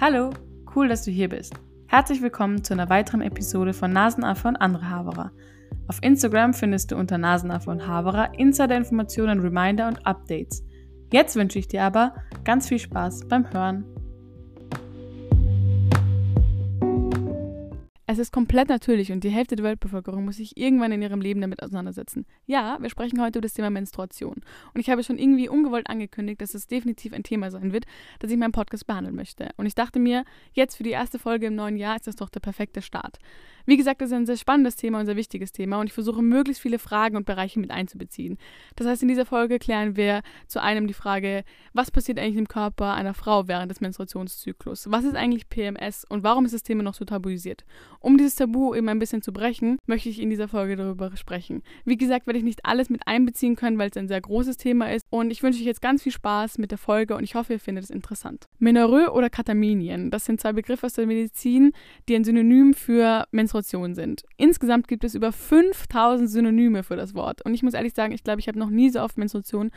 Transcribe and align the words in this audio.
Hallo, 0.00 0.30
cool, 0.76 0.86
dass 0.86 1.04
du 1.04 1.10
hier 1.10 1.28
bist. 1.28 1.54
Herzlich 1.88 2.22
willkommen 2.22 2.62
zu 2.62 2.72
einer 2.72 2.88
weiteren 2.88 3.20
Episode 3.20 3.72
von 3.72 3.92
Nasenaffe 3.92 4.46
und 4.46 4.54
andere 4.54 4.88
Haberer. 4.88 5.32
Auf 5.88 5.98
Instagram 6.02 6.54
findest 6.54 6.92
du 6.92 6.96
unter 6.96 7.18
Nasenaffe 7.18 7.68
und 7.68 7.84
Haberer 7.84 8.32
Insider-Informationen, 8.38 9.40
Reminder 9.40 9.88
und 9.88 10.06
Updates. 10.06 10.64
Jetzt 11.12 11.34
wünsche 11.34 11.58
ich 11.58 11.66
dir 11.66 11.82
aber 11.82 12.14
ganz 12.44 12.68
viel 12.68 12.78
Spaß 12.78 13.26
beim 13.26 13.52
Hören. 13.52 13.86
Es 18.10 18.18
ist 18.18 18.32
komplett 18.32 18.70
natürlich 18.70 19.12
und 19.12 19.22
die 19.22 19.28
Hälfte 19.28 19.54
der 19.54 19.66
Weltbevölkerung 19.66 20.24
muss 20.24 20.36
sich 20.36 20.56
irgendwann 20.56 20.92
in 20.92 21.02
ihrem 21.02 21.20
Leben 21.20 21.42
damit 21.42 21.62
auseinandersetzen. 21.62 22.24
Ja, 22.46 22.78
wir 22.80 22.88
sprechen 22.88 23.20
heute 23.20 23.38
über 23.38 23.42
das 23.42 23.52
Thema 23.52 23.68
Menstruation. 23.68 24.36
Und 24.72 24.80
ich 24.80 24.88
habe 24.88 25.04
schon 25.04 25.18
irgendwie 25.18 25.50
ungewollt 25.50 25.90
angekündigt, 25.90 26.40
dass 26.40 26.54
es 26.54 26.66
definitiv 26.66 27.12
ein 27.12 27.22
Thema 27.22 27.50
sein 27.50 27.70
wird, 27.70 27.84
das 28.18 28.30
ich 28.30 28.34
in 28.36 28.40
meinem 28.40 28.52
Podcast 28.52 28.86
behandeln 28.86 29.14
möchte. 29.14 29.50
Und 29.58 29.66
ich 29.66 29.74
dachte 29.74 29.98
mir, 29.98 30.24
jetzt 30.54 30.76
für 30.76 30.84
die 30.84 30.90
erste 30.92 31.18
Folge 31.18 31.48
im 31.48 31.54
neuen 31.54 31.76
Jahr 31.76 31.96
ist 31.96 32.06
das 32.06 32.16
doch 32.16 32.30
der 32.30 32.40
perfekte 32.40 32.80
Start. 32.80 33.18
Wie 33.68 33.76
gesagt, 33.76 34.00
das 34.00 34.08
ist 34.08 34.16
ein 34.16 34.24
sehr 34.24 34.38
spannendes 34.38 34.76
Thema 34.76 34.98
und 34.98 35.04
sehr 35.04 35.16
wichtiges 35.16 35.52
Thema 35.52 35.78
und 35.78 35.88
ich 35.88 35.92
versuche 35.92 36.22
möglichst 36.22 36.62
viele 36.62 36.78
Fragen 36.78 37.18
und 37.18 37.26
Bereiche 37.26 37.60
mit 37.60 37.70
einzubeziehen. 37.70 38.38
Das 38.76 38.86
heißt, 38.86 39.02
in 39.02 39.08
dieser 39.08 39.26
Folge 39.26 39.58
klären 39.58 39.94
wir 39.94 40.22
zu 40.46 40.62
einem 40.62 40.86
die 40.86 40.94
Frage, 40.94 41.44
was 41.74 41.90
passiert 41.90 42.18
eigentlich 42.18 42.38
im 42.38 42.48
Körper 42.48 42.94
einer 42.94 43.12
Frau 43.12 43.46
während 43.46 43.70
des 43.70 43.82
Menstruationszyklus? 43.82 44.90
Was 44.90 45.04
ist 45.04 45.16
eigentlich 45.16 45.50
PMS 45.50 46.06
und 46.08 46.22
warum 46.22 46.46
ist 46.46 46.54
das 46.54 46.62
Thema 46.62 46.82
noch 46.82 46.94
so 46.94 47.04
tabuisiert? 47.04 47.66
Um 48.00 48.16
dieses 48.16 48.36
Tabu 48.36 48.74
eben 48.74 48.88
ein 48.88 48.98
bisschen 48.98 49.20
zu 49.20 49.34
brechen, 49.34 49.76
möchte 49.84 50.08
ich 50.08 50.18
in 50.18 50.30
dieser 50.30 50.48
Folge 50.48 50.74
darüber 50.74 51.14
sprechen. 51.18 51.62
Wie 51.84 51.98
gesagt, 51.98 52.26
werde 52.26 52.38
ich 52.38 52.46
nicht 52.46 52.64
alles 52.64 52.88
mit 52.88 53.06
einbeziehen 53.06 53.54
können, 53.54 53.76
weil 53.76 53.90
es 53.90 53.98
ein 53.98 54.08
sehr 54.08 54.22
großes 54.22 54.56
Thema 54.56 54.90
ist 54.90 55.04
und 55.10 55.30
ich 55.30 55.42
wünsche 55.42 55.60
euch 55.60 55.66
jetzt 55.66 55.82
ganz 55.82 56.02
viel 56.02 56.12
Spaß 56.12 56.56
mit 56.56 56.70
der 56.70 56.78
Folge 56.78 57.14
und 57.16 57.22
ich 57.22 57.34
hoffe, 57.34 57.52
ihr 57.52 57.60
findet 57.60 57.84
es 57.84 57.90
interessant. 57.90 58.46
Menorrhoe 58.60 59.12
oder 59.12 59.28
Kataminien, 59.28 60.10
das 60.10 60.24
sind 60.24 60.40
zwei 60.40 60.54
Begriffe 60.54 60.86
aus 60.86 60.94
der 60.94 61.06
Medizin, 61.06 61.72
die 62.08 62.16
ein 62.16 62.24
Synonym 62.24 62.72
für 62.72 63.26
Menstruation 63.30 63.57
Menstruation 63.58 63.94
sind. 63.94 64.24
Insgesamt 64.36 64.88
gibt 64.88 65.04
es 65.04 65.14
über 65.14 65.32
5000 65.32 66.30
Synonyme 66.30 66.82
für 66.82 66.96
das 66.96 67.14
Wort. 67.14 67.42
Und 67.42 67.54
ich 67.54 67.62
muss 67.62 67.74
ehrlich 67.74 67.94
sagen, 67.94 68.12
ich 68.12 68.24
glaube, 68.24 68.40
ich 68.40 68.48
habe 68.48 68.58
noch 68.58 68.70
nie 68.70 68.90
so 68.90 69.00
oft 69.00 69.18
Menstruation 69.18 69.70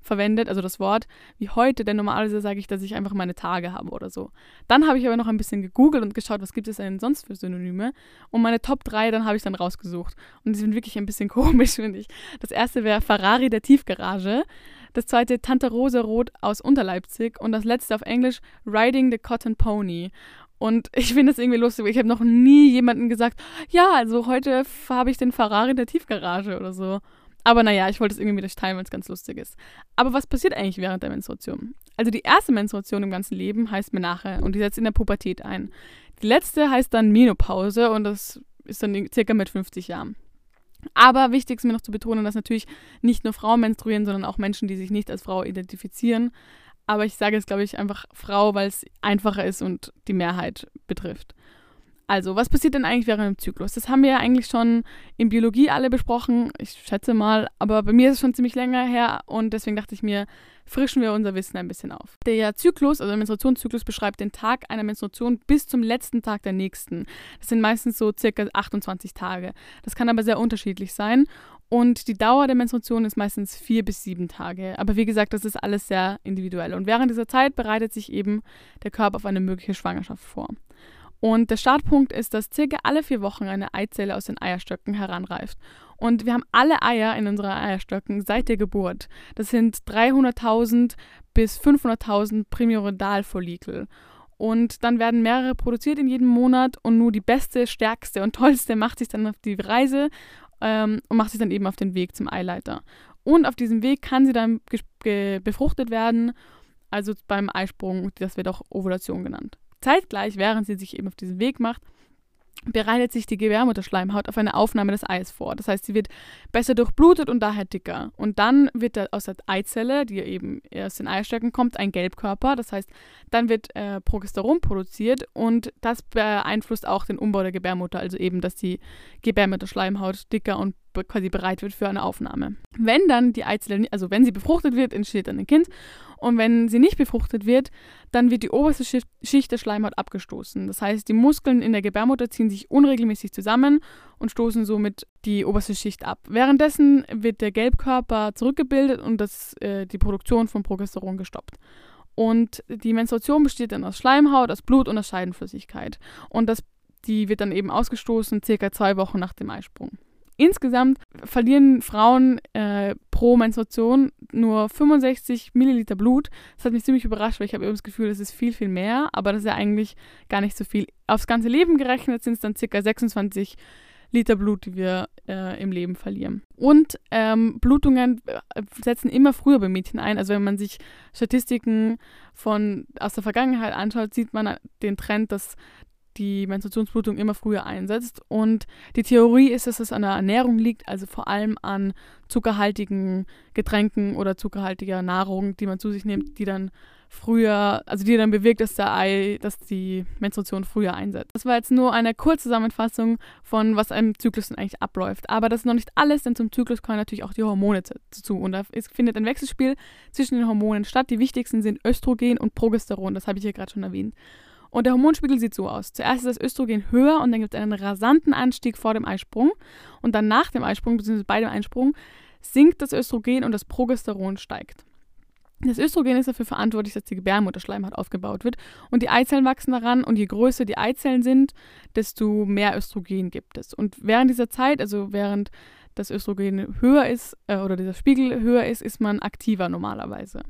verwendet, 0.00 0.48
also 0.48 0.60
das 0.60 0.80
Wort, 0.80 1.06
wie 1.38 1.48
heute, 1.48 1.84
denn 1.84 1.96
normalerweise 1.96 2.40
sage 2.40 2.58
ich, 2.58 2.66
dass 2.66 2.82
ich 2.82 2.96
einfach 2.96 3.14
meine 3.14 3.36
Tage 3.36 3.72
habe 3.72 3.90
oder 3.90 4.10
so. 4.10 4.30
Dann 4.66 4.88
habe 4.88 4.98
ich 4.98 5.06
aber 5.06 5.16
noch 5.16 5.28
ein 5.28 5.36
bisschen 5.36 5.62
gegoogelt 5.62 6.02
und 6.02 6.12
geschaut, 6.12 6.42
was 6.42 6.52
gibt 6.52 6.66
es 6.66 6.78
denn 6.78 6.98
sonst 6.98 7.24
für 7.24 7.36
Synonyme. 7.36 7.92
Und 8.30 8.42
meine 8.42 8.60
Top 8.60 8.82
3, 8.82 9.12
dann 9.12 9.24
habe 9.24 9.36
ich 9.36 9.44
dann 9.44 9.54
rausgesucht. 9.54 10.16
Und 10.44 10.56
die 10.56 10.58
sind 10.58 10.74
wirklich 10.74 10.98
ein 10.98 11.06
bisschen 11.06 11.28
komisch, 11.30 11.74
finde 11.74 12.00
ich. 12.00 12.08
Das 12.40 12.50
erste 12.50 12.82
wäre 12.82 13.00
Ferrari 13.00 13.48
der 13.48 13.62
Tiefgarage. 13.62 14.42
Das 14.92 15.06
zweite 15.06 15.40
Tante 15.40 15.70
Rose 15.70 16.00
Rot 16.00 16.32
aus 16.40 16.60
Unterleipzig. 16.60 17.40
Und 17.40 17.52
das 17.52 17.62
letzte 17.62 17.94
auf 17.94 18.02
Englisch 18.02 18.40
Riding 18.66 19.12
the 19.12 19.18
Cotton 19.18 19.54
Pony. 19.54 20.10
Und 20.62 20.90
ich 20.94 21.12
finde 21.12 21.32
es 21.32 21.38
irgendwie 21.38 21.58
lustig, 21.58 21.86
ich 21.86 21.98
habe 21.98 22.06
noch 22.06 22.20
nie 22.20 22.70
jemanden 22.70 23.08
gesagt, 23.08 23.42
ja, 23.68 23.94
also 23.94 24.28
heute 24.28 24.62
habe 24.88 25.10
ich 25.10 25.16
den 25.16 25.32
Ferrari 25.32 25.70
in 25.70 25.76
der 25.76 25.86
Tiefgarage 25.86 26.56
oder 26.56 26.72
so. 26.72 27.00
Aber 27.42 27.64
naja, 27.64 27.88
ich 27.88 27.98
wollte 27.98 28.12
es 28.12 28.20
irgendwie 28.20 28.36
mit 28.36 28.44
euch 28.44 28.54
teilen, 28.54 28.76
weil 28.76 28.84
es 28.84 28.90
ganz 28.90 29.08
lustig 29.08 29.38
ist. 29.38 29.56
Aber 29.96 30.12
was 30.12 30.28
passiert 30.28 30.54
eigentlich 30.54 30.78
während 30.78 31.02
der 31.02 31.10
Menstruation? 31.10 31.74
Also 31.96 32.12
die 32.12 32.20
erste 32.20 32.52
Menstruation 32.52 33.02
im 33.02 33.10
ganzen 33.10 33.34
Leben 33.34 33.72
heißt 33.72 33.92
Menache 33.92 34.38
und 34.40 34.54
die 34.54 34.60
setzt 34.60 34.78
in 34.78 34.84
der 34.84 34.92
Pubertät 34.92 35.44
ein. 35.44 35.72
Die 36.22 36.28
letzte 36.28 36.70
heißt 36.70 36.94
dann 36.94 37.10
Menopause 37.10 37.90
und 37.90 38.04
das 38.04 38.40
ist 38.62 38.84
dann 38.84 39.08
circa 39.12 39.34
mit 39.34 39.48
50 39.48 39.88
Jahren. 39.88 40.14
Aber 40.94 41.32
wichtig 41.32 41.58
ist 41.58 41.64
mir 41.64 41.72
noch 41.72 41.80
zu 41.80 41.90
betonen, 41.90 42.24
dass 42.24 42.36
natürlich 42.36 42.68
nicht 43.00 43.24
nur 43.24 43.32
Frauen 43.32 43.58
menstruieren, 43.58 44.04
sondern 44.04 44.24
auch 44.24 44.38
Menschen, 44.38 44.68
die 44.68 44.76
sich 44.76 44.92
nicht 44.92 45.10
als 45.10 45.22
Frau 45.22 45.42
identifizieren. 45.42 46.30
Aber 46.92 47.06
ich 47.06 47.14
sage 47.14 47.36
jetzt, 47.36 47.46
glaube 47.46 47.62
ich, 47.62 47.78
einfach 47.78 48.04
Frau, 48.12 48.54
weil 48.54 48.68
es 48.68 48.84
einfacher 49.00 49.46
ist 49.46 49.62
und 49.62 49.94
die 50.08 50.12
Mehrheit 50.12 50.66
betrifft. 50.86 51.34
Also, 52.06 52.36
was 52.36 52.50
passiert 52.50 52.74
denn 52.74 52.84
eigentlich 52.84 53.06
während 53.06 53.24
dem 53.24 53.38
Zyklus? 53.38 53.72
Das 53.72 53.88
haben 53.88 54.02
wir 54.02 54.10
ja 54.10 54.16
eigentlich 54.18 54.46
schon 54.46 54.84
in 55.16 55.30
Biologie 55.30 55.70
alle 55.70 55.88
besprochen, 55.88 56.52
ich 56.58 56.72
schätze 56.72 57.14
mal, 57.14 57.48
aber 57.58 57.82
bei 57.82 57.94
mir 57.94 58.10
ist 58.10 58.16
es 58.16 58.20
schon 58.20 58.34
ziemlich 58.34 58.54
länger 58.54 58.84
her 58.84 59.20
und 59.24 59.54
deswegen 59.54 59.74
dachte 59.74 59.94
ich 59.94 60.02
mir, 60.02 60.26
frischen 60.66 61.00
wir 61.00 61.14
unser 61.14 61.34
Wissen 61.34 61.56
ein 61.56 61.68
bisschen 61.68 61.92
auf. 61.92 62.18
Der 62.26 62.54
Zyklus, 62.54 63.00
also 63.00 63.10
der 63.10 63.16
Menstruationszyklus, 63.16 63.84
beschreibt 63.84 64.20
den 64.20 64.32
Tag 64.32 64.64
einer 64.68 64.82
Menstruation 64.82 65.40
bis 65.46 65.66
zum 65.66 65.82
letzten 65.82 66.20
Tag 66.20 66.42
der 66.42 66.52
nächsten. 66.52 67.06
Das 67.38 67.48
sind 67.48 67.62
meistens 67.62 67.96
so 67.96 68.12
circa 68.14 68.46
28 68.52 69.14
Tage. 69.14 69.52
Das 69.82 69.94
kann 69.94 70.10
aber 70.10 70.22
sehr 70.22 70.38
unterschiedlich 70.38 70.92
sein 70.92 71.24
und 71.72 72.06
die 72.06 72.18
Dauer 72.18 72.48
der 72.48 72.54
Menstruation 72.54 73.06
ist 73.06 73.16
meistens 73.16 73.56
vier 73.56 73.82
bis 73.82 74.02
sieben 74.02 74.28
Tage. 74.28 74.78
Aber 74.78 74.94
wie 74.94 75.06
gesagt, 75.06 75.32
das 75.32 75.46
ist 75.46 75.56
alles 75.56 75.88
sehr 75.88 76.20
individuell. 76.22 76.74
Und 76.74 76.86
während 76.86 77.10
dieser 77.10 77.26
Zeit 77.26 77.56
bereitet 77.56 77.94
sich 77.94 78.12
eben 78.12 78.42
der 78.82 78.90
Körper 78.90 79.16
auf 79.16 79.24
eine 79.24 79.40
mögliche 79.40 79.72
Schwangerschaft 79.72 80.22
vor. 80.22 80.48
Und 81.20 81.50
der 81.50 81.56
Startpunkt 81.56 82.12
ist, 82.12 82.34
dass 82.34 82.50
circa 82.52 82.76
alle 82.82 83.02
vier 83.02 83.22
Wochen 83.22 83.44
eine 83.44 83.72
Eizelle 83.72 84.16
aus 84.16 84.26
den 84.26 84.38
Eierstöcken 84.38 84.92
heranreift. 84.92 85.56
Und 85.96 86.26
wir 86.26 86.34
haben 86.34 86.44
alle 86.52 86.82
Eier 86.82 87.16
in 87.16 87.26
unseren 87.26 87.52
Eierstöcken 87.52 88.20
seit 88.20 88.50
der 88.50 88.58
Geburt. 88.58 89.08
Das 89.34 89.48
sind 89.48 89.78
300.000 89.88 90.96
bis 91.32 91.58
500.000 91.58 92.44
Primordialfollikel. 92.50 93.88
Und 94.36 94.82
dann 94.82 94.98
werden 94.98 95.22
mehrere 95.22 95.54
produziert 95.54 96.00
in 96.00 96.08
jedem 96.08 96.26
Monat 96.26 96.76
und 96.82 96.98
nur 96.98 97.12
die 97.12 97.20
beste, 97.20 97.66
stärkste 97.68 98.24
und 98.24 98.34
tollste 98.34 98.74
macht 98.74 98.98
sich 98.98 99.06
dann 99.08 99.26
auf 99.28 99.38
die 99.42 99.54
Reise 99.54 100.10
ähm, 100.62 101.00
und 101.08 101.16
macht 101.16 101.30
sich 101.30 101.40
dann 101.40 101.50
eben 101.50 101.66
auf 101.66 101.76
den 101.76 101.94
Weg 101.94 102.16
zum 102.16 102.32
Eileiter. 102.32 102.82
Und 103.24 103.46
auf 103.46 103.54
diesem 103.54 103.82
Weg 103.82 104.02
kann 104.02 104.26
sie 104.26 104.32
dann 104.32 104.60
befruchtet 105.44 105.90
werden, 105.90 106.32
also 106.90 107.14
beim 107.26 107.50
Eisprung, 107.52 108.10
das 108.16 108.36
wird 108.36 108.48
auch 108.48 108.62
Ovulation 108.68 109.24
genannt. 109.24 109.58
Zeitgleich, 109.80 110.36
während 110.36 110.66
sie 110.66 110.76
sich 110.76 110.96
eben 110.96 111.08
auf 111.08 111.16
diesen 111.16 111.40
Weg 111.40 111.60
macht, 111.60 111.82
bereitet 112.64 113.12
sich 113.12 113.26
die 113.26 113.36
Gebärmutterschleimhaut 113.36 114.28
auf 114.28 114.38
eine 114.38 114.54
Aufnahme 114.54 114.92
des 114.92 115.08
Eies 115.08 115.30
vor. 115.30 115.56
Das 115.56 115.66
heißt, 115.66 115.84
sie 115.84 115.94
wird 115.94 116.08
besser 116.52 116.74
durchblutet 116.74 117.28
und 117.28 117.40
daher 117.40 117.64
dicker. 117.64 118.12
Und 118.16 118.38
dann 118.38 118.70
wird 118.72 119.12
aus 119.12 119.24
der 119.24 119.34
Eizelle, 119.46 120.06
die 120.06 120.20
eben 120.20 120.62
aus 120.74 120.94
den 120.94 121.08
Eistöcken 121.08 121.52
kommt, 121.52 121.78
ein 121.78 121.90
Gelbkörper. 121.90 122.54
Das 122.54 122.72
heißt, 122.72 122.88
dann 123.30 123.48
wird 123.48 123.74
äh, 123.74 124.00
Progesteron 124.00 124.60
produziert 124.60 125.24
und 125.32 125.72
das 125.80 126.02
beeinflusst 126.02 126.86
auch 126.86 127.04
den 127.04 127.18
Umbau 127.18 127.42
der 127.42 127.52
Gebärmutter, 127.52 127.98
also 127.98 128.16
eben, 128.16 128.40
dass 128.40 128.54
die 128.54 128.78
Gebärmutterschleimhaut 129.22 130.32
dicker 130.32 130.58
und 130.58 130.76
quasi 131.08 131.30
bereit 131.30 131.62
wird 131.62 131.72
für 131.72 131.88
eine 131.88 132.02
Aufnahme. 132.02 132.56
Wenn 132.78 133.00
dann 133.08 133.32
die 133.32 133.44
Eizelle, 133.44 133.88
also 133.90 134.10
wenn 134.10 134.24
sie 134.24 134.32
befruchtet 134.32 134.76
wird, 134.76 134.92
entsteht 134.92 135.26
dann 135.26 135.38
ein 135.38 135.46
Kind 135.46 135.68
und 136.22 136.38
wenn 136.38 136.68
sie 136.68 136.78
nicht 136.78 136.96
befruchtet 136.96 137.46
wird, 137.46 137.70
dann 138.12 138.30
wird 138.30 138.44
die 138.44 138.50
oberste 138.50 138.84
Schicht 139.24 139.50
der 139.50 139.58
Schleimhaut 139.58 139.98
abgestoßen. 139.98 140.68
Das 140.68 140.80
heißt, 140.80 141.08
die 141.08 141.14
Muskeln 141.14 141.62
in 141.62 141.72
der 141.72 141.82
Gebärmutter 141.82 142.30
ziehen 142.30 142.48
sich 142.48 142.70
unregelmäßig 142.70 143.32
zusammen 143.32 143.80
und 144.18 144.30
stoßen 144.30 144.64
somit 144.64 145.04
die 145.24 145.44
oberste 145.44 145.74
Schicht 145.74 146.04
ab. 146.04 146.20
Währenddessen 146.28 147.04
wird 147.12 147.40
der 147.40 147.50
Gelbkörper 147.50 148.36
zurückgebildet 148.36 149.00
und 149.00 149.20
das, 149.20 149.54
äh, 149.54 149.84
die 149.84 149.98
Produktion 149.98 150.46
von 150.46 150.62
Progesteron 150.62 151.16
gestoppt. 151.16 151.56
Und 152.14 152.62
die 152.68 152.92
Menstruation 152.92 153.42
besteht 153.42 153.72
dann 153.72 153.82
aus 153.82 153.98
Schleimhaut, 153.98 154.52
aus 154.52 154.62
Blut 154.62 154.88
und 154.88 154.98
aus 154.98 155.08
Scheidenflüssigkeit. 155.08 155.98
Und 156.28 156.46
das, 156.46 156.62
die 157.04 157.28
wird 157.28 157.40
dann 157.40 157.50
eben 157.50 157.70
ausgestoßen 157.70 158.44
circa 158.44 158.70
zwei 158.70 158.96
Wochen 158.96 159.18
nach 159.18 159.32
dem 159.32 159.50
Eisprung. 159.50 159.98
Insgesamt 160.42 160.98
verlieren 161.22 161.82
Frauen 161.82 162.40
äh, 162.52 162.96
pro 163.12 163.36
Menstruation 163.36 164.10
nur 164.32 164.68
65 164.68 165.54
Milliliter 165.54 165.94
Blut. 165.94 166.30
Das 166.56 166.64
hat 166.64 166.72
mich 166.72 166.82
ziemlich 166.82 167.04
überrascht, 167.04 167.38
weil 167.38 167.46
ich 167.46 167.54
habe 167.54 167.64
das 167.66 167.84
Gefühl, 167.84 168.08
das 168.08 168.18
ist 168.18 168.32
viel, 168.32 168.52
viel 168.52 168.66
mehr, 168.66 169.08
aber 169.12 169.32
das 169.32 169.42
ist 169.42 169.46
ja 169.46 169.54
eigentlich 169.54 169.94
gar 170.28 170.40
nicht 170.40 170.56
so 170.56 170.64
viel. 170.64 170.88
Aufs 171.06 171.28
ganze 171.28 171.46
Leben 171.46 171.76
gerechnet 171.76 172.24
sind 172.24 172.32
es 172.32 172.40
dann 172.40 172.56
circa 172.56 172.82
26 172.82 173.54
Liter 174.10 174.34
Blut, 174.34 174.66
die 174.66 174.74
wir 174.74 175.08
äh, 175.28 175.62
im 175.62 175.70
Leben 175.70 175.94
verlieren. 175.94 176.42
Und 176.56 176.98
ähm, 177.12 177.60
Blutungen 177.60 178.20
äh, 178.26 178.62
setzen 178.82 179.10
immer 179.10 179.32
früher 179.32 179.60
bei 179.60 179.68
Mädchen 179.68 180.00
ein. 180.00 180.18
Also 180.18 180.34
wenn 180.34 180.42
man 180.42 180.58
sich 180.58 180.78
Statistiken 181.14 181.98
von 182.34 182.88
aus 182.98 183.14
der 183.14 183.22
Vergangenheit 183.22 183.72
anschaut, 183.74 184.12
sieht 184.12 184.34
man 184.34 184.56
den 184.82 184.96
Trend, 184.96 185.30
dass 185.30 185.54
die 186.16 186.46
Menstruationsblutung 186.46 187.16
immer 187.16 187.34
früher 187.34 187.66
einsetzt. 187.66 188.20
Und 188.28 188.66
die 188.96 189.02
Theorie 189.02 189.50
ist, 189.50 189.66
dass 189.66 189.80
es 189.80 189.92
an 189.92 190.02
der 190.02 190.12
Ernährung 190.12 190.58
liegt, 190.58 190.88
also 190.88 191.06
vor 191.06 191.28
allem 191.28 191.56
an 191.62 191.92
zuckerhaltigen 192.28 193.26
Getränken 193.54 194.16
oder 194.16 194.36
zuckerhaltiger 194.36 195.02
Nahrung, 195.02 195.56
die 195.56 195.66
man 195.66 195.78
zu 195.78 195.90
sich 195.90 196.04
nimmt, 196.04 196.38
die 196.38 196.44
dann 196.44 196.70
früher, 197.12 197.82
also 197.84 198.04
die 198.04 198.16
dann 198.16 198.30
bewirkt, 198.30 198.62
dass 198.62 198.74
der 198.74 198.94
Ei, 198.94 199.38
dass 199.40 199.58
die 199.58 200.06
Menstruation 200.18 200.64
früher 200.64 200.94
einsetzt. 200.94 201.30
Das 201.34 201.44
war 201.44 201.56
jetzt 201.56 201.70
nur 201.70 201.92
eine 201.92 202.14
kurze 202.14 202.44
Zusammenfassung 202.44 203.18
von, 203.42 203.76
was 203.76 203.92
einem 203.92 204.18
Zyklus 204.18 204.48
denn 204.48 204.56
eigentlich 204.56 204.80
abläuft. 204.80 205.28
Aber 205.28 205.50
das 205.50 205.60
ist 205.60 205.66
noch 205.66 205.74
nicht 205.74 205.90
alles, 205.94 206.22
denn 206.22 206.34
zum 206.34 206.50
Zyklus 206.50 206.80
kommen 206.80 206.96
natürlich 206.96 207.22
auch 207.22 207.34
die 207.34 207.42
Hormone 207.42 207.82
dazu. 207.82 208.38
Und 208.38 208.52
da 208.52 208.62
findet 208.92 209.16
ein 209.16 209.26
Wechselspiel 209.26 209.76
zwischen 210.10 210.36
den 210.36 210.48
Hormonen 210.48 210.84
statt. 210.84 211.10
Die 211.10 211.18
wichtigsten 211.18 211.62
sind 211.62 211.80
Östrogen 211.86 212.38
und 212.38 212.54
Progesteron, 212.54 213.12
das 213.12 213.26
habe 213.26 213.38
ich 213.38 213.42
hier 213.42 213.52
gerade 213.52 213.72
schon 213.72 213.82
erwähnt. 213.82 214.14
Und 214.72 214.86
der 214.86 214.94
Hormonspiegel 214.94 215.38
sieht 215.38 215.54
so 215.54 215.68
aus. 215.68 215.92
Zuerst 215.92 216.24
ist 216.24 216.38
das 216.38 216.40
Östrogen 216.40 216.90
höher 216.90 217.20
und 217.20 217.30
dann 217.30 217.42
gibt 217.42 217.52
es 217.54 217.60
einen 217.60 217.74
rasanten 217.74 218.32
Anstieg 218.32 218.78
vor 218.78 218.94
dem 218.94 219.04
Eisprung. 219.04 219.52
Und 220.00 220.14
dann 220.14 220.28
nach 220.28 220.50
dem 220.50 220.64
Eisprung, 220.64 220.96
beziehungsweise 220.96 221.26
bei 221.26 221.40
dem 221.40 221.50
Eisprung, 221.50 221.94
sinkt 222.40 222.80
das 222.80 222.94
Östrogen 222.94 223.44
und 223.44 223.52
das 223.52 223.66
Progesteron 223.66 224.38
steigt. 224.38 224.86
Das 225.60 225.78
Östrogen 225.78 226.16
ist 226.16 226.26
dafür 226.26 226.46
verantwortlich, 226.46 226.94
dass 226.94 227.04
die 227.04 227.16
Gebärmutterschleimhaut 227.16 227.92
aufgebaut 227.92 228.44
wird 228.44 228.56
und 228.90 229.02
die 229.02 229.10
Eizellen 229.10 229.44
wachsen 229.44 229.72
daran 229.72 230.04
und 230.04 230.16
je 230.16 230.24
größer 230.26 230.64
die 230.64 230.78
Eizellen 230.78 231.22
sind, 231.22 231.52
desto 231.94 232.46
mehr 232.46 232.76
Östrogen 232.76 233.30
gibt 233.30 233.58
es. 233.58 233.74
Und 233.74 233.96
während 234.00 234.30
dieser 234.30 234.48
Zeit, 234.48 234.80
also 234.80 235.12
während 235.12 235.50
das 235.94 236.10
Östrogen 236.10 236.80
höher 236.80 237.06
ist 237.06 237.36
äh, 237.46 237.58
oder 237.58 237.76
dieser 237.76 237.92
Spiegel 237.92 238.40
höher 238.40 238.64
ist, 238.64 238.80
ist 238.80 239.02
man 239.02 239.20
aktiver 239.20 239.68
normalerweise. 239.68 240.40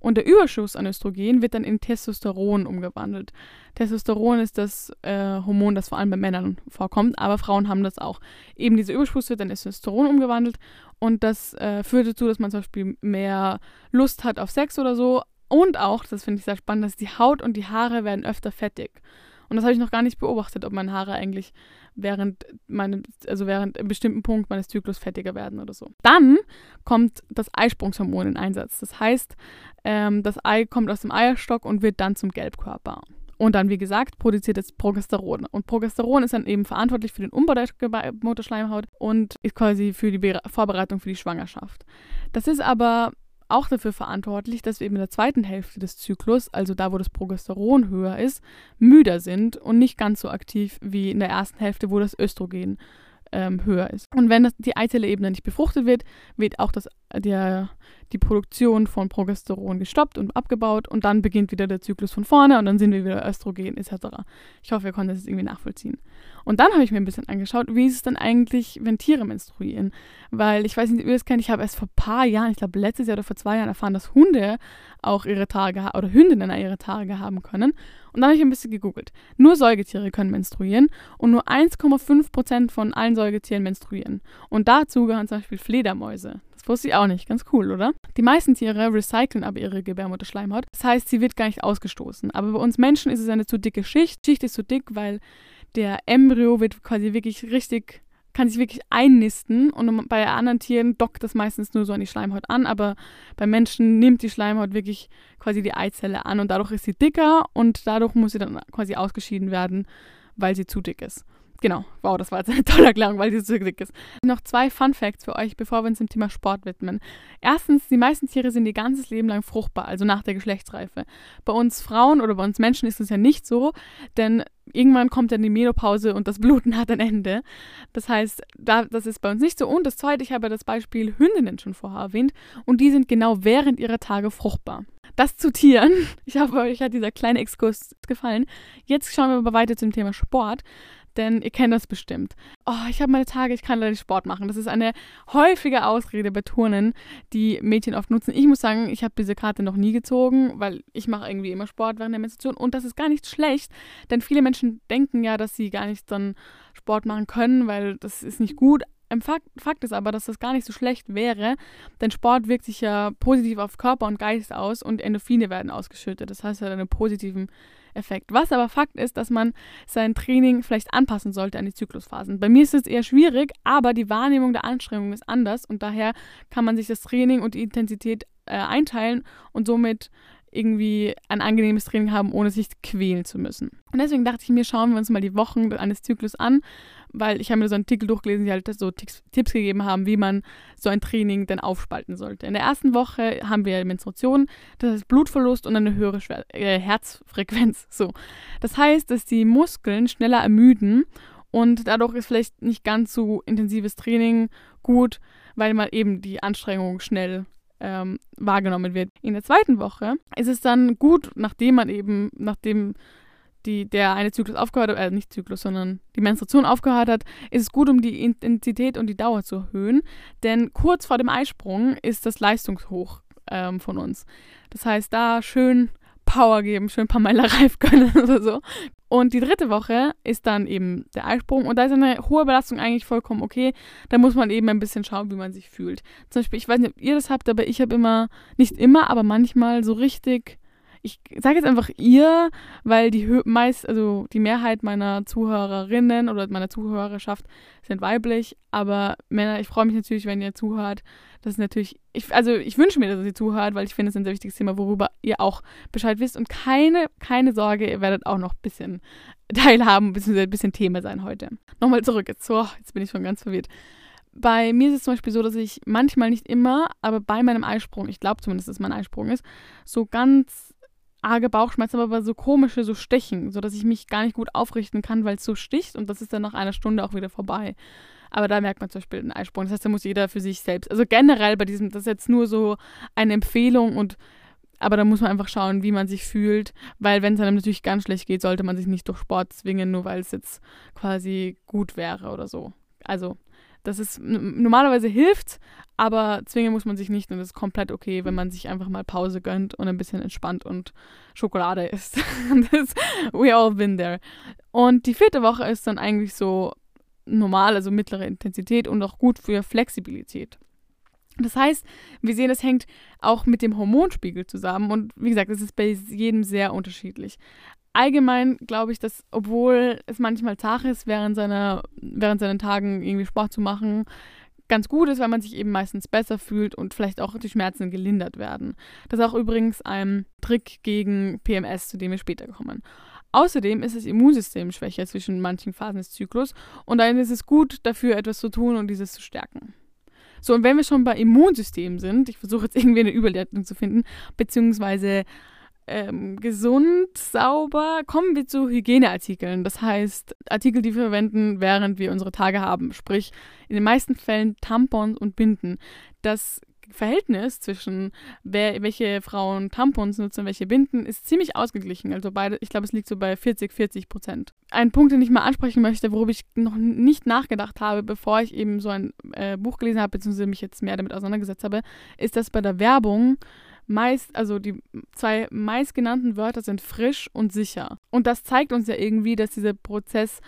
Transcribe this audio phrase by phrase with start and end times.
[0.00, 3.32] Und der Überschuss an Östrogen wird dann in Testosteron umgewandelt.
[3.74, 7.98] Testosteron ist das äh, Hormon, das vor allem bei Männern vorkommt, aber Frauen haben das
[7.98, 8.20] auch.
[8.56, 10.56] Eben dieser Überschuss wird dann in Testosteron umgewandelt
[10.98, 13.60] und das äh, führt dazu, dass man zum Beispiel mehr
[13.92, 15.22] Lust hat auf Sex oder so.
[15.48, 18.52] Und auch, das finde ich sehr spannend, dass die Haut und die Haare werden öfter
[18.52, 19.02] fettig.
[19.50, 21.52] Und das habe ich noch gar nicht beobachtet, ob meine Haare eigentlich
[21.96, 25.90] während meine, also während einem bestimmten Punkt meines Zyklus fettiger werden oder so.
[26.02, 26.38] Dann
[26.84, 28.78] kommt das Eisprungshormon in Einsatz.
[28.78, 29.36] Das heißt,
[29.84, 33.02] ähm, das Ei kommt aus dem Eierstock und wird dann zum Gelbkörper.
[33.38, 35.46] Und dann, wie gesagt, produziert es Progesteron.
[35.50, 37.66] Und Progesteron ist dann eben verantwortlich für den Umbau der
[38.22, 41.84] Motorschleimhaut und ist quasi für die Be Vorbereitung für die Schwangerschaft.
[42.32, 43.12] Das ist aber
[43.50, 46.98] auch dafür verantwortlich, dass wir eben in der zweiten Hälfte des Zyklus, also da, wo
[46.98, 48.42] das Progesteron höher ist,
[48.78, 52.78] müder sind und nicht ganz so aktiv wie in der ersten Hälfte, wo das Östrogen
[53.32, 54.06] ähm, höher ist.
[54.14, 56.02] Und wenn das, die Eizelle-Ebene nicht befruchtet wird,
[56.36, 57.70] wird auch das, der,
[58.12, 62.58] die Produktion von Progesteron gestoppt und abgebaut und dann beginnt wieder der Zyklus von vorne
[62.58, 63.92] und dann sind wir wieder Östrogen etc.
[64.62, 65.98] Ich hoffe, ihr konntet das irgendwie nachvollziehen.
[66.44, 69.24] Und dann habe ich mir ein bisschen angeschaut, wie ist es denn eigentlich, wenn Tiere
[69.24, 69.92] menstruieren?
[70.30, 72.50] Weil ich weiß nicht, ob ihr das kennt, ich habe erst vor ein paar Jahren,
[72.50, 74.58] ich glaube letztes Jahr oder vor zwei Jahren erfahren, dass Hunde
[75.02, 77.72] auch ihre Tage oder Hündinnen ihre Tage haben können.
[78.12, 79.12] Und dann habe ich ein bisschen gegoogelt.
[79.36, 84.20] Nur Säugetiere können menstruieren und nur 1,5% von allen Säugetieren menstruieren.
[84.48, 86.40] Und dazu gehören zum Beispiel Fledermäuse.
[86.60, 87.26] Das wusste ich auch nicht.
[87.26, 87.92] Ganz cool, oder?
[88.18, 90.66] Die meisten Tiere recyceln aber ihre Gebärmutterschleimhaut.
[90.72, 92.30] Das heißt, sie wird gar nicht ausgestoßen.
[92.32, 94.26] Aber bei uns Menschen ist es eine zu dicke Schicht.
[94.26, 95.20] Die Schicht ist zu dick, weil
[95.74, 98.02] der Embryo wird quasi wirklich richtig
[98.32, 102.06] kann sich wirklich einnisten und bei anderen Tieren dockt das meistens nur so an die
[102.06, 102.94] Schleimhaut an, aber
[103.36, 105.08] bei Menschen nimmt die Schleimhaut wirklich
[105.40, 108.94] quasi die Eizelle an und dadurch ist sie dicker und dadurch muss sie dann quasi
[108.94, 109.84] ausgeschieden werden,
[110.36, 111.24] weil sie zu dick ist.
[111.60, 113.92] Genau, wow, das war jetzt eine tolle Erklärung, weil sie so dick ist.
[114.24, 117.00] Noch zwei Fun Facts für euch, bevor wir uns dem Thema Sport widmen.
[117.40, 121.04] Erstens, die meisten Tiere sind ihr ganzes Leben lang fruchtbar, also nach der Geschlechtsreife.
[121.44, 123.72] Bei uns Frauen oder bei uns Menschen ist es ja nicht so,
[124.16, 124.42] denn
[124.72, 127.42] irgendwann kommt dann die Menopause und das Bluten hat ein Ende.
[127.92, 129.68] Das heißt, da, das ist bei uns nicht so.
[129.68, 132.32] Und das zweite, ich habe das Beispiel Hündinnen schon vorher erwähnt
[132.64, 134.84] und die sind genau während ihrer Tage fruchtbar.
[135.16, 135.92] Das zu Tieren.
[136.24, 138.46] Ich hoffe, euch hat dieser kleine Exkurs gefallen.
[138.84, 140.62] Jetzt schauen wir aber weiter zum Thema Sport
[141.20, 142.34] denn ihr kennt das bestimmt.
[142.64, 144.48] Oh, ich habe meine Tage, ich kann leider nicht Sport machen.
[144.48, 144.92] Das ist eine
[145.32, 146.94] häufige Ausrede bei Turnen,
[147.34, 148.32] die Mädchen oft nutzen.
[148.34, 151.66] Ich muss sagen, ich habe diese Karte noch nie gezogen, weil ich mache irgendwie immer
[151.66, 153.70] Sport während der Menstruation und das ist gar nicht schlecht,
[154.10, 156.34] denn viele Menschen denken ja, dass sie gar nicht dann
[156.72, 158.82] Sport machen können, weil das ist nicht gut.
[159.10, 161.56] Im Fakt, Fakt, ist aber, dass das gar nicht so schlecht wäre,
[162.00, 166.30] denn Sport wirkt sich ja positiv auf Körper und Geist aus und Endorphine werden ausgeschüttet.
[166.30, 167.50] Das heißt, hat einen positiven
[167.94, 168.32] Effekt.
[168.32, 169.52] Was aber Fakt ist, dass man
[169.86, 172.40] sein Training vielleicht anpassen sollte an die Zyklusphasen.
[172.40, 176.12] Bei mir ist es eher schwierig, aber die Wahrnehmung der Anstrengung ist anders und daher
[176.50, 180.10] kann man sich das Training und die Intensität äh, einteilen und somit
[180.52, 183.70] irgendwie ein angenehmes Training haben, ohne sich quälen zu müssen.
[183.92, 186.60] Und deswegen dachte ich mir, schauen wir uns mal die Wochen eines Zyklus an,
[187.12, 190.16] weil ich habe mir so einen Artikel durchgelesen, die halt so Tipps gegeben haben, wie
[190.16, 190.42] man
[190.76, 192.46] so ein Training dann aufspalten sollte.
[192.46, 194.46] In der ersten Woche haben wir Menstruation,
[194.78, 197.86] das heißt Blutverlust und eine höhere Schwer äh, Herzfrequenz.
[198.00, 198.12] So.
[198.60, 201.04] Das heißt, dass die Muskeln schneller ermüden
[201.50, 204.48] und dadurch ist vielleicht nicht ganz so intensives Training
[204.82, 205.20] gut,
[205.54, 207.44] weil man eben die Anstrengung schnell
[207.80, 209.10] ähm, wahrgenommen wird.
[209.22, 212.94] In der zweiten Woche ist es dann gut, nachdem man eben, nachdem
[213.66, 217.62] die, der eine Zyklus aufgehört hat, äh, nicht Zyklus, sondern die Menstruation aufgehört hat, ist
[217.62, 220.02] es gut, um die Intensität und die Dauer zu erhöhen.
[220.42, 224.24] Denn kurz vor dem Eisprung ist das Leistungshoch ähm, von uns.
[224.70, 225.90] Das heißt, da schön
[226.24, 228.60] Power geben, schön ein paar Meiler reif können oder so.
[229.10, 232.78] Und die dritte Woche ist dann eben der Eisprung und da ist eine hohe Belastung
[232.78, 233.74] eigentlich vollkommen okay.
[234.08, 236.04] Da muss man eben ein bisschen schauen, wie man sich fühlt.
[236.30, 239.10] Zum Beispiel, ich weiß nicht, ob ihr das habt, aber ich habe immer, nicht immer,
[239.10, 240.59] aber manchmal so richtig
[241.02, 242.50] ich sage jetzt einfach ihr,
[242.84, 247.46] weil die meist, also die Mehrheit meiner Zuhörerinnen oder meiner Zuhörerschaft
[247.82, 251.02] sind weiblich, aber Männer, ich freue mich natürlich, wenn ihr zuhört.
[251.42, 254.14] Das ist natürlich, ich, also ich wünsche mir, dass ihr zuhört, weil ich finde, es
[254.14, 256.36] ist ein sehr wichtiges Thema, worüber ihr auch Bescheid wisst.
[256.36, 259.00] Und keine, keine Sorge, ihr werdet auch noch ein bisschen
[259.54, 261.48] teilhaben, ein bisschen Thema sein heute.
[261.80, 263.68] Nochmal zurück, jetzt, oh, jetzt bin ich schon ganz verwirrt.
[264.32, 267.64] Bei mir ist es zum Beispiel so, dass ich manchmal nicht immer, aber bei meinem
[267.64, 269.44] Eisprung, ich glaube zumindest, dass mein Eisprung ist,
[269.84, 270.74] so ganz
[271.22, 275.24] arge Bauchschmerzen, aber so komische, so Stechen, sodass ich mich gar nicht gut aufrichten kann,
[275.24, 277.74] weil es so sticht und das ist dann nach einer Stunde auch wieder vorbei.
[278.30, 279.64] Aber da merkt man zum Beispiel einen Eisprung.
[279.64, 282.28] Das heißt, da muss jeder für sich selbst, also generell bei diesem, das ist jetzt
[282.28, 282.76] nur so
[283.14, 284.16] eine Empfehlung und
[284.82, 287.82] aber da muss man einfach schauen, wie man sich fühlt, weil wenn es einem natürlich
[287.82, 290.62] ganz schlecht geht, sollte man sich nicht durch Sport zwingen, nur weil es jetzt
[290.94, 292.72] quasi gut wäre oder so.
[293.04, 293.36] Also
[293.82, 295.58] das ist normalerweise hilft,
[295.96, 298.88] aber zwingen muss man sich nicht und es ist komplett okay, wenn man sich einfach
[298.88, 300.92] mal Pause gönnt und ein bisschen entspannt und
[301.34, 302.16] Schokolade isst.
[302.72, 302.94] das,
[303.32, 304.18] we all been there.
[304.70, 306.72] Und die vierte Woche ist dann eigentlich so
[307.26, 310.58] normal, also mittlere Intensität und auch gut für Flexibilität.
[311.38, 311.84] Das heißt,
[312.22, 312.86] wir sehen, das hängt
[313.20, 317.38] auch mit dem Hormonspiegel zusammen und wie gesagt, es ist bei jedem sehr unterschiedlich.
[317.92, 323.26] Allgemein glaube ich, dass obwohl es manchmal zart ist, während, seiner, während seinen Tagen irgendwie
[323.26, 324.04] Sport zu machen,
[324.68, 327.90] ganz gut ist, weil man sich eben meistens besser fühlt und vielleicht auch die Schmerzen
[327.90, 328.76] gelindert werden.
[329.08, 332.82] Das ist auch übrigens ein Trick gegen PMS, zu dem wir später kommen.
[333.32, 336.54] Außerdem ist das Immunsystem schwächer zwischen manchen Phasen des Zyklus
[336.84, 339.74] und dann ist es gut, dafür etwas zu tun und dieses zu stärken.
[340.40, 343.74] So, und wenn wir schon bei Immunsystemen sind, ich versuche jetzt irgendwie eine Überleitung zu
[343.74, 344.04] finden,
[344.36, 345.24] beziehungsweise
[345.90, 349.64] ähm, gesund, sauber, kommen wir zu Hygieneartikeln.
[349.64, 352.92] Das heißt, Artikel, die wir verwenden, während wir unsere Tage haben.
[352.92, 353.32] Sprich,
[353.68, 355.78] in den meisten Fällen Tampons und Binden.
[356.22, 356.60] Das
[356.92, 362.12] Verhältnis zwischen wer, welche Frauen Tampons nutzen und welche Binden ist ziemlich ausgeglichen.
[362.12, 364.54] Also beide, ich glaube, es liegt so bei 40, 40 Prozent.
[364.70, 368.54] Ein Punkt, den ich mal ansprechen möchte, worüber ich noch nicht nachgedacht habe, bevor ich
[368.54, 371.82] eben so ein äh, Buch gelesen habe, beziehungsweise mich jetzt mehr damit auseinandergesetzt habe,
[372.18, 373.38] ist, dass bei der Werbung
[373.90, 374.80] meist, also die
[375.12, 377.98] zwei meistgenannten Wörter sind frisch und sicher.
[378.10, 380.40] Und das zeigt uns ja irgendwie, dass dieser Prozess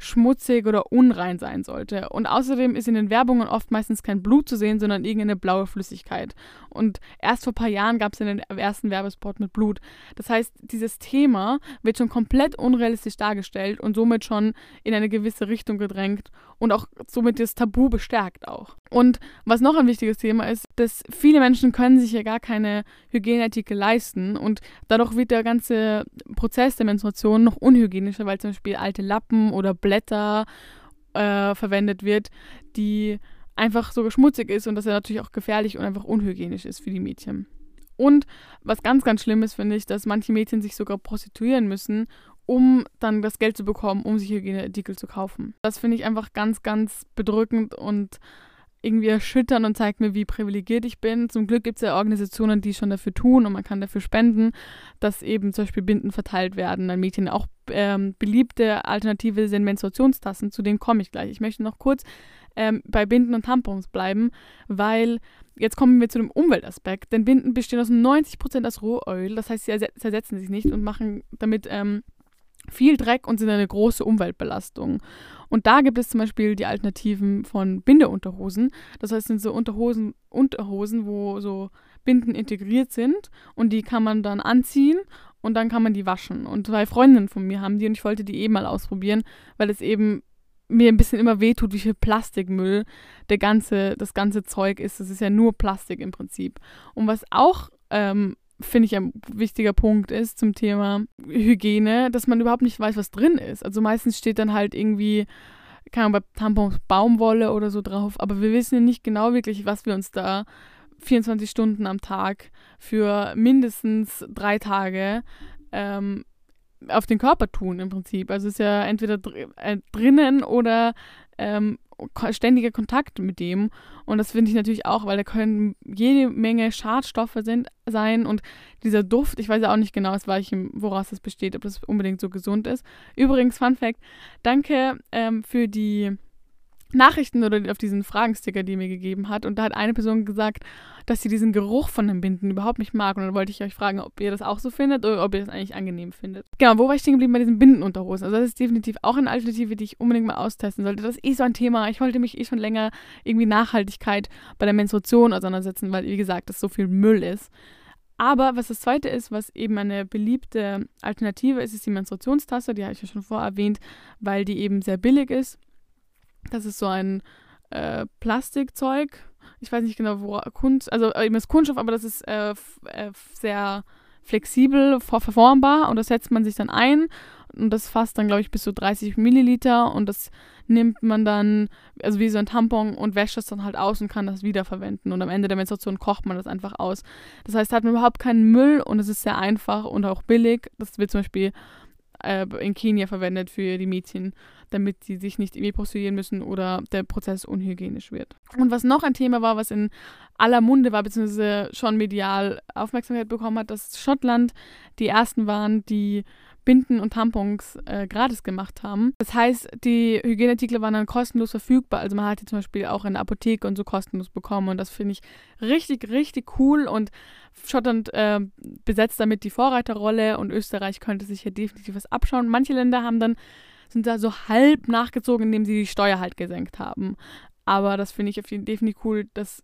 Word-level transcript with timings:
schmutzig 0.00 0.66
oder 0.66 0.90
unrein 0.90 1.38
sein 1.38 1.62
sollte. 1.62 2.08
Und 2.08 2.26
außerdem 2.26 2.74
ist 2.74 2.88
in 2.88 2.94
den 2.94 3.10
Werbungen 3.10 3.46
oft 3.46 3.70
meistens 3.70 4.02
kein 4.02 4.22
Blut 4.22 4.48
zu 4.48 4.56
sehen, 4.56 4.80
sondern 4.80 5.04
irgendeine 5.04 5.36
blaue 5.36 5.66
Flüssigkeit. 5.66 6.34
Und 6.70 7.00
erst 7.20 7.44
vor 7.44 7.52
ein 7.52 7.54
paar 7.54 7.68
Jahren 7.68 7.98
gab 7.98 8.14
es 8.14 8.18
den 8.18 8.38
ersten 8.38 8.90
Werbespot 8.90 9.40
mit 9.40 9.52
Blut. 9.52 9.78
Das 10.16 10.30
heißt, 10.30 10.54
dieses 10.62 10.98
Thema 10.98 11.58
wird 11.82 11.98
schon 11.98 12.08
komplett 12.08 12.56
unrealistisch 12.56 13.18
dargestellt 13.18 13.78
und 13.78 13.94
somit 13.94 14.24
schon 14.24 14.54
in 14.84 14.94
eine 14.94 15.10
gewisse 15.10 15.48
Richtung 15.48 15.76
gedrängt 15.76 16.30
und 16.58 16.72
auch 16.72 16.86
somit 17.06 17.38
das 17.38 17.54
Tabu 17.54 17.90
bestärkt 17.90 18.48
auch. 18.48 18.76
Und 18.90 19.20
was 19.44 19.60
noch 19.60 19.76
ein 19.76 19.86
wichtiges 19.86 20.16
Thema 20.16 20.48
ist, 20.48 20.66
dass 20.76 21.02
viele 21.10 21.40
Menschen 21.40 21.72
können 21.72 22.00
sich 22.00 22.12
ja 22.12 22.22
gar 22.22 22.40
keine 22.40 22.84
Hygieneartikel 23.10 23.76
leisten 23.76 24.36
und 24.36 24.60
dadurch 24.88 25.14
wird 25.14 25.30
der 25.30 25.42
ganze 25.42 26.04
Prozess 26.36 26.76
der 26.76 26.86
Menstruation 26.86 27.44
noch 27.44 27.56
unhygienischer, 27.56 28.26
weil 28.26 28.38
zum 28.38 28.50
Beispiel 28.50 28.76
alte 28.76 29.02
Lappen 29.02 29.52
oder 29.52 29.74
Blätter 29.74 29.89
Blätter 29.90 30.46
äh, 31.14 31.56
verwendet 31.56 32.04
wird, 32.04 32.28
die 32.76 33.18
einfach 33.56 33.90
so 33.90 34.08
schmutzig 34.08 34.48
ist 34.48 34.68
und 34.68 34.76
das 34.76 34.84
ja 34.84 34.92
natürlich 34.92 35.20
auch 35.20 35.32
gefährlich 35.32 35.76
und 35.76 35.84
einfach 35.84 36.04
unhygienisch 36.04 36.64
ist 36.64 36.80
für 36.80 36.90
die 36.90 37.00
Mädchen. 37.00 37.46
Und 37.96 38.24
was 38.62 38.82
ganz, 38.82 39.02
ganz 39.02 39.24
schlimm 39.24 39.42
ist, 39.42 39.54
finde 39.54 39.74
ich, 39.74 39.86
dass 39.86 40.06
manche 40.06 40.32
Mädchen 40.32 40.62
sich 40.62 40.76
sogar 40.76 40.96
prostituieren 40.96 41.66
müssen, 41.66 42.06
um 42.46 42.84
dann 43.00 43.20
das 43.20 43.40
Geld 43.40 43.56
zu 43.56 43.64
bekommen, 43.64 44.04
um 44.04 44.18
sich 44.18 44.30
Hygieneartikel 44.30 44.96
zu 44.96 45.08
kaufen. 45.08 45.54
Das 45.60 45.78
finde 45.78 45.96
ich 45.96 46.04
einfach 46.04 46.32
ganz, 46.32 46.62
ganz 46.62 47.04
bedrückend 47.16 47.74
und 47.74 48.20
irgendwie 48.82 49.08
erschüttern 49.08 49.64
und 49.64 49.76
zeigt 49.76 50.00
mir, 50.00 50.14
wie 50.14 50.24
privilegiert 50.24 50.84
ich 50.84 51.00
bin. 51.00 51.28
Zum 51.28 51.46
Glück 51.46 51.64
gibt 51.64 51.78
es 51.78 51.82
ja 51.82 51.96
Organisationen, 51.96 52.60
die 52.60 52.72
schon 52.72 52.90
dafür 52.90 53.12
tun 53.12 53.46
und 53.46 53.52
man 53.52 53.62
kann 53.64 53.80
dafür 53.80 54.00
spenden, 54.00 54.52
dass 55.00 55.22
eben 55.22 55.52
zum 55.52 55.64
Beispiel 55.64 55.82
Binden 55.82 56.12
verteilt 56.12 56.56
werden 56.56 56.90
an 56.90 56.98
Mädchen. 57.00 57.28
Auch 57.28 57.46
ähm, 57.70 58.14
beliebte 58.18 58.84
Alternative 58.86 59.48
sind 59.48 59.64
Menstruationstassen, 59.64 60.50
zu 60.50 60.62
denen 60.62 60.78
komme 60.78 61.02
ich 61.02 61.12
gleich. 61.12 61.30
Ich 61.30 61.40
möchte 61.40 61.62
noch 61.62 61.78
kurz 61.78 62.04
ähm, 62.56 62.82
bei 62.86 63.04
Binden 63.06 63.34
und 63.34 63.44
Tampons 63.44 63.88
bleiben, 63.88 64.30
weil 64.66 65.18
jetzt 65.58 65.76
kommen 65.76 66.00
wir 66.00 66.08
zu 66.08 66.18
dem 66.18 66.30
Umweltaspekt. 66.30 67.12
Denn 67.12 67.24
Binden 67.24 67.52
bestehen 67.52 67.80
aus 67.80 67.90
90% 67.90 68.66
aus 68.66 68.82
Rohöl, 68.82 69.34
das 69.34 69.50
heißt, 69.50 69.66
sie 69.66 69.78
zersetzen 69.96 70.38
sich 70.38 70.48
nicht 70.48 70.66
und 70.66 70.82
machen 70.82 71.22
damit 71.32 71.66
ähm, 71.68 72.02
viel 72.68 72.96
Dreck 72.96 73.26
und 73.26 73.38
sind 73.38 73.48
eine 73.48 73.66
große 73.66 74.04
Umweltbelastung. 74.04 75.02
Und 75.48 75.66
da 75.66 75.80
gibt 75.80 75.98
es 75.98 76.08
zum 76.08 76.20
Beispiel 76.20 76.54
die 76.54 76.66
Alternativen 76.66 77.44
von 77.44 77.82
Bindeunterhosen. 77.82 78.70
Das 79.00 79.12
heißt, 79.12 79.26
sind 79.26 79.40
so 79.40 79.52
Unterhosen, 79.52 80.14
Unterhosen, 80.28 81.06
wo 81.06 81.40
so 81.40 81.70
Binden 82.04 82.34
integriert 82.34 82.92
sind 82.92 83.30
und 83.54 83.70
die 83.72 83.82
kann 83.82 84.02
man 84.02 84.22
dann 84.22 84.40
anziehen 84.40 85.00
und 85.40 85.54
dann 85.54 85.68
kann 85.68 85.82
man 85.82 85.94
die 85.94 86.06
waschen. 86.06 86.46
Und 86.46 86.66
zwei 86.66 86.86
Freundinnen 86.86 87.28
von 87.28 87.46
mir 87.46 87.60
haben 87.60 87.78
die 87.78 87.86
und 87.86 87.92
ich 87.92 88.04
wollte 88.04 88.24
die 88.24 88.36
eben 88.36 88.54
mal 88.54 88.66
ausprobieren, 88.66 89.22
weil 89.56 89.70
es 89.70 89.80
eben 89.80 90.22
mir 90.68 90.88
ein 90.88 90.96
bisschen 90.96 91.18
immer 91.18 91.40
wehtut, 91.40 91.72
wie 91.72 91.80
viel 91.80 91.94
Plastikmüll 91.94 92.84
der 93.28 93.38
ganze, 93.38 93.96
das 93.96 94.14
ganze 94.14 94.44
Zeug 94.44 94.78
ist. 94.78 95.00
Das 95.00 95.10
ist 95.10 95.20
ja 95.20 95.28
nur 95.28 95.52
Plastik 95.52 96.00
im 96.00 96.12
Prinzip. 96.12 96.60
Und 96.94 97.06
was 97.06 97.24
auch 97.30 97.70
ähm, 97.90 98.36
finde 98.60 98.86
ich, 98.86 98.96
ein 98.96 99.12
wichtiger 99.32 99.72
Punkt 99.72 100.10
ist 100.10 100.38
zum 100.38 100.54
Thema 100.54 101.02
Hygiene, 101.26 102.10
dass 102.10 102.26
man 102.26 102.40
überhaupt 102.40 102.62
nicht 102.62 102.78
weiß, 102.78 102.96
was 102.96 103.10
drin 103.10 103.38
ist. 103.38 103.64
Also 103.64 103.80
meistens 103.80 104.18
steht 104.18 104.38
dann 104.38 104.52
halt 104.52 104.74
irgendwie, 104.74 105.26
keine 105.92 106.06
Ahnung, 106.06 106.20
bei 106.20 106.38
Tampons 106.38 106.76
Baumwolle 106.86 107.52
oder 107.52 107.70
so 107.70 107.82
drauf, 107.82 108.14
aber 108.18 108.40
wir 108.40 108.52
wissen 108.52 108.74
ja 108.76 108.80
nicht 108.80 109.04
genau 109.04 109.32
wirklich, 109.32 109.64
was 109.64 109.86
wir 109.86 109.94
uns 109.94 110.10
da 110.10 110.44
24 111.00 111.48
Stunden 111.48 111.86
am 111.86 112.00
Tag 112.00 112.50
für 112.78 113.34
mindestens 113.34 114.24
drei 114.28 114.58
Tage 114.58 115.22
ähm, 115.72 116.24
auf 116.88 117.06
den 117.06 117.18
Körper 117.18 117.50
tun 117.50 117.78
im 117.78 117.88
Prinzip. 117.88 118.30
Also 118.30 118.48
es 118.48 118.54
ist 118.54 118.58
ja 118.58 118.84
entweder 118.84 119.18
dr 119.18 119.48
äh, 119.56 119.78
drinnen 119.92 120.42
oder 120.42 120.94
ähm, 121.38 121.78
ständiger 122.30 122.70
Kontakt 122.70 123.18
mit 123.18 123.38
dem. 123.40 123.70
Und 124.04 124.18
das 124.18 124.32
finde 124.32 124.50
ich 124.50 124.56
natürlich 124.56 124.86
auch, 124.86 125.06
weil 125.06 125.16
da 125.16 125.24
können 125.24 125.76
jede 125.84 126.30
Menge 126.30 126.72
Schadstoffe 126.72 127.36
sind, 127.42 127.68
sein 127.86 128.26
und 128.26 128.42
dieser 128.82 129.02
Duft, 129.02 129.40
ich 129.40 129.48
weiß 129.48 129.62
ja 129.62 129.72
auch 129.72 129.76
nicht 129.76 129.92
genau, 129.92 130.12
aus 130.12 130.26
welchem, 130.26 130.70
woraus 130.72 131.10
das 131.10 131.20
besteht, 131.20 131.56
ob 131.56 131.62
das 131.62 131.80
unbedingt 131.84 132.20
so 132.20 132.30
gesund 132.30 132.66
ist. 132.66 132.84
Übrigens, 133.16 133.58
Fun 133.58 133.76
Fact, 133.76 134.00
danke 134.42 134.98
ähm, 135.12 135.42
für 135.42 135.68
die 135.68 136.16
Nachrichten 136.92 137.44
oder 137.44 137.70
auf 137.70 137.78
diesen 137.78 138.02
Fragensticker, 138.02 138.62
die 138.62 138.76
mir 138.76 138.88
gegeben 138.88 139.28
hat. 139.28 139.46
Und 139.46 139.58
da 139.58 139.64
hat 139.64 139.76
eine 139.76 139.94
Person 139.94 140.24
gesagt, 140.24 140.64
dass 141.06 141.22
sie 141.22 141.28
diesen 141.28 141.52
Geruch 141.52 141.88
von 141.88 142.08
den 142.08 142.20
Binden 142.20 142.50
überhaupt 142.50 142.78
nicht 142.78 142.94
mag. 142.94 143.16
Und 143.16 143.24
dann 143.24 143.34
wollte 143.34 143.52
ich 143.52 143.62
euch 143.62 143.74
fragen, 143.74 144.00
ob 144.00 144.20
ihr 144.20 144.30
das 144.30 144.42
auch 144.42 144.58
so 144.58 144.70
findet 144.70 145.04
oder 145.04 145.24
ob 145.24 145.34
ihr 145.34 145.40
das 145.40 145.48
eigentlich 145.48 145.74
angenehm 145.74 146.12
findet. 146.12 146.46
Genau, 146.58 146.78
wo 146.78 146.88
war 146.88 146.94
ich 146.94 147.02
stehen 147.02 147.14
geblieben 147.14 147.32
bei 147.32 147.38
diesen 147.38 147.58
Bindenunterhosen? 147.58 148.26
Also 148.26 148.38
das 148.38 148.48
ist 148.48 148.60
definitiv 148.60 148.96
auch 149.02 149.16
eine 149.16 149.30
Alternative, 149.30 149.76
die 149.76 149.84
ich 149.84 150.00
unbedingt 150.00 150.26
mal 150.26 150.34
austesten 150.34 150.84
sollte. 150.84 151.02
Das 151.02 151.16
ist 151.16 151.24
eh 151.24 151.32
so 151.32 151.42
ein 151.44 151.54
Thema. 151.54 151.88
Ich 151.88 152.00
wollte 152.00 152.18
mich 152.18 152.38
eh 152.38 152.44
schon 152.44 152.58
länger 152.58 152.90
irgendwie 153.24 153.46
Nachhaltigkeit 153.46 154.28
bei 154.58 154.66
der 154.66 154.74
Menstruation 154.74 155.32
auseinandersetzen, 155.32 155.92
weil, 155.92 156.04
wie 156.04 156.16
gesagt, 156.16 156.48
das 156.48 156.60
so 156.60 156.68
viel 156.68 156.88
Müll 156.88 157.22
ist. 157.22 157.50
Aber 158.16 158.54
was 158.54 158.68
das 158.68 158.80
zweite 158.80 159.08
ist, 159.08 159.30
was 159.30 159.48
eben 159.54 159.78
eine 159.78 160.04
beliebte 160.04 160.86
Alternative 161.00 161.62
ist, 161.62 161.72
ist 161.72 161.86
die 161.86 161.90
Menstruationstasse. 161.90 162.74
Die 162.74 162.82
habe 162.82 162.92
ich 162.92 163.00
ja 163.00 163.08
schon 163.08 163.22
vorher 163.22 163.48
erwähnt, 163.48 163.80
weil 164.18 164.44
die 164.44 164.58
eben 164.58 164.82
sehr 164.82 164.98
billig 164.98 165.30
ist 165.30 165.58
das 166.50 166.64
ist 166.64 166.78
so 166.78 166.86
ein 166.86 167.22
äh, 167.70 168.06
Plastikzeug. 168.20 169.24
Ich 169.60 169.70
weiß 169.70 169.82
nicht 169.84 169.96
genau, 169.96 170.20
wo 170.20 170.38
Kunst, 170.52 170.92
also 170.92 171.12
äh, 171.12 171.26
eben 171.26 171.34
ist 171.34 171.48
Kunststoff, 171.48 171.78
aber 171.78 171.92
das 171.92 172.04
ist 172.04 172.26
äh, 172.26 172.54
äh, 172.86 173.12
sehr 173.34 173.84
flexibel, 174.22 175.00
verformbar 175.00 175.88
und 175.88 175.96
das 175.96 176.08
setzt 176.08 176.30
man 176.30 176.44
sich 176.44 176.54
dann 176.54 176.70
ein 176.70 177.08
und 177.54 177.70
das 177.70 177.88
fasst 177.88 178.16
dann, 178.18 178.28
glaube 178.28 178.42
ich, 178.42 178.50
bis 178.50 178.62
zu 178.62 178.72
30 178.72 179.16
Milliliter 179.16 179.94
und 179.94 180.08
das 180.08 180.30
nimmt 180.66 181.02
man 181.02 181.24
dann, 181.24 181.68
also 182.02 182.18
wie 182.20 182.28
so 182.28 182.38
ein 182.38 182.46
Tampon 182.46 182.94
und 182.94 183.14
wäscht 183.14 183.36
das 183.36 183.46
dann 183.46 183.64
halt 183.64 183.76
aus 183.76 184.00
und 184.00 184.08
kann 184.08 184.26
das 184.26 184.42
wiederverwenden 184.42 185.12
und 185.12 185.20
am 185.20 185.28
Ende 185.28 185.48
der 185.48 185.56
Menstruation 185.56 185.98
kocht 185.98 186.26
man 186.26 186.36
das 186.36 186.46
einfach 186.46 186.74
aus. 186.78 187.02
Das 187.44 187.54
heißt, 187.54 187.72
da 187.72 187.76
hat 187.76 187.84
man 187.84 187.94
überhaupt 187.94 188.18
keinen 188.18 188.50
Müll 188.52 188.80
und 188.80 189.00
es 189.00 189.08
ist 189.08 189.22
sehr 189.22 189.36
einfach 189.36 189.84
und 189.84 190.04
auch 190.04 190.22
billig. 190.22 190.70
Das 190.78 190.96
wird 190.98 191.10
zum 191.10 191.20
Beispiel 191.20 191.52
äh, 192.24 192.46
in 192.60 192.74
Kenia 192.74 193.06
verwendet 193.06 193.50
für 193.50 193.78
die 193.78 193.86
Mädchen, 193.86 194.34
damit 194.70 195.04
sie 195.04 195.16
sich 195.16 195.38
nicht 195.38 195.56
irgendwie 195.56 195.72
prostituieren 195.72 196.14
müssen 196.14 196.42
oder 196.42 196.82
der 196.92 197.02
Prozess 197.02 197.44
unhygienisch 197.44 198.12
wird. 198.12 198.36
Und 198.56 198.70
was 198.70 198.84
noch 198.84 199.02
ein 199.02 199.14
Thema 199.14 199.42
war, 199.42 199.56
was 199.56 199.70
in 199.70 199.90
aller 200.38 200.60
Munde 200.60 200.92
war, 200.92 201.02
beziehungsweise 201.02 201.68
schon 201.72 201.96
medial 201.96 202.60
Aufmerksamkeit 202.74 203.28
bekommen 203.28 203.58
hat, 203.58 203.70
dass 203.70 204.00
Schottland 204.00 204.52
die 204.98 205.08
ersten 205.08 205.46
waren, 205.46 205.84
die 205.86 206.24
Binden 206.70 207.00
und 207.00 207.14
Tampons 207.14 207.76
äh, 207.84 208.06
gratis 208.06 208.44
gemacht 208.44 208.84
haben. 208.84 209.12
Das 209.18 209.34
heißt, 209.34 209.70
die 209.82 210.20
Hygieneartikel 210.22 210.80
waren 210.80 210.94
dann 210.94 211.04
kostenlos 211.04 211.50
verfügbar. 211.50 211.98
Also 211.98 212.14
man 212.14 212.26
hat 212.26 212.42
die 212.42 212.44
zum 212.44 212.58
Beispiel 212.58 212.86
auch 212.86 213.04
in 213.04 213.14
der 213.14 213.22
Apotheke 213.22 213.66
und 213.66 213.74
so 213.74 213.82
kostenlos 213.82 214.28
bekommen. 214.28 214.68
Und 214.68 214.76
das 214.76 214.88
finde 214.88 215.10
ich 215.10 215.20
richtig, 215.60 216.08
richtig 216.08 216.60
cool. 216.60 216.86
Und 216.86 217.10
Schottland 217.66 218.14
äh, 218.14 218.38
besetzt 218.84 219.18
damit 219.18 219.42
die 219.42 219.50
Vorreiterrolle 219.50 220.38
und 220.38 220.52
Österreich 220.52 221.00
könnte 221.00 221.26
sich 221.26 221.40
hier 221.40 221.50
definitiv 221.50 221.96
was 221.96 222.06
abschauen. 222.06 222.46
Manche 222.46 222.72
Länder 222.72 223.02
haben 223.02 223.18
dann 223.18 223.34
sind 223.88 224.06
da 224.06 224.20
so 224.20 224.32
halb 224.46 224.86
nachgezogen, 224.86 225.46
indem 225.46 225.64
sie 225.64 225.74
die 225.74 225.86
Steuer 225.88 226.20
halt 226.20 226.36
gesenkt 226.36 226.78
haben. 226.78 227.16
Aber 227.64 227.96
das 227.96 228.12
finde 228.12 228.30
ich 228.30 228.36
definitiv 228.36 229.04
cool, 229.04 229.28
dass 229.34 229.60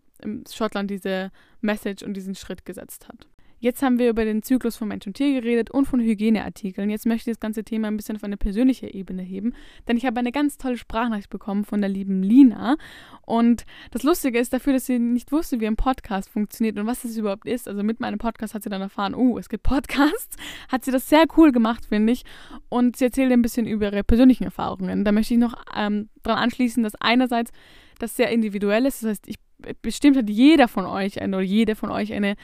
Schottland 0.50 0.90
diese 0.90 1.30
Message 1.60 2.02
und 2.02 2.14
diesen 2.14 2.34
Schritt 2.34 2.64
gesetzt 2.64 3.06
hat. 3.06 3.28
Jetzt 3.58 3.82
haben 3.82 3.98
wir 3.98 4.10
über 4.10 4.24
den 4.24 4.42
Zyklus 4.42 4.76
von 4.76 4.88
Mensch 4.88 5.06
und 5.06 5.14
Tier 5.14 5.40
geredet 5.40 5.70
und 5.70 5.86
von 5.86 6.00
Hygieneartikeln. 6.00 6.90
Jetzt 6.90 7.06
möchte 7.06 7.30
ich 7.30 7.36
das 7.36 7.40
ganze 7.40 7.64
Thema 7.64 7.88
ein 7.88 7.96
bisschen 7.96 8.16
auf 8.16 8.24
eine 8.24 8.36
persönliche 8.36 8.92
Ebene 8.92 9.22
heben, 9.22 9.54
denn 9.88 9.96
ich 9.96 10.04
habe 10.04 10.20
eine 10.20 10.30
ganz 10.30 10.58
tolle 10.58 10.76
Sprachnachricht 10.76 11.30
bekommen 11.30 11.64
von 11.64 11.80
der 11.80 11.88
lieben 11.88 12.22
Lina. 12.22 12.76
Und 13.22 13.64
das 13.92 14.02
Lustige 14.02 14.38
ist 14.38 14.52
dafür, 14.52 14.74
dass 14.74 14.86
sie 14.86 14.98
nicht 14.98 15.32
wusste, 15.32 15.60
wie 15.60 15.66
ein 15.66 15.76
Podcast 15.76 16.28
funktioniert 16.28 16.78
und 16.78 16.86
was 16.86 17.02
das 17.02 17.16
überhaupt 17.16 17.46
ist. 17.46 17.66
Also 17.66 17.82
mit 17.82 17.98
meinem 17.98 18.18
Podcast 18.18 18.54
hat 18.54 18.62
sie 18.62 18.70
dann 18.70 18.82
erfahren, 18.82 19.14
oh, 19.14 19.38
es 19.38 19.48
gibt 19.48 19.62
Podcasts. 19.62 20.36
Hat 20.68 20.84
sie 20.84 20.90
das 20.90 21.08
sehr 21.08 21.24
cool 21.36 21.52
gemacht, 21.52 21.86
finde 21.86 22.12
ich. 22.12 22.24
Und 22.68 22.96
sie 22.96 23.06
erzählt 23.06 23.32
ein 23.32 23.42
bisschen 23.42 23.66
über 23.66 23.86
ihre 23.86 24.04
persönlichen 24.04 24.44
Erfahrungen. 24.44 25.04
Da 25.04 25.12
möchte 25.12 25.34
ich 25.34 25.40
noch 25.40 25.54
ähm, 25.74 26.08
daran 26.22 26.44
anschließen, 26.44 26.82
dass 26.82 26.94
einerseits 26.96 27.52
das 27.98 28.16
sehr 28.16 28.30
individuell 28.30 28.84
ist. 28.86 29.02
Das 29.02 29.10
heißt, 29.10 29.28
ich 29.28 29.36
bestimmt 29.82 30.16
hat 30.16 30.28
jeder 30.28 30.68
von 30.68 30.84
euch 30.86 31.20
eine 31.20 31.36
oder 31.36 31.44
jede 31.44 31.74
von 31.74 31.90
euch 31.90 32.12
eine 32.12 32.36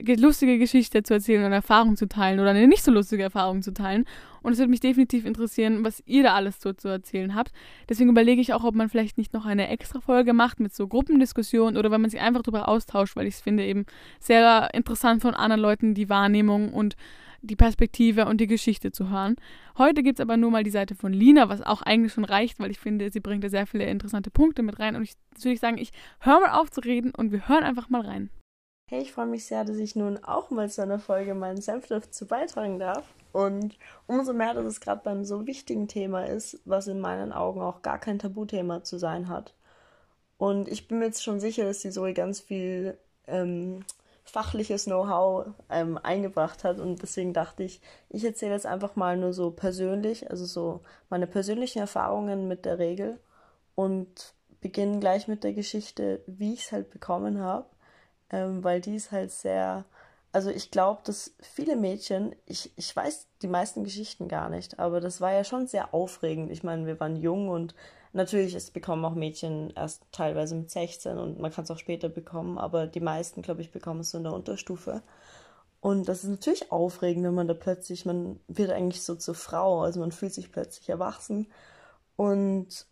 lustige 0.00 0.58
Geschichte 0.58 1.02
zu 1.02 1.14
erzählen 1.14 1.44
oder 1.44 1.54
Erfahrung 1.54 1.96
zu 1.96 2.08
teilen 2.08 2.40
oder 2.40 2.50
eine 2.50 2.66
nicht 2.66 2.82
so 2.82 2.90
lustige 2.90 3.22
Erfahrung 3.22 3.62
zu 3.62 3.72
teilen. 3.72 4.04
Und 4.42 4.52
es 4.52 4.58
würde 4.58 4.70
mich 4.70 4.80
definitiv 4.80 5.26
interessieren, 5.26 5.84
was 5.84 6.02
ihr 6.06 6.22
da 6.22 6.34
alles 6.34 6.60
so 6.60 6.72
zu 6.72 6.88
erzählen 6.88 7.34
habt. 7.34 7.52
Deswegen 7.88 8.10
überlege 8.10 8.40
ich 8.40 8.52
auch, 8.52 8.64
ob 8.64 8.74
man 8.74 8.88
vielleicht 8.88 9.18
nicht 9.18 9.32
noch 9.32 9.44
eine 9.44 9.68
extra 9.68 10.00
Folge 10.00 10.32
macht 10.32 10.60
mit 10.60 10.74
so 10.74 10.86
Gruppendiskussionen 10.86 11.76
oder 11.76 11.90
wenn 11.90 12.00
man 12.00 12.10
sich 12.10 12.20
einfach 12.20 12.42
darüber 12.42 12.68
austauscht, 12.68 13.16
weil 13.16 13.26
ich 13.26 13.34
es 13.34 13.40
finde 13.40 13.64
eben 13.64 13.86
sehr 14.20 14.70
interessant 14.72 15.22
von 15.22 15.34
anderen 15.34 15.60
Leuten 15.60 15.94
die 15.94 16.08
Wahrnehmung 16.08 16.72
und 16.72 16.96
die 17.42 17.56
Perspektive 17.56 18.26
und 18.26 18.40
die 18.40 18.46
Geschichte 18.46 18.92
zu 18.92 19.10
hören. 19.10 19.36
Heute 19.78 20.02
gibt 20.02 20.18
es 20.18 20.22
aber 20.22 20.36
nur 20.36 20.50
mal 20.50 20.64
die 20.64 20.70
Seite 20.70 20.94
von 20.94 21.12
Lina, 21.12 21.48
was 21.48 21.62
auch 21.62 21.82
eigentlich 21.82 22.12
schon 22.12 22.24
reicht, 22.24 22.58
weil 22.58 22.70
ich 22.70 22.78
finde, 22.78 23.10
sie 23.10 23.20
bringt 23.20 23.44
da 23.44 23.48
sehr 23.48 23.66
viele 23.66 23.86
interessante 23.86 24.30
Punkte 24.30 24.62
mit 24.62 24.78
rein. 24.78 24.96
Und 24.96 25.02
ich 25.02 25.14
würde 25.44 25.58
sagen, 25.58 25.78
ich 25.78 25.90
höre 26.20 26.40
mal 26.40 26.50
auf 26.50 26.70
zu 26.70 26.80
reden 26.80 27.12
und 27.16 27.32
wir 27.32 27.48
hören 27.48 27.64
einfach 27.64 27.88
mal 27.88 28.02
rein. 28.02 28.30
Hey, 28.88 29.02
ich 29.02 29.12
freue 29.12 29.26
mich 29.26 29.44
sehr, 29.46 29.64
dass 29.64 29.78
ich 29.78 29.96
nun 29.96 30.22
auch 30.22 30.50
mal 30.50 30.70
zu 30.70 30.80
einer 30.80 31.00
Folge 31.00 31.34
meinen 31.34 31.60
Senf 31.60 31.88
dazu 31.88 32.24
beitragen 32.24 32.78
darf. 32.78 33.04
Und 33.32 33.76
umso 34.06 34.32
mehr, 34.32 34.54
dass 34.54 34.64
es 34.64 34.80
gerade 34.80 35.00
beim 35.02 35.24
so 35.24 35.44
wichtigen 35.44 35.88
Thema 35.88 36.24
ist, 36.24 36.60
was 36.64 36.86
in 36.86 37.00
meinen 37.00 37.32
Augen 37.32 37.60
auch 37.62 37.82
gar 37.82 37.98
kein 37.98 38.20
Tabuthema 38.20 38.84
zu 38.84 38.96
sein 38.96 39.28
hat. 39.28 39.54
Und 40.38 40.68
ich 40.68 40.86
bin 40.86 41.00
mir 41.00 41.06
jetzt 41.06 41.24
schon 41.24 41.40
sicher, 41.40 41.64
dass 41.64 41.80
die 41.80 41.90
Zoe 41.90 42.14
ganz 42.14 42.38
viel 42.38 42.96
ähm, 43.26 43.84
fachliches 44.22 44.84
Know-how 44.84 45.46
ähm, 45.68 45.98
eingebracht 46.00 46.62
hat. 46.62 46.78
Und 46.78 47.02
deswegen 47.02 47.32
dachte 47.32 47.64
ich, 47.64 47.80
ich 48.08 48.24
erzähle 48.24 48.52
jetzt 48.52 48.66
einfach 48.66 48.94
mal 48.94 49.16
nur 49.16 49.32
so 49.32 49.50
persönlich, 49.50 50.30
also 50.30 50.44
so 50.44 50.80
meine 51.10 51.26
persönlichen 51.26 51.80
Erfahrungen 51.80 52.46
mit 52.46 52.64
der 52.64 52.78
Regel 52.78 53.18
und 53.74 54.34
beginne 54.60 55.00
gleich 55.00 55.26
mit 55.26 55.42
der 55.42 55.54
Geschichte, 55.54 56.22
wie 56.28 56.52
ich 56.54 56.66
es 56.66 56.72
halt 56.72 56.90
bekommen 56.90 57.40
habe 57.40 57.66
ähm, 58.30 58.64
weil 58.64 58.80
die 58.80 58.96
ist 58.96 59.12
halt 59.12 59.30
sehr, 59.30 59.84
also 60.32 60.50
ich 60.50 60.70
glaube, 60.70 61.02
dass 61.04 61.34
viele 61.40 61.76
Mädchen, 61.76 62.34
ich, 62.46 62.72
ich 62.76 62.94
weiß 62.94 63.28
die 63.42 63.48
meisten 63.48 63.84
Geschichten 63.84 64.28
gar 64.28 64.48
nicht, 64.48 64.78
aber 64.78 65.00
das 65.00 65.20
war 65.20 65.32
ja 65.32 65.44
schon 65.44 65.66
sehr 65.66 65.94
aufregend. 65.94 66.50
Ich 66.50 66.62
meine, 66.62 66.86
wir 66.86 67.00
waren 67.00 67.16
jung 67.16 67.48
und 67.48 67.74
natürlich, 68.12 68.54
es 68.54 68.70
bekommen 68.70 69.04
auch 69.04 69.14
Mädchen 69.14 69.70
erst 69.76 70.02
teilweise 70.12 70.54
mit 70.54 70.70
16 70.70 71.18
und 71.18 71.38
man 71.38 71.52
kann 71.52 71.64
es 71.64 71.70
auch 71.70 71.78
später 71.78 72.08
bekommen, 72.08 72.58
aber 72.58 72.86
die 72.86 73.00
meisten, 73.00 73.42
glaube 73.42 73.62
ich, 73.62 73.70
bekommen 73.70 74.00
es 74.00 74.10
so 74.10 74.18
in 74.18 74.24
der 74.24 74.32
Unterstufe. 74.32 75.02
Und 75.80 76.08
das 76.08 76.24
ist 76.24 76.30
natürlich 76.30 76.72
aufregend, 76.72 77.24
wenn 77.24 77.34
man 77.34 77.48
da 77.48 77.54
plötzlich, 77.54 78.06
man 78.06 78.40
wird 78.48 78.70
eigentlich 78.70 79.02
so 79.02 79.14
zur 79.14 79.34
Frau, 79.34 79.82
also 79.82 80.00
man 80.00 80.10
fühlt 80.10 80.34
sich 80.34 80.50
plötzlich 80.50 80.88
erwachsen. 80.88 81.46
Und 82.16 82.86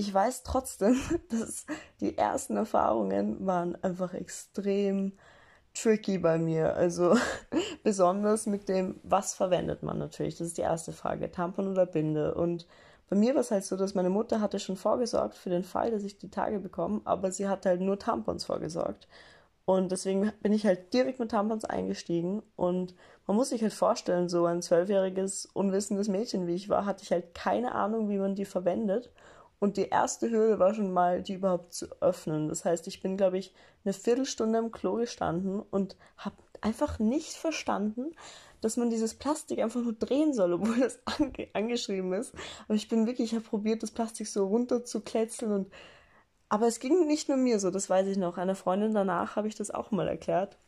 ich 0.00 0.12
weiß 0.14 0.44
trotzdem, 0.44 0.98
dass 1.28 1.66
die 2.00 2.16
ersten 2.16 2.56
Erfahrungen 2.56 3.46
waren 3.46 3.76
einfach 3.84 4.14
extrem 4.14 5.12
tricky 5.74 6.18
bei 6.18 6.38
mir. 6.38 6.74
Also 6.74 7.16
besonders 7.84 8.46
mit 8.46 8.68
dem, 8.68 8.98
was 9.02 9.34
verwendet 9.34 9.82
man 9.82 9.98
natürlich. 9.98 10.38
Das 10.38 10.48
ist 10.48 10.56
die 10.58 10.62
erste 10.62 10.92
Frage. 10.92 11.30
Tampon 11.30 11.68
oder 11.68 11.84
Binde. 11.84 12.34
Und 12.34 12.66
bei 13.10 13.16
mir 13.16 13.34
war 13.34 13.42
es 13.42 13.50
halt 13.50 13.64
so, 13.64 13.76
dass 13.76 13.94
meine 13.94 14.08
Mutter 14.08 14.40
hatte 14.40 14.58
schon 14.58 14.76
vorgesorgt 14.76 15.36
für 15.36 15.50
den 15.50 15.64
Fall, 15.64 15.90
dass 15.90 16.02
ich 16.02 16.16
die 16.16 16.30
Tage 16.30 16.60
bekomme, 16.60 17.02
aber 17.04 17.30
sie 17.30 17.48
hat 17.48 17.66
halt 17.66 17.82
nur 17.82 17.98
Tampons 17.98 18.44
vorgesorgt. 18.44 19.06
Und 19.66 19.92
deswegen 19.92 20.32
bin 20.40 20.52
ich 20.52 20.64
halt 20.64 20.94
direkt 20.94 21.20
mit 21.20 21.30
Tampons 21.30 21.66
eingestiegen. 21.66 22.42
Und 22.56 22.94
man 23.26 23.36
muss 23.36 23.50
sich 23.50 23.62
halt 23.62 23.74
vorstellen, 23.74 24.30
so 24.30 24.46
ein 24.46 24.62
zwölfjähriges, 24.62 25.46
unwissendes 25.52 26.08
Mädchen 26.08 26.46
wie 26.46 26.54
ich 26.54 26.70
war, 26.70 26.86
hatte 26.86 27.04
ich 27.04 27.12
halt 27.12 27.34
keine 27.34 27.74
Ahnung, 27.74 28.08
wie 28.08 28.18
man 28.18 28.34
die 28.34 28.46
verwendet. 28.46 29.12
Und 29.60 29.76
die 29.76 29.88
erste 29.88 30.30
Hürde 30.30 30.58
war 30.58 30.74
schon 30.74 30.90
mal, 30.90 31.22
die 31.22 31.34
überhaupt 31.34 31.74
zu 31.74 31.86
öffnen. 32.00 32.48
Das 32.48 32.64
heißt, 32.64 32.86
ich 32.88 33.02
bin, 33.02 33.16
glaube 33.16 33.38
ich, 33.38 33.54
eine 33.84 33.92
Viertelstunde 33.92 34.58
im 34.58 34.72
Klo 34.72 34.94
gestanden 34.94 35.60
und 35.60 35.96
habe 36.16 36.36
einfach 36.62 36.98
nicht 36.98 37.34
verstanden, 37.34 38.14
dass 38.62 38.76
man 38.76 38.90
dieses 38.90 39.14
Plastik 39.14 39.60
einfach 39.60 39.82
nur 39.82 39.92
drehen 39.92 40.32
soll, 40.34 40.54
obwohl 40.54 40.80
das 40.80 40.98
ange 41.04 41.48
angeschrieben 41.52 42.12
ist. 42.14 42.34
Aber 42.64 42.74
ich 42.74 42.88
bin 42.88 43.06
wirklich, 43.06 43.32
ich 43.32 43.38
habe 43.38 43.48
probiert, 43.48 43.82
das 43.82 43.90
Plastik 43.90 44.26
so 44.26 44.46
runter 44.46 44.84
zu 44.84 45.00
kletzeln 45.00 45.52
und 45.52 45.72
aber 46.52 46.66
es 46.66 46.80
ging 46.80 47.06
nicht 47.06 47.28
nur 47.28 47.38
mir 47.38 47.60
so, 47.60 47.70
das 47.70 47.88
weiß 47.88 48.08
ich 48.08 48.16
noch. 48.16 48.36
Einer 48.36 48.56
Freundin 48.56 48.92
danach 48.92 49.36
habe 49.36 49.46
ich 49.46 49.54
das 49.54 49.70
auch 49.70 49.92
mal 49.92 50.08
erklärt. 50.08 50.58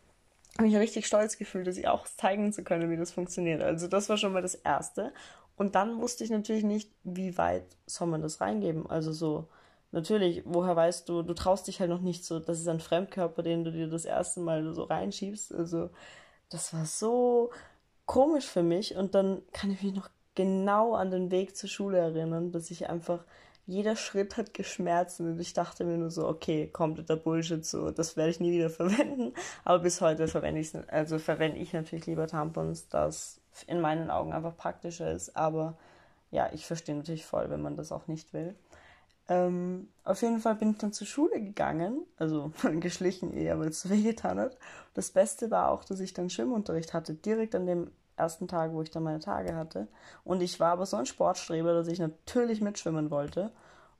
Habe 0.56 0.68
mich 0.68 0.76
richtig 0.76 1.06
stolz 1.08 1.38
gefühlt, 1.38 1.66
dass 1.66 1.76
ich 1.76 1.88
auch 1.88 2.06
zeigen 2.06 2.52
zu 2.52 2.62
können, 2.62 2.88
wie 2.88 2.96
das 2.96 3.10
funktioniert. 3.10 3.62
Also 3.62 3.88
das 3.88 4.08
war 4.08 4.16
schon 4.16 4.32
mal 4.32 4.42
das 4.42 4.54
Erste. 4.54 5.12
Und 5.56 5.74
dann 5.74 6.00
wusste 6.00 6.24
ich 6.24 6.30
natürlich 6.30 6.64
nicht, 6.64 6.90
wie 7.04 7.36
weit 7.38 7.64
soll 7.86 8.08
man 8.08 8.22
das 8.22 8.40
reingeben. 8.40 8.88
Also 8.88 9.12
so, 9.12 9.48
natürlich, 9.92 10.42
woher 10.44 10.76
weißt 10.76 11.08
du, 11.08 11.22
du 11.22 11.34
traust 11.34 11.68
dich 11.68 11.80
halt 11.80 11.90
noch 11.90 12.00
nicht 12.00 12.24
so, 12.24 12.40
das 12.40 12.60
ist 12.60 12.68
ein 12.68 12.80
Fremdkörper, 12.80 13.42
den 13.42 13.64
du 13.64 13.72
dir 13.72 13.88
das 13.88 14.04
erste 14.04 14.40
Mal 14.40 14.72
so 14.72 14.84
reinschiebst. 14.84 15.54
Also 15.54 15.90
das 16.50 16.72
war 16.72 16.84
so 16.86 17.50
komisch 18.06 18.46
für 18.46 18.62
mich. 18.62 18.96
Und 18.96 19.14
dann 19.14 19.42
kann 19.52 19.70
ich 19.70 19.82
mich 19.82 19.94
noch 19.94 20.10
genau 20.34 20.94
an 20.94 21.10
den 21.10 21.30
Weg 21.30 21.56
zur 21.56 21.68
Schule 21.68 21.98
erinnern, 21.98 22.52
dass 22.52 22.70
ich 22.70 22.88
einfach, 22.88 23.24
jeder 23.66 23.94
Schritt 23.96 24.36
hat 24.36 24.54
geschmerzt 24.54 25.20
und 25.20 25.38
ich 25.38 25.52
dachte 25.52 25.84
mir 25.84 25.96
nur 25.96 26.10
so, 26.10 26.26
okay, 26.26 26.66
kompletter 26.66 27.16
Bullshit, 27.16 27.64
so, 27.64 27.90
das 27.90 28.16
werde 28.16 28.30
ich 28.30 28.40
nie 28.40 28.52
wieder 28.52 28.70
verwenden. 28.80 29.34
Aber 29.64 29.80
bis 29.80 30.00
heute 30.00 30.28
verwende 30.28 30.60
ich 30.60 30.72
also 30.88 31.18
verwende 31.18 31.58
ich 31.58 31.72
natürlich 31.72 32.06
lieber 32.06 32.26
Tampons, 32.26 32.88
das 32.88 33.41
in 33.66 33.80
meinen 33.80 34.10
Augen 34.10 34.32
einfach 34.32 34.56
praktischer 34.56 35.10
ist. 35.10 35.36
Aber 35.36 35.76
ja, 36.30 36.50
ich 36.52 36.66
verstehe 36.66 36.96
natürlich 36.96 37.26
voll, 37.26 37.50
wenn 37.50 37.62
man 37.62 37.76
das 37.76 37.92
auch 37.92 38.06
nicht 38.06 38.32
will. 38.32 38.54
Ähm, 39.28 39.88
auf 40.04 40.20
jeden 40.22 40.40
Fall 40.40 40.56
bin 40.56 40.72
ich 40.72 40.78
dann 40.78 40.92
zur 40.92 41.06
Schule 41.06 41.40
gegangen, 41.40 42.04
also 42.16 42.52
geschlichen 42.80 43.32
eher, 43.32 43.58
weil 43.58 43.68
es 43.68 43.80
so 43.82 43.90
wehgetan 43.90 44.38
hat. 44.38 44.56
Das 44.94 45.10
Beste 45.10 45.50
war 45.50 45.70
auch, 45.70 45.84
dass 45.84 46.00
ich 46.00 46.12
dann 46.12 46.30
Schwimmunterricht 46.30 46.92
hatte, 46.92 47.14
direkt 47.14 47.54
an 47.54 47.66
dem 47.66 47.90
ersten 48.16 48.48
Tag, 48.48 48.72
wo 48.72 48.82
ich 48.82 48.90
dann 48.90 49.04
meine 49.04 49.20
Tage 49.20 49.54
hatte. 49.54 49.88
Und 50.24 50.42
ich 50.42 50.60
war 50.60 50.72
aber 50.72 50.86
so 50.86 50.96
ein 50.96 51.06
Sportstreber, 51.06 51.72
dass 51.72 51.88
ich 51.88 51.98
natürlich 51.98 52.60
mitschwimmen 52.60 53.10
wollte. 53.10 53.52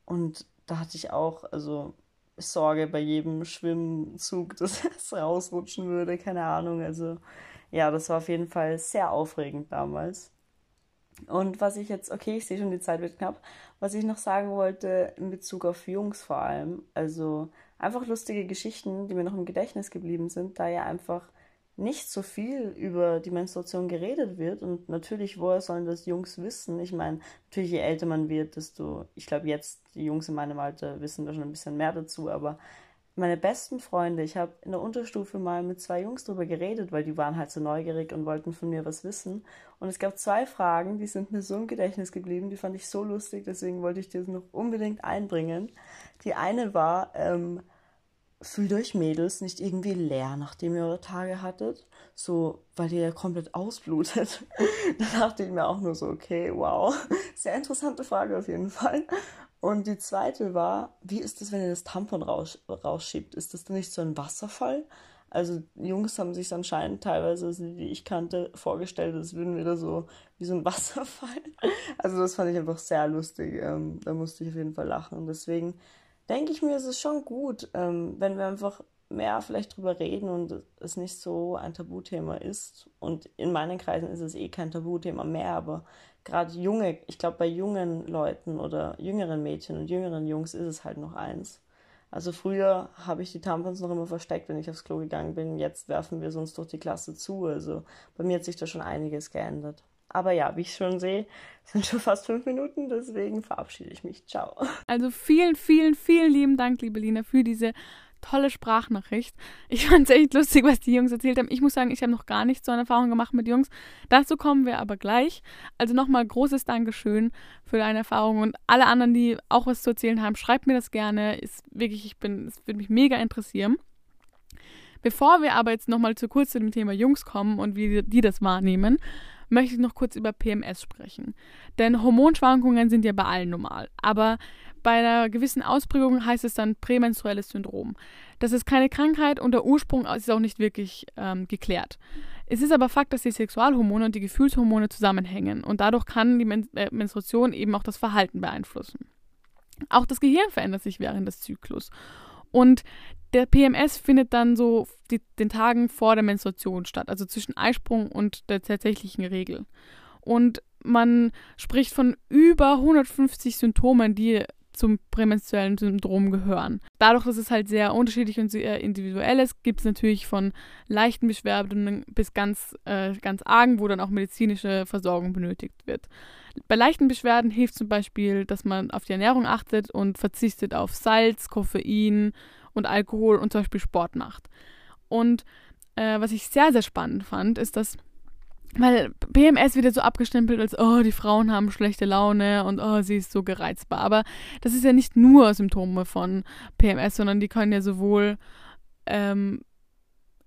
Und 0.05 0.47
da 0.67 0.79
hatte 0.81 0.97
ich 0.97 1.11
auch, 1.11 1.45
also 1.53 1.95
Sorge 2.37 2.87
bei 2.87 2.99
jedem 2.99 3.45
Schwimmzug, 3.45 4.57
dass 4.59 4.85
es 4.85 5.13
rausrutschen 5.13 5.87
würde, 5.87 6.19
keine 6.19 6.45
Ahnung. 6.45 6.83
Also 6.83 7.19
ja, 7.73 7.91
das 7.91 8.09
war 8.09 8.19
auf 8.19 8.29
jeden 8.29 8.49
Fall 8.49 8.79
sehr 8.79 9.11
aufregend 9.11 9.73
damals. 9.73 10.31
Und 11.27 11.61
was 11.61 11.77
ich 11.77 11.89
jetzt, 11.89 12.11
okay, 12.11 12.37
ich 12.39 12.47
sehe 12.47 12.59
schon, 12.59 12.71
die 12.71 12.81
Zeit 12.81 13.01
wird 13.01 13.19
knapp, 13.19 13.43
was 13.81 13.95
ich 13.95 14.05
noch 14.05 14.17
sagen 14.17 14.51
wollte 14.51 15.15
in 15.17 15.31
Bezug 15.31 15.65
auf 15.65 15.87
Jungs 15.89 16.23
vor 16.23 16.39
allem, 16.39 16.83
also 16.95 17.51
einfach 17.79 18.07
lustige 18.07 18.47
Geschichten, 18.47 19.09
die 19.09 19.15
mir 19.15 19.25
noch 19.25 19.35
im 19.35 19.45
Gedächtnis 19.45 19.91
geblieben 19.91 20.29
sind, 20.31 20.59
da 20.59 20.69
ja 20.69 20.85
einfach 20.85 21.23
nicht 21.77 22.11
so 22.11 22.23
viel 22.23 22.69
über 22.77 23.21
die 23.21 23.31
Menstruation 23.31 23.89
geredet 23.89 24.39
wird 24.39 24.63
und 24.63 24.89
natürlich, 24.89 25.39
woher 25.41 25.61
sollen 25.61 25.87
das 25.87 26.07
Jungs 26.07 26.39
wissen? 26.39 26.79
Ich 26.81 26.93
meine, 26.93 27.21
natürlich, 27.47 27.71
je 27.73 27.79
älter 27.79 28.07
man 28.07 28.29
wird, 28.29 28.57
desto, 28.57 29.07
ich 29.15 29.27
glaube, 29.27 29.49
jetzt, 29.49 29.83
die 29.95 30.05
Jungs 30.05 30.29
in 30.29 30.35
meinem 30.35 30.59
Alter 30.59 31.01
wissen 31.01 31.25
da 31.27 31.33
schon 31.33 31.43
ein 31.43 31.51
bisschen 31.51 31.77
mehr 31.77 31.93
dazu, 31.93 32.31
aber 32.31 32.59
meine 33.15 33.37
besten 33.37 33.79
Freunde, 33.79 34.23
ich 34.23 34.37
habe 34.37 34.53
in 34.63 34.71
der 34.71 34.81
Unterstufe 34.81 35.39
mal 35.39 35.63
mit 35.63 35.81
zwei 35.81 36.03
Jungs 36.03 36.25
drüber 36.25 36.47
geredet, 36.47 36.93
weil 36.93 37.05
die 37.05 37.17
waren 37.17 37.37
halt 37.37 37.51
so 37.51 37.61
neugierig 37.61 38.13
und 38.13 38.25
wollten 38.25 38.53
von 38.53 38.71
mir 38.71 38.87
was 38.87 39.05
wissen. 39.05 39.45
Und 39.81 39.89
es 39.89 39.99
gab 39.99 40.19
zwei 40.19 40.47
Fragen, 40.47 40.99
die 40.99 41.07
sind 41.07 41.31
mir 41.31 41.43
so 41.43 41.57
im 41.57 41.67
Gedächtnis 41.67 42.11
geblieben, 42.11 42.49
die 42.49 42.57
fand 42.57 42.75
ich 42.75 42.89
so 42.89 43.05
lustig, 43.05 43.45
deswegen 43.45 43.83
wollte 43.83 44.01
ich 44.01 44.09
dir 44.09 44.23
noch 44.23 44.45
unbedingt 44.53 45.05
einbringen. 45.05 45.73
Die 46.25 46.35
eine 46.35 46.73
war, 46.73 47.13
ähm, 47.15 47.61
fühlt 48.41 48.73
euch 48.73 48.95
Mädels 48.95 49.41
nicht 49.41 49.61
irgendwie 49.61 49.95
leer, 49.95 50.37
nachdem 50.37 50.75
ihr 50.75 50.85
eure 50.85 51.01
Tage 51.01 51.43
hattet? 51.43 51.87
So, 52.15 52.65
weil 52.77 52.93
ihr 52.93 53.03
ja 53.03 53.13
komplett 53.13 53.55
ausblutet. 53.55 54.45
da 54.99 55.21
dachte 55.21 55.45
ich 55.45 55.51
mir 55.51 55.67
auch 55.67 55.81
nur 55.81 55.95
so, 55.95 56.07
okay, 56.07 56.51
wow. 56.55 56.95
Sehr 57.35 57.55
interessante 57.57 58.05
Frage 58.05 58.39
auf 58.39 58.49
jeden 58.49 58.71
Fall. 58.71 59.05
Und 59.63 59.87
die 59.87 59.97
zweite 59.97 60.55
war, 60.55 60.99
wie 61.03 61.21
ist 61.21 61.41
es, 61.41 61.53
wenn 61.53 61.61
ihr 61.61 61.71
das 61.71 61.85
Tampon 61.85 62.25
raus, 62.25 62.59
rausschiebt? 62.69 63.37
Ist 63.37 63.55
das 63.55 63.63
dann 63.63 63.77
nicht 63.77 63.93
so 63.93 64.03
ein 64.03 64.17
Wasserfall? 64.17 64.85
Also 65.31 65.63
Jungs 65.77 66.19
haben 66.19 66.35
sich 66.35 66.53
anscheinend 66.53 67.05
teilweise, 67.05 67.55
die 67.55 67.93
ich 67.93 68.05
kannte, 68.05 68.51
vorgestellt, 68.57 69.15
als 69.15 69.35
würden 69.35 69.57
wir 69.57 69.63
da 69.63 69.77
so 69.77 70.09
wie 70.39 70.47
so 70.47 70.55
ein 70.55 70.65
Wasserfall. 70.65 71.29
Also 71.97 72.19
das 72.19 72.35
fand 72.35 72.51
ich 72.51 72.59
einfach 72.59 72.79
sehr 72.79 73.07
lustig. 73.07 73.63
Ähm, 73.63 74.01
da 74.05 74.13
musste 74.15 74.43
ich 74.43 74.51
auf 74.51 74.57
jeden 74.57 74.75
Fall 74.75 74.89
lachen. 74.89 75.17
Und 75.17 75.29
deswegen 75.29 75.75
denke 76.29 76.51
ich 76.51 76.61
mir, 76.61 76.75
es 76.75 76.85
ist 76.85 76.99
schon 76.99 77.25
gut, 77.25 77.69
ähm, 77.73 78.17
wenn 78.19 78.39
wir 78.39 78.47
einfach 78.47 78.81
mehr 79.13 79.41
vielleicht 79.41 79.77
drüber 79.77 79.99
reden 79.99 80.29
und 80.29 80.63
es 80.81 80.97
nicht 80.97 81.19
so 81.19 81.57
ein 81.57 81.75
Tabuthema 81.75 82.37
ist. 82.37 82.91
Und 82.99 83.29
in 83.37 83.53
meinen 83.53 83.79
Kreisen 83.79 84.09
ist 84.09 84.21
es 84.21 84.35
eh 84.35 84.49
kein 84.49 84.71
Tabuthema 84.71 85.25
mehr, 85.25 85.55
aber 85.55 85.85
gerade 86.25 86.53
junge, 86.53 86.99
ich 87.07 87.19
glaube 87.19 87.39
bei 87.39 87.47
jungen 87.47 88.07
Leuten 88.07 88.61
oder 88.61 88.97
jüngeren 88.99 89.43
Mädchen 89.43 89.77
und 89.79 89.91
jüngeren 89.91 90.27
Jungs 90.27 90.55
ist 90.55 90.67
es 90.67 90.85
halt 90.85 90.99
noch 90.99 91.15
eins. 91.15 91.61
Also 92.11 92.31
früher 92.33 92.91
habe 92.95 93.23
ich 93.23 93.33
die 93.33 93.41
Tampons 93.41 93.81
noch 93.81 93.91
immer 93.91 94.07
versteckt, 94.07 94.49
wenn 94.49 94.59
ich 94.59 94.69
aufs 94.69 94.85
Klo 94.85 94.99
gegangen 94.99 95.35
bin. 95.35 95.59
Jetzt 95.59 95.89
werfen 95.89 96.21
wir 96.21 96.37
uns 96.37 96.53
durch 96.53 96.69
die 96.69 96.79
Klasse 96.79 97.15
zu. 97.15 97.47
Also 97.47 97.85
bei 98.17 98.25
mir 98.25 98.37
hat 98.37 98.45
sich 98.45 98.57
da 98.57 98.67
schon 98.67 98.83
einiges 98.83 99.31
geändert. 99.31 99.83
Aber 100.11 100.33
ja, 100.33 100.55
wie 100.57 100.61
ich 100.61 100.75
schon 100.75 101.01
sehe, 101.01 101.27
sind 101.65 101.87
schon 101.87 102.01
fast 102.01 102.27
fünf 102.27 102.45
Minuten, 102.45 102.89
deswegen 102.91 103.43
verabschiede 103.43 103.91
ich 103.91 104.05
mich. 104.05 104.27
Ciao. 104.27 104.55
Also 104.87 105.11
vielen, 105.11 105.57
vielen, 105.57 105.95
vielen 105.95 106.33
lieben 106.33 106.57
Dank, 106.59 106.83
liebe 106.83 107.01
Lina, 107.01 107.23
für 107.23 107.43
diese 107.43 107.73
tolle 108.23 108.49
Sprachnachricht. 108.49 109.37
Ich 109.69 109.87
fand 109.89 110.09
es 110.09 110.17
echt 110.17 110.33
lustig, 110.33 110.65
was 110.65 110.81
die 110.81 110.95
Jungs 110.95 111.13
erzählt 111.13 111.39
haben. 111.39 111.49
Ich 111.51 111.61
muss 111.61 111.75
sagen, 111.75 111.91
ich 111.91 112.03
habe 112.03 112.11
noch 112.11 112.25
gar 112.25 112.47
nicht 112.47 112.65
so 112.65 112.73
eine 112.73 112.83
Erfahrung 112.83 113.11
gemacht 113.11 113.35
mit 113.35 113.47
Jungs. 113.47 113.69
Dazu 114.09 114.37
kommen 114.37 114.65
wir 114.65 114.79
aber 114.79 114.97
gleich. 114.97 115.43
Also 115.77 115.93
nochmal 115.93 116.27
großes 116.27 116.65
Dankeschön 116.65 117.33
für 117.65 117.79
deine 117.79 117.99
Erfahrung 117.99 118.39
und 118.39 118.57
alle 118.67 118.87
anderen, 118.87 119.13
die 119.13 119.37
auch 119.51 119.67
was 119.67 119.83
zu 119.83 119.91
erzählen 119.91 120.23
haben, 120.23 120.37
schreibt 120.37 120.67
mir 120.67 120.75
das 120.75 120.91
gerne. 120.91 121.37
Ist 121.39 121.63
wirklich, 121.71 122.07
ich 122.07 122.17
bin, 122.17 122.47
es 122.47 122.67
würde 122.67 122.79
mich 122.79 122.89
mega 122.89 123.17
interessieren. 123.17 123.77
Bevor 125.03 125.43
wir 125.43 125.55
aber 125.55 125.73
jetzt 125.73 125.89
nochmal 125.89 126.15
zu 126.15 126.29
kurz 126.29 126.51
zu 126.51 126.61
dem 126.61 126.71
Thema 126.71 126.93
Jungs 126.93 127.25
kommen 127.25 127.59
und 127.59 127.75
wie 127.77 128.03
die 128.03 128.21
das 128.21 128.41
wahrnehmen, 128.41 128.99
möchte 129.49 129.75
ich 129.75 129.81
noch 129.81 129.95
kurz 129.95 130.17
über 130.17 130.33
PMS 130.33 130.81
sprechen. 130.81 131.35
Denn 131.79 132.03
Hormonschwankungen 132.03 132.89
sind 132.89 133.05
ja 133.05 133.13
bei 133.13 133.25
allen 133.25 133.51
normal. 133.51 133.89
Aber 134.01 134.39
bei 134.83 134.99
einer 134.99 135.29
gewissen 135.29 135.63
Ausprägung 135.63 136.25
heißt 136.25 136.45
es 136.45 136.55
dann 136.55 136.77
prämenstruelles 136.77 137.51
Syndrom. 137.51 137.97
Das 138.39 138.53
ist 138.53 138.67
keine 138.67 138.89
Krankheit 138.89 139.41
und 139.41 139.53
der 139.53 139.65
Ursprung 139.65 140.07
ist 140.07 140.31
auch 140.31 140.41
nicht 140.41 140.59
wirklich 140.59 141.07
ähm, 141.17 141.47
geklärt. 141.49 141.99
Es 142.47 142.61
ist 142.61 142.73
aber 142.73 142.89
Fakt, 142.89 143.13
dass 143.13 143.23
die 143.23 143.31
Sexualhormone 143.31 144.05
und 144.05 144.15
die 144.15 144.21
Gefühlshormone 144.21 144.89
zusammenhängen 144.89 145.65
und 145.65 145.81
dadurch 145.81 146.05
kann 146.05 146.39
die 146.39 146.45
Men 146.45 146.69
äh, 146.75 146.89
Menstruation 146.91 147.53
eben 147.53 147.75
auch 147.75 147.83
das 147.83 147.97
Verhalten 147.97 148.41
beeinflussen. 148.41 149.07
Auch 149.89 150.07
das 150.07 150.21
Gehirn 150.21 150.51
verändert 150.51 150.83
sich 150.83 151.01
während 151.01 151.27
des 151.27 151.41
Zyklus. 151.41 151.91
Und 152.51 152.85
der 153.33 153.47
PMS 153.47 153.97
findet 153.97 154.33
dann 154.33 154.57
so 154.57 154.87
die, 155.11 155.23
den 155.39 155.49
Tagen 155.49 155.89
vor 155.89 156.15
der 156.15 156.23
Menstruation 156.23 156.85
statt, 156.85 157.09
also 157.09 157.25
zwischen 157.25 157.57
Eisprung 157.57 158.13
und 158.13 158.49
der 158.51 158.61
tatsächlichen 158.61 159.25
Regel. 159.25 159.65
Und 160.21 160.63
man 160.85 161.33
spricht 161.57 161.93
von 161.93 162.17
über 162.29 162.75
150 162.75 163.57
Symptomen, 163.57 164.15
die 164.15 164.45
zum 164.83 164.99
prämenstruellen 165.13 165.79
Syndrom 165.79 166.33
gehören. 166.33 166.81
Dadurch, 166.99 167.25
dass 167.25 167.37
es 167.37 167.53
halt 167.53 167.69
sehr 167.69 167.95
unterschiedlich 167.95 168.41
und 168.41 168.51
sehr 168.51 168.81
individuell 168.81 169.39
ist, 169.39 169.63
gibt 169.63 169.79
es 169.79 169.85
natürlich 169.85 170.27
von 170.27 170.53
leichten 170.89 171.29
Beschwerden 171.29 172.05
bis 172.09 172.35
ganz, 172.35 172.77
äh, 172.85 173.13
ganz 173.19 173.43
argen, 173.45 173.79
wo 173.79 173.87
dann 173.87 174.01
auch 174.01 174.09
medizinische 174.09 174.85
Versorgung 174.85 175.33
benötigt 175.33 175.87
wird. 175.87 176.09
Bei 176.67 176.75
leichten 176.75 177.07
Beschwerden 177.07 177.53
hilft 177.53 177.75
zum 177.75 177.89
Beispiel, 177.89 178.45
dass 178.45 178.65
man 178.65 178.91
auf 178.91 179.05
die 179.05 179.13
Ernährung 179.13 179.47
achtet 179.47 179.89
und 179.89 180.19
verzichtet 180.19 180.75
auf 180.75 180.97
Salz, 180.97 181.49
Koffein 181.49 182.33
und 182.73 182.87
Alkohol 182.87 183.37
und 183.37 183.53
zum 183.53 183.61
Beispiel 183.61 183.79
Sport 183.79 184.17
macht. 184.17 184.49
Und 185.07 185.45
äh, 185.95 186.19
was 186.19 186.33
ich 186.33 186.49
sehr, 186.49 186.73
sehr 186.73 186.83
spannend 186.83 187.23
fand, 187.23 187.57
ist, 187.57 187.77
dass 187.77 187.99
weil 188.79 189.11
PMS 189.33 189.75
wird 189.75 189.85
ja 189.85 189.91
so 189.91 190.01
abgestempelt 190.01 190.59
als, 190.59 190.79
oh, 190.79 191.03
die 191.03 191.13
Frauen 191.13 191.53
haben 191.53 191.71
schlechte 191.71 192.05
Laune 192.05 192.65
und 192.65 192.81
oh, 192.81 193.03
sie 193.03 193.17
ist 193.17 193.31
so 193.31 193.43
gereizbar. 193.43 194.01
Aber 194.01 194.23
das 194.63 194.75
ist 194.75 194.85
ja 194.85 194.93
nicht 194.93 195.17
nur 195.17 195.53
Symptome 195.53 196.05
von 196.05 196.45
PMS, 196.79 197.17
sondern 197.17 197.41
die 197.41 197.49
können 197.49 197.73
ja 197.73 197.83
sowohl 197.83 198.39
ähm, 199.07 199.61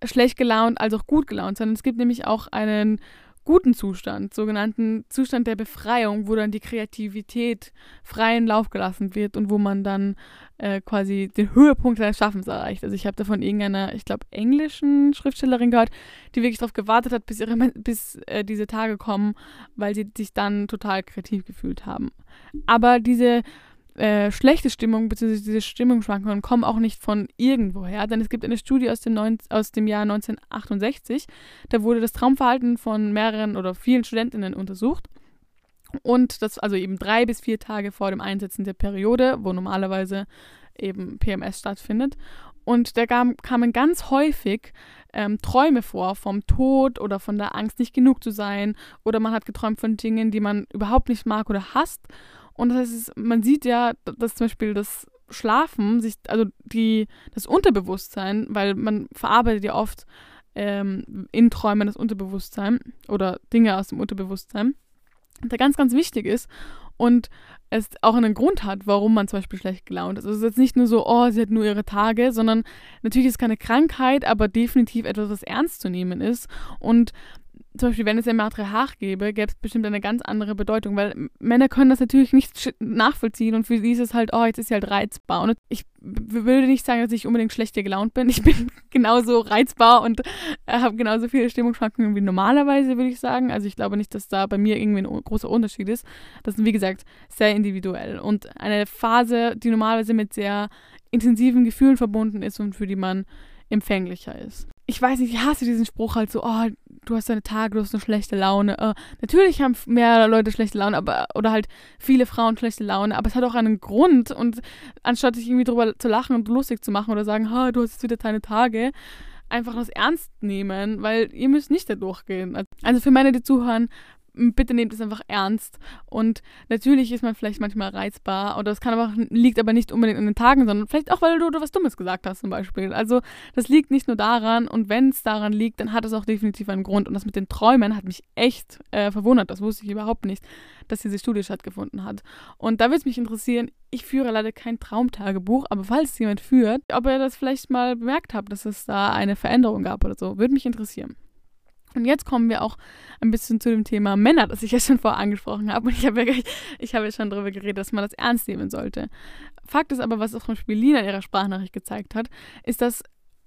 schlecht 0.03 0.37
gelaunt 0.37 0.79
als 0.81 0.93
auch 0.93 1.05
gut 1.05 1.27
gelaunt 1.27 1.57
sein. 1.57 1.71
Es 1.73 1.83
gibt 1.83 1.97
nämlich 1.97 2.25
auch 2.25 2.47
einen 2.47 2.99
guten 3.45 3.73
Zustand, 3.75 4.33
sogenannten 4.33 5.05
Zustand 5.09 5.47
der 5.47 5.55
Befreiung, 5.55 6.27
wo 6.27 6.35
dann 6.35 6.51
die 6.51 6.59
Kreativität 6.59 7.71
freien 8.03 8.47
Lauf 8.47 8.71
gelassen 8.71 9.15
wird 9.15 9.37
und 9.37 9.49
wo 9.49 9.59
man 9.59 9.83
dann 9.83 10.15
äh, 10.57 10.81
quasi 10.81 11.31
den 11.37 11.53
Höhepunkt 11.53 11.99
seines 11.99 12.17
Schaffens 12.17 12.47
erreicht. 12.47 12.83
Also 12.83 12.95
ich 12.95 13.05
habe 13.05 13.15
da 13.15 13.23
von 13.23 13.41
irgendeiner, 13.41 13.93
ich 13.93 14.03
glaube, 14.03 14.25
englischen 14.31 15.13
Schriftstellerin 15.13 15.71
gehört, 15.71 15.91
die 16.33 16.41
wirklich 16.41 16.57
darauf 16.57 16.73
gewartet 16.73 17.13
hat, 17.13 17.27
bis, 17.27 17.39
ihre, 17.39 17.55
bis 17.75 18.15
äh, 18.25 18.43
diese 18.43 18.65
Tage 18.65 18.97
kommen, 18.97 19.35
weil 19.75 19.93
sie 19.93 20.09
sich 20.17 20.33
dann 20.33 20.67
total 20.67 21.03
kreativ 21.03 21.45
gefühlt 21.45 21.85
haben. 21.85 22.11
Aber 22.65 22.99
diese 22.99 23.43
äh, 23.95 24.31
schlechte 24.31 24.69
Stimmung 24.69 25.09
bzw. 25.09 25.35
diese 25.35 25.61
Stimmungsschwankungen 25.61 26.41
kommen 26.41 26.63
auch 26.63 26.79
nicht 26.79 27.01
von 27.01 27.27
irgendwoher, 27.37 28.07
denn 28.07 28.21
es 28.21 28.29
gibt 28.29 28.43
eine 28.43 28.57
Studie 28.57 28.89
aus 28.89 28.99
dem, 28.99 29.13
neun, 29.13 29.37
aus 29.49 29.71
dem 29.71 29.87
Jahr 29.87 30.01
1968, 30.01 31.27
da 31.69 31.81
wurde 31.81 32.01
das 32.01 32.11
Traumverhalten 32.11 32.77
von 32.77 33.13
mehreren 33.13 33.55
oder 33.55 33.73
vielen 33.73 34.03
Studentinnen 34.03 34.53
untersucht 34.53 35.07
und 36.03 36.41
das 36.41 36.59
also 36.59 36.75
eben 36.75 36.97
drei 36.97 37.25
bis 37.25 37.41
vier 37.41 37.59
Tage 37.59 37.91
vor 37.91 38.09
dem 38.09 38.21
Einsetzen 38.21 38.65
der 38.65 38.73
Periode, 38.73 39.37
wo 39.39 39.53
normalerweise 39.53 40.25
eben 40.77 41.17
PMS 41.19 41.59
stattfindet. 41.59 42.17
Und 42.65 42.97
da 42.97 43.05
kam, 43.05 43.37
kamen 43.37 43.71
ganz 43.71 44.09
häufig 44.09 44.73
ähm, 45.13 45.37
Träume 45.41 45.83
vor 45.83 46.15
vom 46.15 46.45
Tod 46.47 46.99
oder 46.99 47.19
von 47.19 47.37
der 47.37 47.55
Angst, 47.55 47.77
nicht 47.79 47.93
genug 47.93 48.23
zu 48.23 48.31
sein. 48.31 48.75
Oder 49.03 49.19
man 49.19 49.33
hat 49.33 49.45
geträumt 49.45 49.79
von 49.79 49.97
Dingen, 49.97 50.31
die 50.31 50.39
man 50.39 50.65
überhaupt 50.73 51.09
nicht 51.09 51.25
mag 51.25 51.49
oder 51.49 51.75
hasst. 51.75 52.01
Und 52.55 52.69
das 52.69 52.77
heißt, 52.79 53.17
man 53.17 53.43
sieht 53.43 53.65
ja, 53.65 53.93
dass 54.17 54.35
zum 54.35 54.45
Beispiel 54.45 54.73
das 54.73 55.07
Schlafen, 55.29 56.01
sich, 56.01 56.15
also 56.27 56.45
die, 56.63 57.07
das 57.33 57.47
Unterbewusstsein, 57.47 58.47
weil 58.49 58.75
man 58.75 59.07
verarbeitet 59.11 59.63
ja 59.63 59.73
oft 59.73 60.05
ähm, 60.53 61.27
in 61.31 61.49
Träumen 61.49 61.87
das 61.87 61.97
Unterbewusstsein 61.97 62.79
oder 63.07 63.39
Dinge 63.51 63.77
aus 63.77 63.87
dem 63.87 63.99
Unterbewusstsein, 63.99 64.75
der 65.43 65.57
ganz, 65.57 65.75
ganz 65.75 65.93
wichtig 65.93 66.25
ist 66.25 66.47
und 66.97 67.29
es 67.69 67.89
auch 68.01 68.15
einen 68.15 68.33
Grund 68.33 68.63
hat, 68.63 68.87
warum 68.87 69.13
man 69.13 69.27
zum 69.27 69.39
Beispiel 69.39 69.59
schlecht 69.59 69.85
gelaunt 69.85 70.17
ist. 70.17 70.25
Also 70.25 70.37
es 70.37 70.43
ist 70.43 70.49
jetzt 70.49 70.57
nicht 70.57 70.75
nur 70.77 70.87
so, 70.87 71.05
oh, 71.05 71.29
sie 71.29 71.41
hat 71.41 71.49
nur 71.49 71.65
ihre 71.65 71.83
Tage, 71.83 72.31
sondern 72.31 72.63
natürlich 73.01 73.27
ist 73.27 73.33
es 73.33 73.37
keine 73.37 73.57
Krankheit, 73.57 74.23
aber 74.23 74.47
definitiv 74.47 75.05
etwas, 75.05 75.29
was 75.29 75.43
ernst 75.43 75.81
zu 75.81 75.89
nehmen 75.89 76.21
ist. 76.21 76.47
Und 76.79 77.11
zum 77.77 77.89
Beispiel, 77.89 78.05
wenn 78.05 78.17
es 78.17 78.27
ein 78.27 78.35
Matriarch 78.35 78.97
gäbe, 78.97 79.33
gäbe 79.33 79.51
es 79.51 79.55
bestimmt 79.55 79.85
eine 79.85 80.01
ganz 80.01 80.21
andere 80.21 80.55
Bedeutung, 80.55 80.95
weil 80.95 81.29
Männer 81.39 81.67
können 81.67 81.89
das 81.89 81.99
natürlich 81.99 82.33
nicht 82.33 82.73
nachvollziehen 82.79 83.55
und 83.55 83.65
für 83.65 83.79
sie 83.79 83.91
ist 83.91 83.99
es 83.99 84.13
halt, 84.13 84.31
oh, 84.33 84.45
jetzt 84.45 84.57
ist 84.57 84.67
sie 84.67 84.73
halt 84.73 84.89
reizbar. 84.89 85.41
Und 85.41 85.57
ich 85.69 85.85
würde 85.99 86.67
nicht 86.67 86.85
sagen, 86.85 87.01
dass 87.01 87.11
ich 87.11 87.25
unbedingt 87.27 87.51
schlechter 87.51 87.83
gelaunt 87.83 88.13
bin. 88.13 88.29
Ich 88.29 88.43
bin 88.43 88.71
genauso 88.91 89.39
reizbar 89.39 90.01
und 90.01 90.21
äh, 90.65 90.79
habe 90.79 90.95
genauso 90.95 91.27
viele 91.27 91.49
Stimmungsschwankungen 91.49 92.15
wie 92.15 92.21
normalerweise, 92.21 92.97
würde 92.97 93.09
ich 93.09 93.19
sagen. 93.19 93.51
Also 93.51 93.67
ich 93.67 93.75
glaube 93.75 93.97
nicht, 93.97 94.13
dass 94.13 94.27
da 94.27 94.45
bei 94.45 94.57
mir 94.57 94.77
irgendwie 94.77 95.01
ein 95.01 95.23
großer 95.23 95.49
Unterschied 95.49 95.89
ist. 95.89 96.05
Das 96.43 96.57
ist, 96.57 96.65
wie 96.65 96.71
gesagt, 96.71 97.03
sehr 97.29 97.55
individuell. 97.55 98.19
Und 98.19 98.59
eine 98.59 98.85
Phase, 98.85 99.55
die 99.55 99.69
normalerweise 99.69 100.13
mit 100.13 100.33
sehr 100.33 100.69
intensiven 101.11 101.63
Gefühlen 101.63 101.97
verbunden 101.97 102.41
ist 102.41 102.59
und 102.59 102.75
für 102.75 102.87
die 102.87 102.95
man 102.95 103.25
empfänglicher 103.69 104.37
ist. 104.37 104.67
Ich 104.87 105.01
weiß 105.01 105.19
nicht, 105.19 105.33
ich 105.33 105.43
hasse 105.43 105.65
diesen 105.65 105.85
Spruch 105.85 106.15
halt 106.15 106.31
so, 106.31 106.43
oh, 106.43 106.67
du 107.05 107.15
hast 107.15 107.29
deine 107.29 107.41
Tage, 107.41 107.75
du 107.75 107.81
hast 107.81 107.93
eine 107.93 108.01
schlechte 108.01 108.35
Laune. 108.35 108.77
Äh, 108.77 108.93
natürlich 109.21 109.61
haben 109.61 109.75
mehr 109.85 110.27
Leute 110.27 110.51
schlechte 110.51 110.77
Laune, 110.77 110.97
aber 110.97 111.27
oder 111.35 111.51
halt 111.51 111.67
viele 111.99 112.25
Frauen 112.25 112.57
schlechte 112.57 112.83
Laune, 112.83 113.17
aber 113.17 113.27
es 113.27 113.35
hat 113.35 113.43
auch 113.43 113.55
einen 113.55 113.79
Grund 113.79 114.31
und 114.31 114.61
anstatt 115.03 115.35
sich 115.35 115.47
irgendwie 115.47 115.63
drüber 115.63 115.97
zu 115.97 116.07
lachen 116.07 116.35
und 116.35 116.47
lustig 116.47 116.83
zu 116.83 116.91
machen 116.91 117.11
oder 117.11 117.25
sagen, 117.25 117.49
ha, 117.49 117.71
du 117.71 117.81
hast 117.81 117.93
jetzt 117.93 118.03
wieder 118.03 118.17
deine 118.17 118.41
Tage, 118.41 118.91
einfach 119.49 119.75
das 119.75 119.89
ernst 119.89 120.31
nehmen, 120.41 121.01
weil 121.01 121.33
ihr 121.33 121.49
müsst 121.49 121.71
nicht 121.71 121.89
da 121.89 121.95
durchgehen. 121.95 122.57
Also 122.83 122.99
für 122.99 123.11
meine, 123.11 123.31
die 123.31 123.43
zuhören, 123.43 123.89
bitte 124.35 124.73
nehmt 124.73 124.93
es 124.93 125.01
einfach 125.01 125.21
ernst. 125.27 125.79
Und 126.05 126.41
natürlich 126.69 127.11
ist 127.11 127.23
man 127.23 127.35
vielleicht 127.35 127.59
manchmal 127.59 127.89
reizbar 127.89 128.57
oder 128.57 128.71
es 128.71 128.79
kann 128.79 128.93
aber 128.93 129.13
liegt 129.29 129.59
aber 129.59 129.73
nicht 129.73 129.91
unbedingt 129.91 130.19
an 130.19 130.25
den 130.25 130.35
Tagen, 130.35 130.65
sondern 130.65 130.87
vielleicht 130.87 131.11
auch, 131.11 131.21
weil 131.21 131.39
du, 131.39 131.49
du 131.49 131.61
was 131.61 131.71
Dummes 131.71 131.97
gesagt 131.97 132.27
hast 132.27 132.41
zum 132.41 132.49
Beispiel. 132.49 132.93
Also 132.93 133.21
das 133.53 133.67
liegt 133.67 133.91
nicht 133.91 134.07
nur 134.07 134.15
daran 134.15 134.67
und 134.67 134.89
wenn 134.89 135.09
es 135.09 135.23
daran 135.23 135.53
liegt, 135.53 135.79
dann 135.79 135.93
hat 135.93 136.05
es 136.05 136.13
auch 136.13 136.25
definitiv 136.25 136.69
einen 136.69 136.83
Grund. 136.83 137.07
Und 137.07 137.13
das 137.13 137.25
mit 137.25 137.35
den 137.35 137.49
Träumen 137.49 137.95
hat 137.95 138.03
mich 138.03 138.23
echt 138.35 138.79
äh, 138.91 139.11
verwundert. 139.11 139.49
Das 139.49 139.61
wusste 139.61 139.85
ich 139.85 139.91
überhaupt 139.91 140.25
nicht, 140.25 140.43
dass 140.87 141.01
diese 141.01 141.19
Studie 141.19 141.43
stattgefunden 141.43 142.03
hat. 142.03 142.23
Und 142.57 142.81
da 142.81 142.85
würde 142.85 142.97
es 142.97 143.05
mich 143.05 143.17
interessieren, 143.17 143.71
ich 143.91 144.05
führe 144.05 144.31
leider 144.31 144.51
kein 144.51 144.79
Traumtagebuch, 144.79 145.65
aber 145.69 145.83
falls 145.83 146.19
jemand 146.19 146.41
führt, 146.41 146.81
ob 146.91 147.05
ihr 147.05 147.17
das 147.17 147.35
vielleicht 147.35 147.69
mal 147.69 147.95
bemerkt 147.95 148.33
habt, 148.33 148.51
dass 148.51 148.65
es 148.65 148.85
da 148.85 149.13
eine 149.13 149.35
Veränderung 149.35 149.83
gab 149.83 150.03
oder 150.03 150.15
so, 150.15 150.37
würde 150.37 150.53
mich 150.53 150.65
interessieren. 150.65 151.15
Und 151.95 152.05
jetzt 152.05 152.25
kommen 152.25 152.49
wir 152.49 152.61
auch 152.61 152.77
ein 153.21 153.31
bisschen 153.31 153.59
zu 153.59 153.69
dem 153.69 153.83
Thema 153.83 154.15
Männer, 154.15 154.47
das 154.47 154.63
ich 154.63 154.71
ja 154.71 154.79
schon 154.79 154.99
vorher 154.99 155.19
angesprochen 155.19 155.71
habe. 155.71 155.87
Und 155.87 155.97
ich 155.97 156.05
habe 156.05 156.23
ja, 156.23 156.33
ich 156.79 156.95
habe 156.95 157.11
schon 157.11 157.29
darüber 157.29 157.51
geredet, 157.51 157.77
dass 157.77 157.91
man 157.91 158.03
das 158.03 158.13
ernst 158.13 158.47
nehmen 158.47 158.69
sollte. 158.69 159.09
Fakt 159.65 159.91
ist 159.91 159.99
aber, 159.99 160.19
was 160.19 160.35
auch 160.35 160.43
zum 160.43 160.55
Beispiel 160.55 160.77
Lina 160.77 160.99
in 160.99 161.05
ihrer 161.05 161.21
Sprachnachricht 161.21 161.73
gezeigt 161.73 162.15
hat, 162.15 162.27
ist, 162.63 162.81
dass 162.81 163.03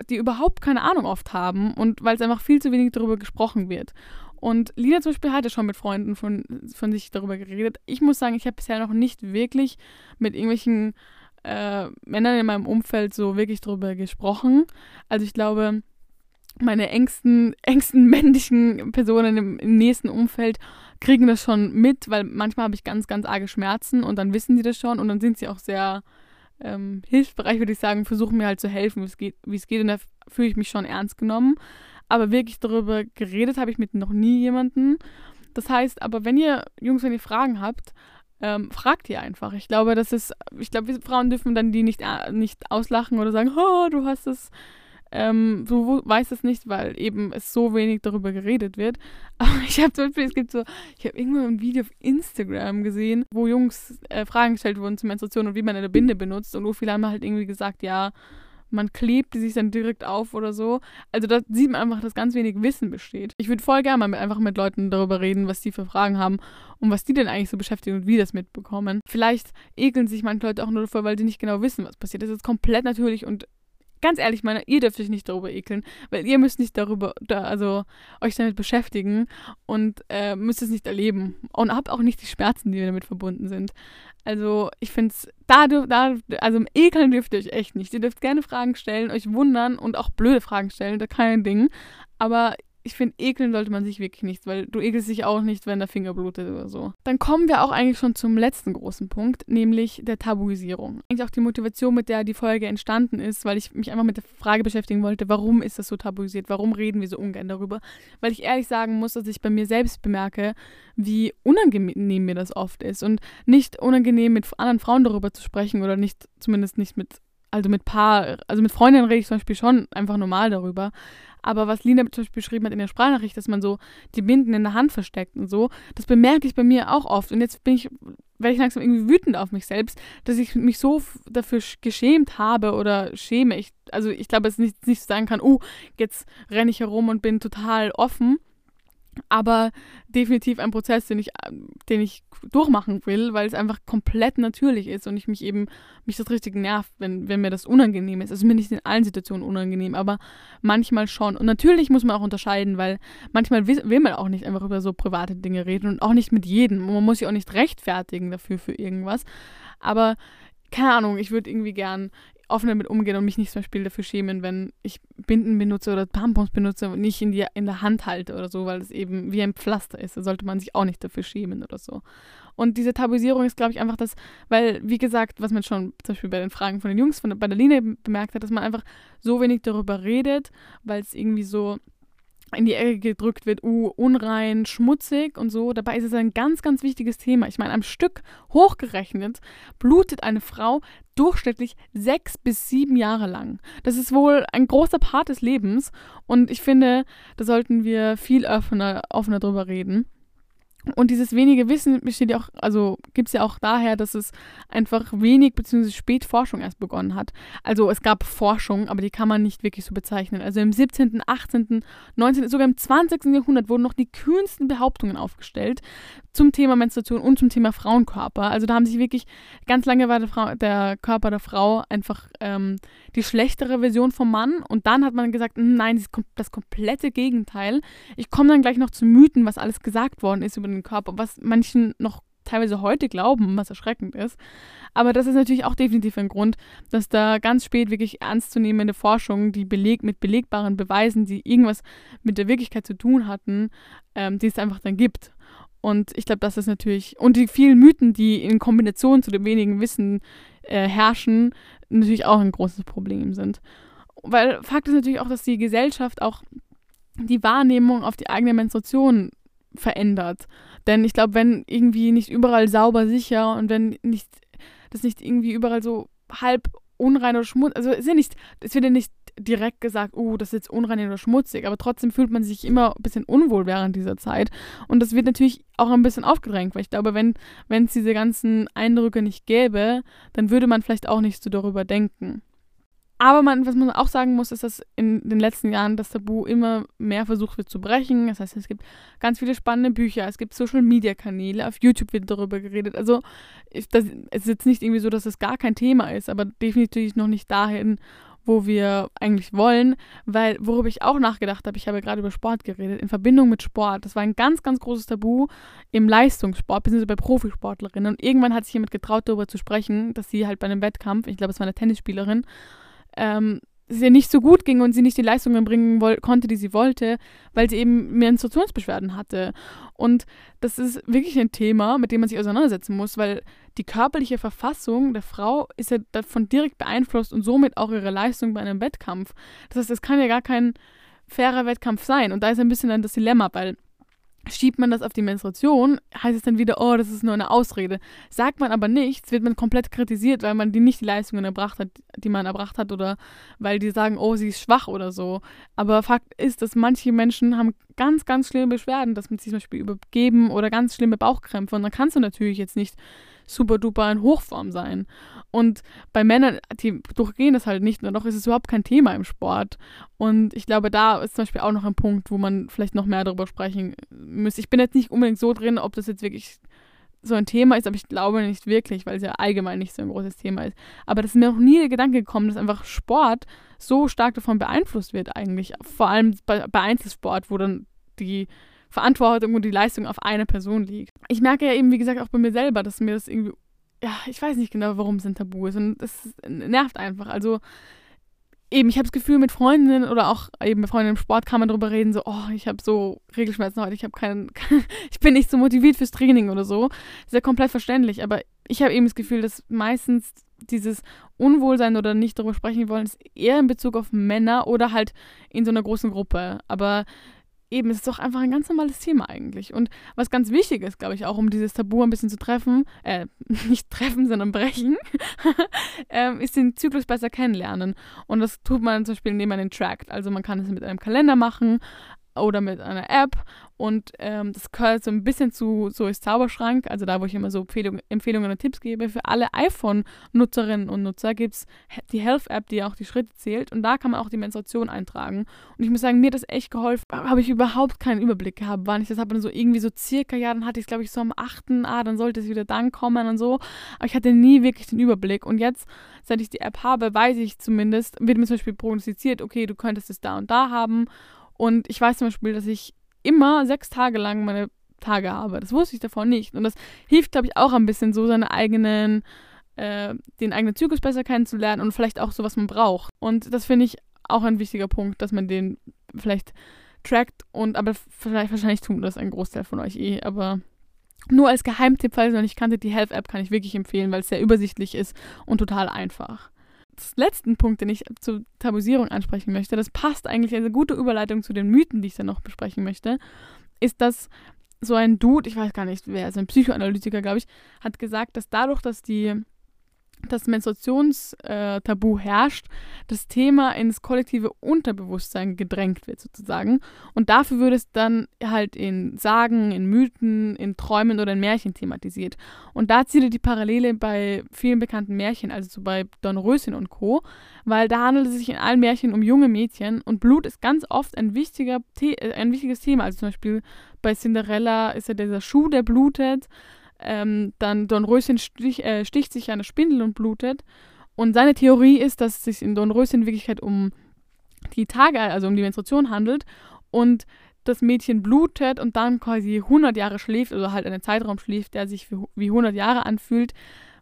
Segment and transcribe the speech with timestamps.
[0.08, 3.68] die überhaupt keine Ahnung oft haben und weil es einfach viel zu wenig darüber gesprochen
[3.68, 3.92] wird.
[4.36, 7.78] Und Lina zum Beispiel hatte schon mit Freunden von, von sich darüber geredet.
[7.86, 9.78] Ich muss sagen, ich habe bisher noch nicht wirklich
[10.18, 10.94] mit irgendwelchen
[11.42, 14.66] äh, Männern in meinem Umfeld so wirklich darüber gesprochen.
[15.08, 15.82] Also ich glaube,
[16.62, 20.58] meine engsten, engsten männlichen Personen im, im, nächsten Umfeld
[21.00, 24.56] kriegen das schon mit, weil manchmal habe ich ganz, ganz arge Schmerzen und dann wissen
[24.56, 26.02] die das schon und dann sind sie auch sehr
[26.60, 29.66] ähm, hilfsbereit, würde ich sagen, versuchen mir halt zu helfen, wie es geht, wie es
[29.66, 29.96] geht und da
[30.28, 31.56] fühle ich mich schon ernst genommen.
[32.08, 34.96] Aber wirklich darüber geredet habe ich mit noch nie jemanden.
[35.54, 37.92] Das heißt, aber wenn ihr, Jungs, wenn ihr Fragen habt,
[38.40, 39.52] ähm, fragt ihr einfach.
[39.52, 43.18] Ich glaube, das ist, ich glaube, wir Frauen dürfen dann die nicht, äh, nicht auslachen
[43.18, 44.50] oder sagen, oh, du hast es
[45.10, 48.98] ähm, du weißt es nicht, weil eben es so wenig darüber geredet wird.
[49.38, 50.64] Aber ich habe zum Beispiel, es gibt so,
[50.98, 55.08] ich habe irgendwann ein Video auf Instagram gesehen, wo Jungs äh, Fragen gestellt wurden zur
[55.08, 56.54] Menstruation und wie man eine Binde benutzt.
[56.56, 58.12] Und wo viele haben halt irgendwie gesagt, ja,
[58.70, 60.80] man klebt die sich dann direkt auf oder so.
[61.12, 63.32] Also da sieht man einfach, dass ganz wenig Wissen besteht.
[63.38, 66.18] Ich würde voll gerne mal mit, einfach mit Leuten darüber reden, was die für Fragen
[66.18, 66.38] haben
[66.78, 69.00] und was die denn eigentlich so beschäftigen und wie das mitbekommen.
[69.08, 72.22] Vielleicht ekeln sich manche Leute auch nur davor, weil sie nicht genau wissen, was passiert.
[72.22, 73.46] Das ist komplett natürlich und
[74.00, 77.42] ganz ehrlich meine, ihr dürft euch nicht darüber ekeln, weil ihr müsst nicht darüber, da,
[77.42, 77.84] also
[78.20, 79.26] euch damit beschäftigen
[79.66, 83.48] und äh, müsst es nicht erleben und habt auch nicht die Schmerzen, die damit verbunden
[83.48, 83.72] sind.
[84.24, 87.94] Also ich finde es, da, da, also ekeln dürft ihr euch echt nicht.
[87.94, 91.70] Ihr dürft gerne Fragen stellen, euch wundern und auch blöde Fragen stellen, da kein Ding.
[92.18, 92.54] Aber
[92.88, 95.78] ich finde, ekeln sollte man sich wirklich nicht, weil du ekelst dich auch nicht, wenn
[95.78, 96.94] der Finger blutet oder so.
[97.04, 101.02] Dann kommen wir auch eigentlich schon zum letzten großen Punkt, nämlich der Tabuisierung.
[101.08, 104.16] Eigentlich auch die Motivation, mit der die Folge entstanden ist, weil ich mich einfach mit
[104.16, 106.48] der Frage beschäftigen wollte, warum ist das so tabuisiert?
[106.48, 107.80] Warum reden wir so ungern darüber?
[108.20, 110.54] Weil ich ehrlich sagen muss, dass ich bei mir selbst bemerke,
[110.96, 115.82] wie unangenehm mir das oft ist und nicht unangenehm mit anderen Frauen darüber zu sprechen
[115.82, 117.20] oder nicht, zumindest nicht mit
[117.50, 120.90] also mit Paar, also mit Freundinnen rede ich zum Beispiel schon einfach normal darüber.
[121.42, 123.78] Aber was Lina zum Beispiel beschrieben hat in der Sprachnachricht, dass man so
[124.14, 127.32] die Binden in der Hand versteckt und so, das bemerke ich bei mir auch oft.
[127.32, 127.88] Und jetzt bin ich,
[128.38, 132.72] werde ich langsam irgendwie wütend auf mich selbst, dass ich mich so dafür geschämt habe
[132.72, 133.58] oder schäme.
[133.58, 135.60] Ich, also ich glaube, dass ich nicht, nicht sagen kann, oh,
[135.98, 138.38] jetzt renne ich herum und bin total offen
[139.28, 139.70] aber
[140.08, 141.28] definitiv ein Prozess, den ich,
[141.88, 145.66] den ich durchmachen will, weil es einfach komplett natürlich ist und ich mich eben,
[146.04, 148.30] mich das richtig nervt, wenn, wenn mir das unangenehm ist.
[148.30, 150.18] Es ist mir nicht in allen Situationen unangenehm, aber
[150.62, 151.36] manchmal schon.
[151.36, 152.98] Und natürlich muss man auch unterscheiden, weil
[153.32, 156.32] manchmal will, will man auch nicht einfach über so private Dinge reden und auch nicht
[156.32, 156.78] mit jedem.
[156.78, 159.24] Man muss sich auch nicht rechtfertigen dafür für irgendwas.
[159.80, 160.16] Aber
[160.70, 162.10] keine Ahnung, ich würde irgendwie gern
[162.48, 166.08] offen damit umgehen und mich nicht zum Beispiel dafür schämen, wenn ich Binden benutze oder
[166.08, 169.32] Tampons benutze und nicht in, die, in der Hand halte oder so, weil es eben
[169.32, 170.16] wie ein Pflaster ist.
[170.16, 172.02] Da sollte man sich auch nicht dafür schämen oder so.
[172.56, 174.14] Und diese Tabuisierung ist, glaube ich, einfach das,
[174.48, 177.38] weil, wie gesagt, was man schon zum Beispiel bei den Fragen von den Jungs von,
[177.38, 178.82] bei der Linie bemerkt hat, dass man einfach
[179.20, 180.50] so wenig darüber redet,
[180.82, 181.78] weil es irgendwie so
[182.54, 185.72] in die Ecke gedrückt wird, uh, unrein, schmutzig und so.
[185.72, 187.48] Dabei ist es ein ganz, ganz wichtiges Thema.
[187.48, 189.40] Ich meine, am Stück hochgerechnet
[189.78, 190.80] blutet eine Frau
[191.14, 193.60] durchschnittlich sechs bis sieben Jahre lang.
[193.82, 195.90] Das ist wohl ein großer Part des Lebens
[196.26, 197.04] und ich finde,
[197.36, 200.06] da sollten wir viel offener, offener drüber reden.
[200.94, 204.32] Und dieses wenige Wissen besteht ja auch, also gibt es ja auch daher, dass es
[204.68, 205.90] einfach wenig bzw.
[205.90, 207.32] spät Forschung erst begonnen hat.
[207.62, 210.40] Also es gab Forschung, aber die kann man nicht wirklich so bezeichnen.
[210.40, 211.84] Also im 17., 18.,
[212.16, 213.24] 19., sogar im 20.
[213.26, 215.80] Jahrhundert wurden noch die kühnsten Behauptungen aufgestellt
[216.32, 218.42] zum Thema Menstruation und zum Thema Frauenkörper.
[218.42, 219.24] Also da haben sich wirklich
[219.66, 222.76] ganz lange war der, Frau, der Körper der Frau einfach ähm,
[223.16, 224.62] die schlechtere Version vom Mann.
[224.68, 227.80] Und dann hat man gesagt, nein, das, das komplette Gegenteil.
[228.16, 231.12] Ich komme dann gleich noch zu Mythen, was alles gesagt worden ist über den Körper,
[231.16, 234.38] was manchen noch teilweise heute glauben, was erschreckend ist.
[234.94, 236.56] Aber das ist natürlich auch definitiv ein Grund,
[236.90, 241.82] dass da ganz spät wirklich ernstzunehmende Forschung, die beleg mit belegbaren Beweisen, die irgendwas
[242.22, 243.70] mit der Wirklichkeit zu tun hatten,
[244.14, 245.32] ähm, die es einfach dann gibt.
[245.80, 249.44] Und ich glaube, das ist natürlich, und die vielen Mythen, die in Kombination zu dem
[249.44, 250.20] wenigen Wissen
[250.62, 251.54] äh, herrschen,
[251.88, 253.60] natürlich auch ein großes Problem sind.
[254.22, 256.42] Weil Fakt ist natürlich auch, dass die Gesellschaft auch
[257.14, 259.30] die Wahrnehmung auf die eigene Menstruation
[259.74, 260.46] verändert.
[260.86, 264.28] Denn ich glaube, wenn irgendwie nicht überall sauber sicher und wenn nicht
[264.90, 268.84] das nicht irgendwie überall so halb unrein oder schmutzig, also ist ja nicht, es wird
[268.84, 272.42] ja nicht direkt gesagt, oh, das ist jetzt unrein oder schmutzig, aber trotzdem fühlt man
[272.42, 274.50] sich immer ein bisschen unwohl während dieser Zeit.
[274.88, 277.34] Und das wird natürlich auch ein bisschen aufgedrängt, weil ich glaube, wenn
[277.68, 280.02] es diese ganzen Eindrücke nicht gäbe,
[280.32, 282.42] dann würde man vielleicht auch nicht so darüber denken.
[283.18, 286.46] Aber man, was man auch sagen muss, ist, dass in den letzten Jahren das Tabu
[286.46, 288.28] immer mehr versucht wird zu brechen.
[288.28, 288.84] Das heißt, es gibt
[289.18, 292.94] ganz viele spannende Bücher, es gibt Social-Media-Kanäle, auf YouTube wird darüber geredet.
[292.94, 293.20] Also
[293.90, 297.16] das, es ist jetzt nicht irgendwie so, dass es gar kein Thema ist, aber definitiv
[297.16, 297.98] noch nicht dahin,
[298.44, 302.64] wo wir eigentlich wollen, weil worüber ich auch nachgedacht habe, ich habe gerade über Sport
[302.64, 304.04] geredet, in Verbindung mit Sport.
[304.04, 305.48] Das war ein ganz, ganz großes Tabu
[305.90, 308.14] im Leistungssport, beziehungsweise bei Profisportlerinnen.
[308.14, 311.26] Und irgendwann hat sich jemand getraut, darüber zu sprechen, dass sie halt bei einem Wettkampf,
[311.26, 312.44] ich glaube, es war eine Tennisspielerin,
[313.16, 316.56] ähm, es ihr nicht so gut ging und sie nicht die Leistungen bringen konnte, die
[316.56, 317.16] sie wollte,
[317.54, 319.52] weil sie eben Menstruationsbeschwerden hatte.
[319.94, 320.26] Und
[320.60, 323.42] das ist wirklich ein Thema, mit dem man sich auseinandersetzen muss, weil
[323.78, 328.52] die körperliche Verfassung der Frau ist ja davon direkt beeinflusst und somit auch ihre Leistung
[328.52, 329.32] bei einem Wettkampf.
[329.70, 330.74] Das heißt, es kann ja gar kein
[331.26, 332.32] fairer Wettkampf sein.
[332.32, 333.76] Und da ist ein bisschen dann das Dilemma, weil
[334.50, 337.50] Schiebt man das auf die Menstruation, heißt es dann wieder, oh, das ist nur eine
[337.50, 337.98] Ausrede.
[338.30, 341.78] Sagt man aber nichts, wird man komplett kritisiert, weil man die nicht die Leistungen erbracht
[341.78, 343.16] hat, die man erbracht hat, oder
[343.58, 345.40] weil die sagen, oh, sie ist schwach oder so.
[345.76, 349.56] Aber Fakt ist, dass manche Menschen haben ganz, ganz schlimme Beschwerden, dass man sich zum
[349.56, 351.76] Beispiel übergeben oder ganz schlimme Bauchkrämpfe.
[351.76, 352.96] Und dann kannst du natürlich jetzt nicht
[353.46, 355.06] super duper in Hochform sein.
[355.50, 355.80] Und
[356.12, 359.24] bei Männern, die durchgehen das halt nicht, und doch ist es überhaupt kein Thema im
[359.24, 359.78] Sport.
[360.18, 363.06] Und ich glaube, da ist zum Beispiel auch noch ein Punkt, wo man vielleicht noch
[363.06, 364.60] mehr darüber sprechen müsste.
[364.60, 366.58] Ich bin jetzt nicht unbedingt so drin, ob das jetzt wirklich
[367.22, 370.02] so ein Thema ist, aber ich glaube nicht wirklich, weil es ja allgemein nicht so
[370.02, 370.76] ein großes Thema ist.
[371.06, 373.44] Aber das ist mir noch nie der Gedanke gekommen, dass einfach Sport
[373.78, 375.72] so stark davon beeinflusst wird eigentlich.
[375.82, 377.86] Vor allem bei, bei Einzelsport, wo dann
[378.18, 378.48] die
[378.90, 381.12] Verantwortung und die Leistung auf einer Person liegt.
[381.28, 383.52] Ich merke ja eben, wie gesagt, auch bei mir selber, dass mir das irgendwie,
[384.02, 387.26] ja, ich weiß nicht genau, warum es ein Tabu ist und das nervt einfach.
[387.26, 387.60] Also
[388.70, 391.60] eben, ich habe das Gefühl, mit Freundinnen oder auch eben mit Freunden im Sport kann
[391.60, 394.50] man darüber reden, so, oh, ich habe so Regelschmerzen heute, ich habe keinen,
[395.10, 396.88] ich bin nicht so motiviert fürs Training oder so.
[396.88, 400.32] Das ist ja komplett verständlich, aber ich habe eben das Gefühl, dass meistens
[400.70, 401.02] dieses
[401.36, 405.12] Unwohlsein oder nicht darüber sprechen wollen, ist eher in Bezug auf Männer oder halt
[405.50, 406.58] in so einer großen Gruppe.
[406.66, 407.04] Aber
[407.70, 409.74] eben, es ist doch einfach ein ganz normales Thema eigentlich.
[409.74, 412.84] Und was ganz wichtig ist, glaube ich, auch um dieses Tabu ein bisschen zu treffen,
[413.04, 413.26] äh,
[413.68, 414.96] nicht treffen, sondern brechen,
[416.08, 417.94] ähm, ist den Zyklus besser kennenlernen.
[418.26, 420.10] Und das tut man zum Beispiel, indem man den trackt.
[420.10, 421.80] Also man kann es mit einem Kalender machen,
[422.38, 423.36] oder mit einer App.
[423.78, 427.34] Und ähm, das gehört so ein bisschen zu So ist Zauberschrank, also da, wo ich
[427.34, 429.08] immer so Empfehlung, Empfehlungen und Tipps gebe.
[429.08, 431.66] Für alle iPhone-Nutzerinnen und Nutzer gibt es
[432.10, 433.70] die Health-App, die auch die Schritte zählt.
[433.70, 435.46] Und da kann man auch die Menstruation eintragen.
[435.78, 437.04] Und ich muss sagen, mir hat das echt geholfen.
[437.12, 439.36] Habe ich überhaupt keinen Überblick gehabt, wann ich das habe.
[439.36, 441.66] Und so irgendwie so circa, ja, dann hatte ich es, glaube ich, so am 8.
[441.84, 443.60] Ah, dann sollte es wieder dann kommen und so.
[444.00, 445.46] Aber ich hatte nie wirklich den Überblick.
[445.46, 445.86] Und jetzt,
[446.24, 449.76] seit ich die App habe, weiß ich zumindest, wird mir zum Beispiel prognostiziert, okay, du
[449.76, 451.06] könntest es da und da haben.
[451.56, 454.68] Und ich weiß zum Beispiel, dass ich immer sechs Tage lang meine
[455.00, 455.60] Tage habe.
[455.60, 456.54] Das wusste ich davor nicht.
[456.54, 456.74] Und das
[457.06, 459.22] hilft, glaube ich, auch ein bisschen so, seine eigenen,
[459.76, 463.12] äh, den eigenen Zyklus besser kennenzulernen und vielleicht auch so, was man braucht.
[463.18, 463.96] Und das finde ich
[464.28, 465.78] auch ein wichtiger Punkt, dass man den
[466.14, 466.52] vielleicht
[467.02, 470.60] trackt und aber vielleicht wahrscheinlich tun das ein Großteil von euch eh, aber
[471.30, 474.10] nur als Geheimtipp, falls ihr noch nicht kanntet, die Health App kann ich wirklich empfehlen,
[474.10, 476.50] weil es sehr übersichtlich ist und total einfach
[477.16, 481.52] letzten Punkt, den ich zur Tabuisierung ansprechen möchte, das passt eigentlich eine gute Überleitung zu
[481.52, 483.18] den Mythen, die ich dann noch besprechen möchte,
[483.80, 484.28] ist, dass
[484.80, 487.46] so ein Dude, ich weiß gar nicht, wer ist, ein Psychoanalytiker, glaube ich,
[487.80, 489.34] hat gesagt, dass dadurch, dass die
[490.28, 492.66] das Menstruationstabu herrscht,
[493.06, 496.80] das Thema ins kollektive Unterbewusstsein gedrängt wird sozusagen.
[497.14, 501.74] Und dafür würde es dann halt in Sagen, in Mythen, in Träumen oder in Märchen
[501.74, 502.36] thematisiert.
[502.72, 506.90] Und da zieht er die Parallele bei vielen bekannten Märchen, also so bei Dornröschen und
[506.90, 507.22] Co.,
[507.64, 510.84] weil da handelt es sich in allen Märchen um junge Mädchen und Blut ist ganz
[510.88, 513.04] oft ein, wichtiger, äh, ein wichtiges Thema.
[513.04, 513.62] Also zum Beispiel
[514.02, 516.48] bei Cinderella ist ja dieser Schuh, der blutet.
[517.00, 520.64] Ähm, dann Dornröschen stich, äh, sticht sich eine Spindel und blutet.
[521.14, 523.92] Und seine Theorie ist, dass es sich in Dornröschen in Wirklichkeit um
[524.74, 526.44] die Tage, also um die Menstruation handelt
[526.90, 527.26] und
[527.64, 531.86] das Mädchen blutet und dann quasi 100 Jahre schläft, also halt einen Zeitraum schläft, der
[531.86, 533.52] sich wie 100 Jahre anfühlt,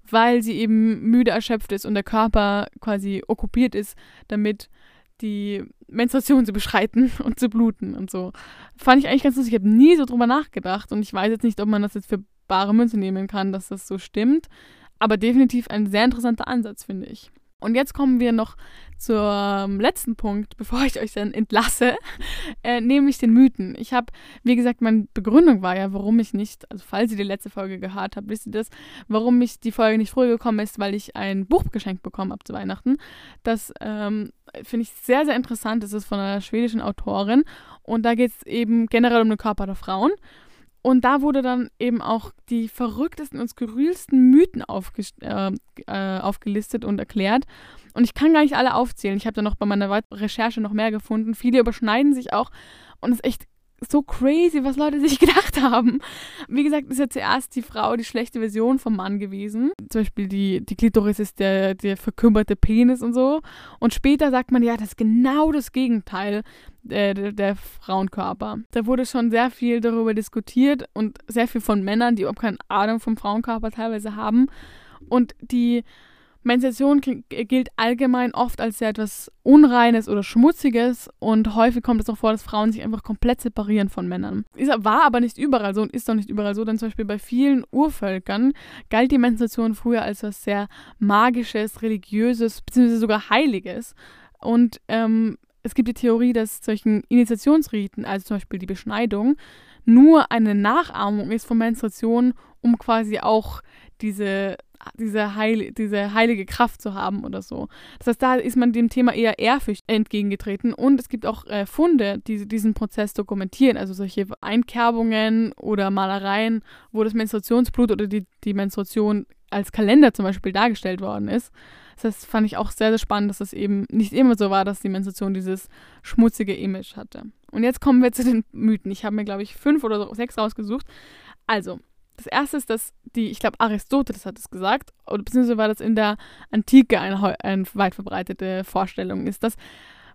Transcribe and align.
weil 0.08 0.42
sie 0.42 0.52
eben 0.52 1.00
müde 1.00 1.32
erschöpft 1.32 1.72
ist 1.72 1.84
und 1.84 1.94
der 1.94 2.04
Körper 2.04 2.68
quasi 2.80 3.22
okkupiert 3.26 3.74
ist, 3.74 3.96
damit 4.28 4.68
die 5.20 5.64
Menstruation 5.88 6.46
zu 6.46 6.52
beschreiten 6.52 7.10
und 7.24 7.40
zu 7.40 7.48
bluten 7.48 7.94
und 7.94 8.10
so. 8.10 8.32
Fand 8.76 9.00
ich 9.00 9.08
eigentlich 9.08 9.22
ganz 9.22 9.36
lustig. 9.36 9.54
Ich 9.54 9.60
habe 9.60 9.68
nie 9.68 9.96
so 9.96 10.04
drüber 10.04 10.26
nachgedacht 10.26 10.92
und 10.92 11.02
ich 11.02 11.12
weiß 11.12 11.30
jetzt 11.30 11.44
nicht, 11.44 11.60
ob 11.60 11.68
man 11.68 11.82
das 11.82 11.94
jetzt 11.94 12.08
für 12.08 12.22
bare 12.46 12.74
Münze 12.74 12.98
nehmen 12.98 13.26
kann, 13.26 13.52
dass 13.52 13.68
das 13.68 13.86
so 13.86 13.98
stimmt. 13.98 14.46
Aber 14.98 15.16
definitiv 15.16 15.68
ein 15.68 15.86
sehr 15.86 16.04
interessanter 16.04 16.48
Ansatz, 16.48 16.84
finde 16.84 17.06
ich. 17.06 17.30
Und 17.58 17.74
jetzt 17.74 17.94
kommen 17.94 18.20
wir 18.20 18.32
noch 18.32 18.56
zum 18.98 19.80
letzten 19.80 20.16
Punkt, 20.16 20.56
bevor 20.58 20.82
ich 20.84 21.00
euch 21.00 21.12
dann 21.12 21.32
entlasse, 21.32 21.96
äh, 22.62 22.80
nämlich 22.80 23.18
den 23.18 23.32
Mythen. 23.32 23.74
Ich 23.78 23.92
habe, 23.92 24.06
wie 24.42 24.56
gesagt, 24.56 24.82
meine 24.82 25.06
Begründung 25.14 25.62
war 25.62 25.76
ja, 25.76 25.92
warum 25.92 26.18
ich 26.18 26.34
nicht, 26.34 26.70
also 26.70 26.84
falls 26.86 27.10
ihr 27.10 27.16
die 27.16 27.22
letzte 27.22 27.50
Folge 27.50 27.78
gehört 27.78 28.16
habt, 28.16 28.28
wisst 28.28 28.46
ihr 28.46 28.52
das, 28.52 28.68
warum 29.08 29.38
mich 29.38 29.60
die 29.60 29.72
Folge 29.72 29.98
nicht 29.98 30.10
früher 30.10 30.28
gekommen 30.28 30.60
ist, 30.60 30.78
weil 30.78 30.94
ich 30.94 31.16
ein 31.16 31.46
Buch 31.46 31.64
geschenkt 31.72 32.02
bekommen 32.02 32.32
habe 32.32 32.44
zu 32.44 32.52
Weihnachten. 32.52 32.98
Das 33.42 33.72
ähm, 33.80 34.32
finde 34.62 34.82
ich 34.82 34.92
sehr, 35.02 35.24
sehr 35.24 35.36
interessant. 35.36 35.82
Das 35.82 35.92
ist 35.92 36.04
von 36.04 36.18
einer 36.18 36.40
schwedischen 36.40 36.80
Autorin 36.80 37.44
und 37.82 38.02
da 38.02 38.14
geht 38.14 38.32
es 38.32 38.46
eben 38.46 38.86
generell 38.86 39.22
um 39.22 39.28
den 39.28 39.38
Körper 39.38 39.66
der 39.66 39.74
Frauen. 39.74 40.12
Und 40.86 41.00
da 41.00 41.20
wurde 41.20 41.42
dann 41.42 41.68
eben 41.80 42.00
auch 42.00 42.30
die 42.48 42.68
verrücktesten 42.68 43.40
und 43.40 43.48
skurrilsten 43.48 44.30
Mythen 44.30 44.62
äh, 45.20 45.50
äh, 45.88 46.20
aufgelistet 46.20 46.84
und 46.84 47.00
erklärt. 47.00 47.42
Und 47.94 48.04
ich 48.04 48.14
kann 48.14 48.32
gar 48.32 48.42
nicht 48.42 48.54
alle 48.54 48.72
aufzählen. 48.72 49.16
Ich 49.16 49.26
habe 49.26 49.34
da 49.34 49.42
noch 49.42 49.56
bei 49.56 49.66
meiner 49.66 50.00
Recherche 50.12 50.60
noch 50.60 50.70
mehr 50.70 50.92
gefunden. 50.92 51.34
Viele 51.34 51.58
überschneiden 51.58 52.14
sich 52.14 52.32
auch. 52.32 52.52
Und 53.00 53.10
es 53.10 53.16
ist 53.16 53.24
echt 53.24 53.48
so 53.80 54.02
crazy, 54.02 54.64
was 54.64 54.76
Leute 54.76 55.00
sich 55.00 55.18
gedacht 55.20 55.60
haben. 55.60 56.00
Wie 56.48 56.64
gesagt, 56.64 56.90
ist 56.90 56.98
ja 56.98 57.08
zuerst 57.08 57.54
die 57.56 57.62
Frau 57.62 57.96
die 57.96 58.04
schlechte 58.04 58.40
Version 58.40 58.78
vom 58.78 58.96
Mann 58.96 59.18
gewesen. 59.18 59.72
Zum 59.90 60.02
Beispiel 60.02 60.28
die, 60.28 60.64
die 60.64 60.76
Klitoris 60.76 61.18
ist 61.18 61.38
der, 61.38 61.74
der 61.74 61.96
verkümmerte 61.96 62.56
Penis 62.56 63.02
und 63.02 63.14
so. 63.14 63.40
Und 63.78 63.94
später 63.94 64.30
sagt 64.30 64.50
man, 64.50 64.62
ja, 64.62 64.76
das 64.76 64.88
ist 64.88 64.96
genau 64.96 65.52
das 65.52 65.72
Gegenteil 65.72 66.42
äh, 66.88 67.14
der, 67.14 67.32
der 67.32 67.56
Frauenkörper. 67.56 68.58
Da 68.70 68.86
wurde 68.86 69.06
schon 69.06 69.30
sehr 69.30 69.50
viel 69.50 69.80
darüber 69.80 70.14
diskutiert 70.14 70.88
und 70.92 71.18
sehr 71.26 71.48
viel 71.48 71.60
von 71.60 71.82
Männern, 71.82 72.16
die 72.16 72.22
überhaupt 72.22 72.40
keine 72.40 72.58
Ahnung 72.68 73.00
vom 73.00 73.16
Frauenkörper 73.16 73.70
teilweise 73.70 74.16
haben. 74.16 74.46
Und 75.08 75.34
die 75.40 75.84
Menstruation 76.46 77.00
gilt 77.00 77.68
allgemein 77.74 78.32
oft 78.32 78.60
als 78.60 78.78
sehr 78.78 78.90
etwas 78.90 79.32
Unreines 79.42 80.08
oder 80.08 80.22
Schmutziges 80.22 81.10
und 81.18 81.56
häufig 81.56 81.82
kommt 81.82 82.00
es 82.00 82.08
auch 82.08 82.18
vor, 82.18 82.30
dass 82.30 82.44
Frauen 82.44 82.70
sich 82.70 82.84
einfach 82.84 83.02
komplett 83.02 83.40
separieren 83.40 83.88
von 83.88 84.06
Männern. 84.06 84.44
Ist, 84.54 84.72
war 84.78 85.04
aber 85.04 85.18
nicht 85.18 85.38
überall 85.38 85.74
so 85.74 85.82
und 85.82 85.92
ist 85.92 86.08
doch 86.08 86.14
nicht 86.14 86.30
überall 86.30 86.54
so, 86.54 86.64
denn 86.64 86.78
zum 86.78 86.86
Beispiel 86.86 87.04
bei 87.04 87.18
vielen 87.18 87.64
Urvölkern 87.72 88.52
galt 88.90 89.10
die 89.10 89.18
Menstruation 89.18 89.74
früher 89.74 90.02
als 90.02 90.22
was 90.22 90.44
sehr 90.44 90.68
Magisches, 91.00 91.82
Religiöses, 91.82 92.62
beziehungsweise 92.62 93.00
sogar 93.00 93.28
Heiliges. 93.28 93.96
Und 94.38 94.80
ähm, 94.86 95.38
es 95.64 95.74
gibt 95.74 95.88
die 95.88 95.94
Theorie, 95.94 96.32
dass 96.32 96.64
solchen 96.64 97.02
Initiationsriten, 97.08 98.04
also 98.04 98.24
zum 98.24 98.36
Beispiel 98.36 98.60
die 98.60 98.66
Beschneidung, 98.66 99.36
nur 99.84 100.30
eine 100.30 100.54
Nachahmung 100.54 101.32
ist 101.32 101.44
von 101.44 101.58
Menstruation, 101.58 102.34
um 102.60 102.78
quasi 102.78 103.18
auch 103.18 103.62
diese 104.00 104.56
diese, 104.98 105.34
heil, 105.34 105.72
diese 105.72 106.14
heilige 106.14 106.46
Kraft 106.46 106.82
zu 106.82 106.94
haben 106.94 107.24
oder 107.24 107.42
so. 107.42 107.68
Das 107.98 108.08
heißt, 108.08 108.22
da 108.22 108.34
ist 108.34 108.56
man 108.56 108.72
dem 108.72 108.88
Thema 108.88 109.14
eher 109.14 109.38
ehrfürchtig 109.38 109.84
entgegengetreten 109.86 110.72
und 110.72 111.00
es 111.00 111.08
gibt 111.08 111.26
auch 111.26 111.46
äh, 111.46 111.66
Funde, 111.66 112.20
die 112.26 112.46
diesen 112.46 112.74
Prozess 112.74 113.14
dokumentieren, 113.14 113.76
also 113.76 113.94
solche 113.94 114.26
Einkerbungen 114.40 115.52
oder 115.54 115.90
Malereien, 115.90 116.62
wo 116.92 117.04
das 117.04 117.14
Menstruationsblut 117.14 117.92
oder 117.92 118.06
die, 118.06 118.26
die 118.44 118.54
Menstruation 118.54 119.26
als 119.50 119.72
Kalender 119.72 120.12
zum 120.12 120.24
Beispiel 120.24 120.52
dargestellt 120.52 121.00
worden 121.00 121.28
ist. 121.28 121.52
Das 121.96 122.04
heißt, 122.04 122.26
fand 122.26 122.46
ich 122.46 122.56
auch 122.56 122.70
sehr, 122.70 122.90
sehr 122.90 122.98
spannend, 122.98 123.30
dass 123.30 123.40
es 123.40 123.52
eben 123.52 123.86
nicht 123.90 124.12
immer 124.12 124.36
so 124.36 124.50
war, 124.50 124.64
dass 124.64 124.80
die 124.80 124.88
Menstruation 124.88 125.32
dieses 125.32 125.68
schmutzige 126.02 126.54
Image 126.54 126.96
hatte. 126.96 127.22
Und 127.50 127.64
jetzt 127.64 127.80
kommen 127.80 128.02
wir 128.02 128.12
zu 128.12 128.22
den 128.22 128.44
Mythen. 128.52 128.90
Ich 128.90 129.04
habe 129.04 129.16
mir, 129.16 129.24
glaube 129.24 129.42
ich, 129.42 129.56
fünf 129.56 129.82
oder 129.82 130.14
sechs 130.14 130.36
rausgesucht. 130.36 130.86
Also, 131.46 131.80
das 132.16 132.26
erste 132.26 132.56
ist, 132.56 132.70
dass 132.70 132.92
die, 133.14 133.30
ich 133.30 133.38
glaube, 133.38 133.60
Aristoteles 133.60 134.26
hat 134.26 134.38
es 134.38 134.50
gesagt, 134.50 134.92
oder 135.06 135.22
beziehungsweise 135.22 135.58
war 135.58 135.68
das 135.68 135.80
in 135.80 135.94
der 135.94 136.16
Antike 136.50 137.00
eine, 137.00 137.38
eine 137.40 137.64
weit 137.74 137.94
verbreitete 137.94 138.64
Vorstellung, 138.64 139.26
ist, 139.26 139.42
dass 139.42 139.56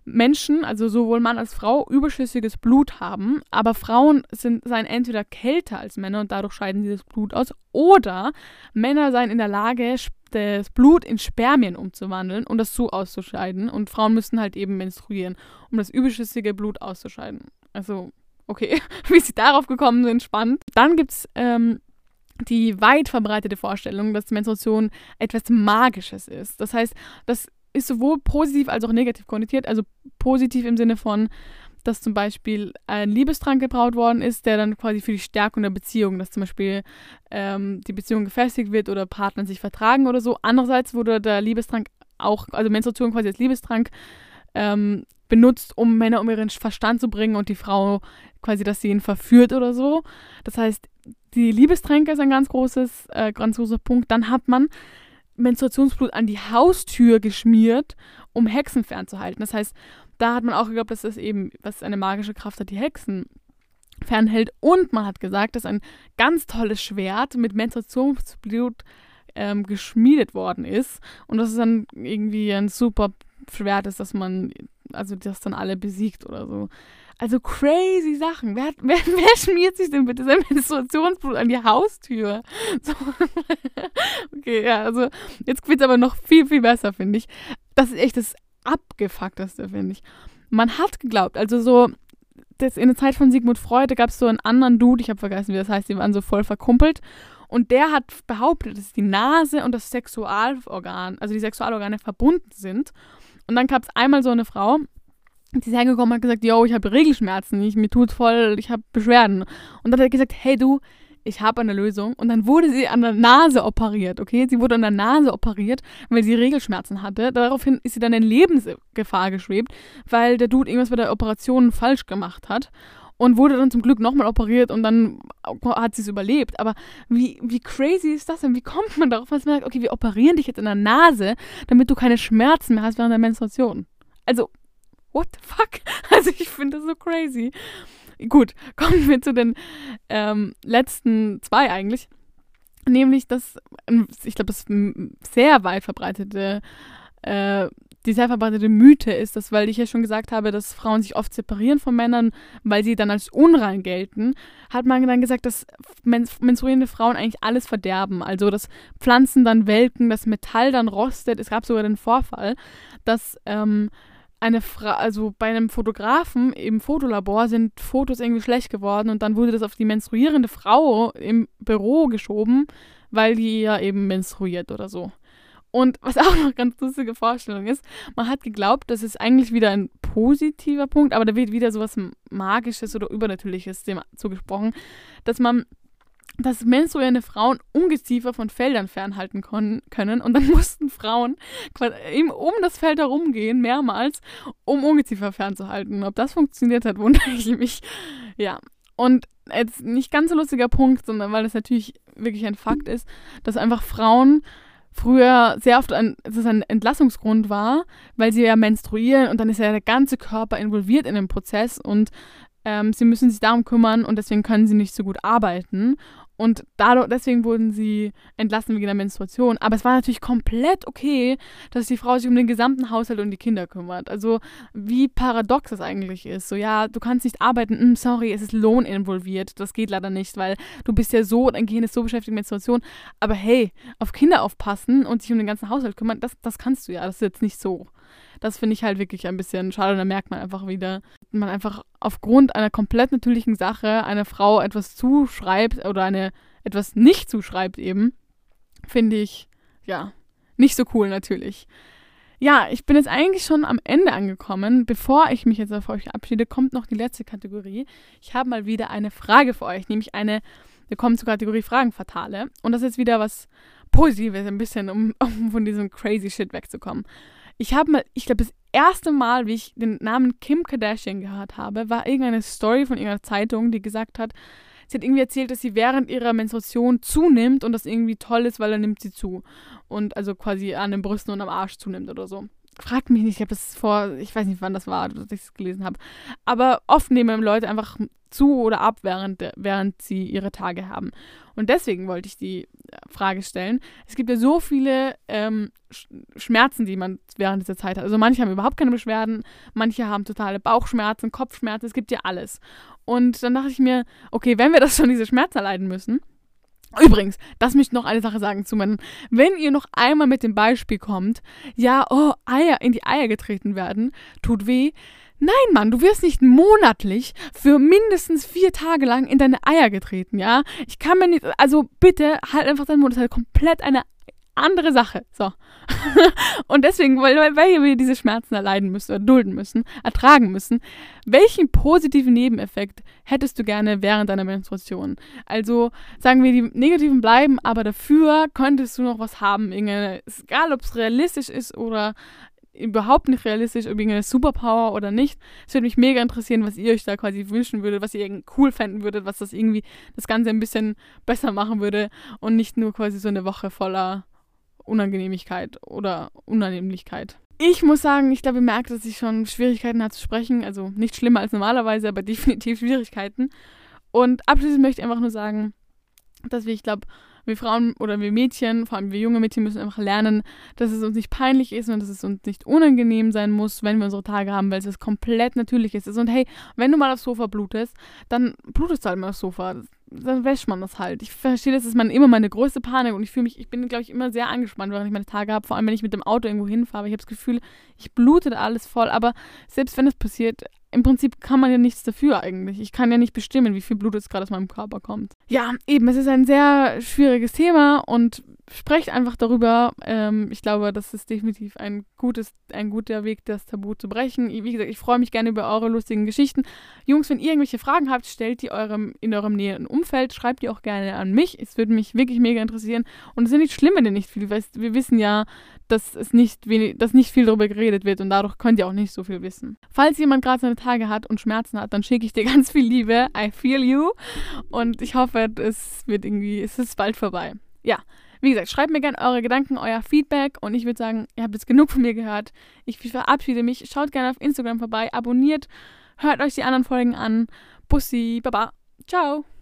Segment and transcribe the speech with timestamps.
[0.04, 5.78] Menschen, also sowohl Mann als Frau, überschüssiges Blut haben, aber Frauen sind, seien entweder kälter
[5.78, 8.32] als Männer und dadurch scheiden sie das Blut aus, oder
[8.74, 9.94] Männer seien in der Lage,
[10.32, 15.36] das Blut in Spermien umzuwandeln und das so auszuscheiden und Frauen müssten halt eben menstruieren,
[15.70, 17.40] um das überschüssige Blut auszuscheiden.
[17.72, 18.10] Also,
[18.46, 20.62] okay, wie sie darauf gekommen sind, spannend.
[20.74, 21.80] Dann gibt es ähm,
[22.48, 26.60] die weit verbreitete Vorstellung, dass Menstruation etwas Magisches ist.
[26.60, 26.94] Das heißt,
[27.26, 29.66] das ist sowohl positiv als auch negativ konnotiert.
[29.66, 29.82] Also
[30.18, 31.28] positiv im Sinne von,
[31.84, 35.70] dass zum Beispiel ein Liebestrank gebraut worden ist, der dann quasi für die Stärkung der
[35.70, 36.82] Beziehung, dass zum Beispiel
[37.30, 40.36] ähm, die Beziehung gefestigt wird oder Partner sich vertragen oder so.
[40.42, 41.88] Andererseits wurde der Liebestrank
[42.18, 43.90] auch, also Menstruation quasi als Liebestrank
[44.54, 48.00] ähm, benutzt, um Männer um ihren Verstand zu bringen und die Frau
[48.42, 50.02] quasi, dass sie ihn verführt oder so.
[50.44, 50.88] Das heißt,
[51.34, 54.10] die Liebestränke ist ein ganz großes, äh, ganz großer Punkt.
[54.10, 54.68] Dann hat man
[55.36, 57.96] Menstruationsblut an die Haustür geschmiert,
[58.32, 59.40] um Hexen fernzuhalten.
[59.40, 59.74] Das heißt,
[60.18, 63.26] da hat man auch geglaubt, dass das eben, was eine magische Kraft hat, die Hexen
[64.04, 64.50] fernhält.
[64.60, 65.80] Und man hat gesagt, dass ein
[66.16, 68.82] ganz tolles Schwert mit Menstruationsblut
[69.34, 71.00] ähm, geschmiedet worden ist.
[71.26, 73.10] Und das ist dann irgendwie ein super
[73.50, 74.52] Schwert ist, dass man,
[74.92, 76.68] also das dann alle besiegt oder so.
[77.22, 78.56] Also crazy Sachen.
[78.56, 82.42] Wer, wer, wer schmiert sich denn bitte sein Menstruationsblut an die Haustür?
[82.82, 82.94] So.
[84.36, 85.08] Okay, ja, also
[85.46, 87.26] jetzt wird es aber noch viel, viel besser, finde ich.
[87.76, 90.02] Das ist echt das Abgefuckteste, finde ich.
[90.50, 91.90] Man hat geglaubt, also so,
[92.58, 95.20] das in der Zeit von Sigmund Freud, gab es so einen anderen Dude, ich habe
[95.20, 97.02] vergessen, wie das heißt, die waren so voll verkumpelt.
[97.46, 102.90] Und der hat behauptet, dass die Nase und das Sexualorgan, also die Sexualorgane verbunden sind.
[103.46, 104.78] Und dann gab es einmal so eine Frau,
[105.52, 108.70] die ist hergekommen und hat gesagt, yo, ich habe Regelschmerzen, ich, mir tut voll, ich
[108.70, 109.42] habe Beschwerden.
[109.82, 110.80] Und dann hat er gesagt, hey du,
[111.24, 112.14] ich habe eine Lösung.
[112.14, 114.46] Und dann wurde sie an der Nase operiert, okay?
[114.48, 117.32] Sie wurde an der Nase operiert, weil sie Regelschmerzen hatte.
[117.32, 119.72] Daraufhin ist sie dann in Lebensgefahr geschwebt,
[120.08, 122.70] weil der Dude irgendwas bei der Operation falsch gemacht hat.
[123.18, 125.20] Und wurde dann zum Glück nochmal operiert und dann
[125.64, 126.58] hat sie es überlebt.
[126.58, 126.74] Aber
[127.08, 128.56] wie, wie crazy ist das denn?
[128.56, 131.36] Wie kommt man darauf, dass man sagt, okay, wir operieren dich jetzt in der Nase,
[131.68, 133.86] damit du keine Schmerzen mehr hast während der Menstruation?
[134.26, 134.50] Also,
[135.12, 135.80] what the fuck?
[136.10, 137.52] Also ich finde das so crazy.
[138.28, 139.54] Gut, kommen wir zu den
[140.08, 142.08] ähm, letzten zwei eigentlich.
[142.88, 143.56] Nämlich das,
[144.24, 144.64] ich glaube, das
[145.30, 146.60] sehr weit verbreitete,
[147.22, 147.68] äh,
[148.04, 151.14] die sehr verbreitete Mythe ist, dass, weil ich ja schon gesagt habe, dass Frauen sich
[151.14, 152.32] oft separieren von Männern,
[152.64, 154.34] weil sie dann als unrein gelten,
[154.70, 155.66] hat man dann gesagt, dass
[156.02, 158.24] menstruierende Frauen eigentlich alles verderben.
[158.24, 161.38] Also, dass Pflanzen dann welken, das Metall dann rostet.
[161.38, 162.56] Es gab sogar den Vorfall,
[163.04, 163.90] dass ähm,
[164.42, 169.36] eine Fra also bei einem Fotografen im Fotolabor sind Fotos irgendwie schlecht geworden und dann
[169.36, 172.66] wurde das auf die menstruierende Frau im Büro geschoben,
[173.12, 175.12] weil die ja eben menstruiert oder so.
[175.70, 177.84] Und was auch noch ganz lustige Vorstellung ist,
[178.16, 181.96] man hat geglaubt, das ist eigentlich wieder ein positiver Punkt, aber da wird wieder sowas
[182.28, 184.74] Magisches oder Übernatürliches dem zugesprochen,
[185.22, 185.66] dass man
[186.38, 191.36] dass menstruierende Frauen Ungeziefer von Feldern fernhalten können und dann mussten Frauen
[191.78, 194.20] um das Feld herumgehen, mehrmals,
[194.64, 196.04] um Ungeziefer fernzuhalten.
[196.04, 197.80] Ob das funktioniert hat, wundere ich mich.
[198.36, 198.58] Ja,
[198.96, 203.06] und jetzt nicht ganz so lustiger Punkt, sondern weil das natürlich wirklich ein Fakt ist,
[203.42, 204.42] dass einfach Frauen
[204.92, 207.84] früher sehr oft ein, dass ein Entlassungsgrund war,
[208.16, 211.78] weil sie ja menstruieren und dann ist ja der ganze Körper involviert in den Prozess
[211.78, 212.10] und
[212.64, 215.96] ähm, sie müssen sich darum kümmern und deswegen können sie nicht so gut arbeiten.
[216.42, 219.58] Und dadurch, deswegen wurden sie entlassen wegen der Menstruation.
[219.58, 221.38] Aber es war natürlich komplett okay,
[221.70, 224.10] dass die Frau sich um den gesamten Haushalt und die Kinder kümmert.
[224.10, 224.40] Also
[224.72, 226.48] wie paradox das eigentlich ist.
[226.48, 229.60] So, ja, du kannst nicht arbeiten, mm, sorry, es ist Lohn involviert.
[229.60, 232.36] Das geht leider nicht, weil du bist ja so, dein Gehirn ist so beschäftigt mit
[232.36, 232.80] Menstruation.
[233.20, 236.88] Aber hey, auf Kinder aufpassen und sich um den ganzen Haushalt kümmern, das, das kannst
[236.88, 237.06] du ja.
[237.06, 237.86] Das ist jetzt nicht so.
[238.42, 239.96] Das finde ich halt wirklich ein bisschen schade.
[239.96, 244.96] Da merkt man einfach wieder, man einfach aufgrund einer komplett natürlichen Sache einer Frau etwas
[244.96, 246.32] zuschreibt oder eine
[246.64, 248.14] etwas nicht zuschreibt eben,
[248.84, 249.48] finde ich,
[249.84, 250.12] ja,
[250.56, 251.68] nicht so cool natürlich.
[252.40, 254.86] Ja, ich bin jetzt eigentlich schon am Ende angekommen.
[254.86, 257.86] Bevor ich mich jetzt auf euch verabschiede, kommt noch die letzte Kategorie.
[258.20, 260.40] Ich habe mal wieder eine Frage für euch, nämlich eine,
[260.88, 262.48] wir kommen zur Kategorie Fragen Fatale.
[262.62, 263.46] Und das ist wieder was
[263.92, 267.04] Positives, ein bisschen, um, um von diesem crazy Shit wegzukommen.
[267.62, 271.58] Ich habe mal, ich glaube, das erste Mal, wie ich den Namen Kim Kardashian gehört
[271.58, 274.32] habe, war irgendeine Story von irgendeiner Zeitung, die gesagt hat,
[274.88, 278.58] sie hat irgendwie erzählt, dass sie während ihrer Menstruation zunimmt und das irgendwie toll ist,
[278.58, 279.44] weil dann nimmt sie zu.
[279.86, 282.48] Und also quasi an den Brüsten und am Arsch zunimmt oder so.
[282.82, 285.42] Fragt mich nicht, ich habe das vor, ich weiß nicht, wann das war, dass ich
[285.42, 285.98] es gelesen habe.
[286.44, 287.96] Aber oft nehmen Leute einfach
[288.30, 291.12] zu oder ab, während, während sie ihre Tage haben.
[291.54, 293.78] Und deswegen wollte ich die äh, Frage stellen.
[294.06, 295.70] Es gibt ja so viele ähm,
[296.36, 298.04] Schmerzen, die man während dieser Zeit hat.
[298.04, 302.58] Also manche haben überhaupt keine Beschwerden, manche haben totale Bauchschmerzen, Kopfschmerzen, es gibt ja alles.
[303.04, 306.20] Und dann dachte ich mir, okay, wenn wir das schon diese Schmerzen erleiden müssen,
[307.00, 308.98] Übrigens, das möchte ich noch eine Sache sagen zu meinen.
[309.30, 311.42] Wenn ihr noch einmal mit dem Beispiel kommt,
[311.74, 314.12] ja, oh, Eier in die Eier getreten werden,
[314.42, 314.92] tut weh,
[315.44, 320.38] Nein, Mann, du wirst nicht monatlich für mindestens vier Tage lang in deine Eier getreten,
[320.38, 320.62] ja?
[320.86, 324.02] Ich kann mir nicht, also bitte halt einfach deinen Mund, das ist halt komplett eine
[324.54, 325.24] andere Sache.
[325.32, 325.52] So.
[326.66, 330.80] und deswegen, weil, weil wir diese Schmerzen erleiden müssen, erdulden müssen, ertragen müssen,
[331.26, 335.16] welchen positiven Nebeneffekt hättest du gerne während deiner Menstruation?
[335.46, 339.72] Also sagen wir, die negativen bleiben, aber dafür könntest du noch was haben.
[339.72, 342.14] Irgendeine, egal ob es realistisch ist oder
[342.74, 345.38] überhaupt nicht realistisch, ob irgendeine Superpower oder nicht.
[345.66, 348.72] Es würde mich mega interessieren, was ihr euch da quasi wünschen würdet, was ihr cool
[348.72, 349.82] fänden würdet, was das irgendwie
[350.16, 350.96] das Ganze ein bisschen
[351.26, 352.08] besser machen würde
[352.40, 354.24] und nicht nur quasi so eine Woche voller
[354.92, 357.38] Unangenehmigkeit oder Unannehmlichkeit.
[357.58, 360.64] Ich muss sagen, ich glaube, ihr merkt, dass ich schon Schwierigkeiten habe zu sprechen.
[360.64, 363.50] Also nicht schlimmer als normalerweise, aber definitiv Schwierigkeiten.
[364.10, 365.72] Und abschließend möchte ich einfach nur sagen,
[366.48, 367.06] dass wir, ich glaube,
[367.44, 370.42] wir Frauen oder wir Mädchen, vor allem wir junge Mädchen, müssen einfach lernen,
[370.76, 373.98] dass es uns nicht peinlich ist und dass es uns nicht unangenehm sein muss, wenn
[373.98, 376.06] wir unsere Tage haben, weil es komplett natürlich ist.
[376.06, 377.94] Und hey, wenn du mal aufs Sofa blutest,
[378.28, 379.82] dann blutest du halt mal aufs Sofa.
[380.20, 381.22] Dann wäscht man das halt.
[381.22, 383.88] Ich verstehe, das ist man immer meine größte Panik und ich fühle mich, ich bin,
[383.88, 386.12] glaube ich, immer sehr angespannt, während ich meine Tage habe, vor allem wenn ich mit
[386.12, 387.06] dem Auto irgendwo hinfahre.
[387.06, 387.60] Ich habe das Gefühl,
[387.96, 389.32] ich blute da alles voll, aber
[389.68, 392.80] selbst wenn es passiert, im Prinzip kann man ja nichts dafür eigentlich.
[392.80, 395.32] Ich kann ja nicht bestimmen, wie viel Blut jetzt gerade aus meinem Körper kommt.
[395.48, 398.42] Ja, eben, es ist ein sehr schwieriges Thema und
[398.72, 399.92] sprecht einfach darüber.
[400.04, 404.48] Ähm, ich glaube, das ist definitiv ein, gutes, ein guter Weg, das Tabu zu brechen.
[404.48, 406.62] Wie gesagt, ich freue mich gerne über eure lustigen Geschichten.
[407.06, 410.68] Jungs, wenn ihr irgendwelche Fragen habt, stellt die eurem, in eurem näheren Umfeld, schreibt die
[410.68, 411.58] auch gerne an mich.
[411.60, 413.04] Es würde mich wirklich mega interessieren.
[413.34, 414.80] Und es ist nicht schlimm, wenn ihr nicht viel wisst.
[414.80, 415.44] Wir wissen ja,
[415.88, 418.92] dass es nicht, wenig, dass nicht viel darüber geredet wird und dadurch könnt ihr auch
[418.92, 419.76] nicht so viel wissen.
[419.90, 422.86] Falls jemand gerade seine Tage hat und Schmerzen hat, dann schicke ich dir ganz viel
[422.86, 423.28] Liebe.
[423.36, 424.10] I feel you.
[424.70, 427.52] Und ich hoffe, es wird irgendwie, es ist bald vorbei.
[427.82, 427.98] Ja.
[428.42, 431.54] Wie gesagt, schreibt mir gerne eure Gedanken, euer Feedback und ich würde sagen, ihr habt
[431.54, 432.52] jetzt genug von mir gehört.
[432.84, 433.88] Ich verabschiede mich.
[433.88, 435.68] Schaut gerne auf Instagram vorbei, abonniert,
[436.18, 437.46] hört euch die anderen Folgen an.
[437.88, 438.72] Bussi, Baba.
[439.06, 439.44] Ciao.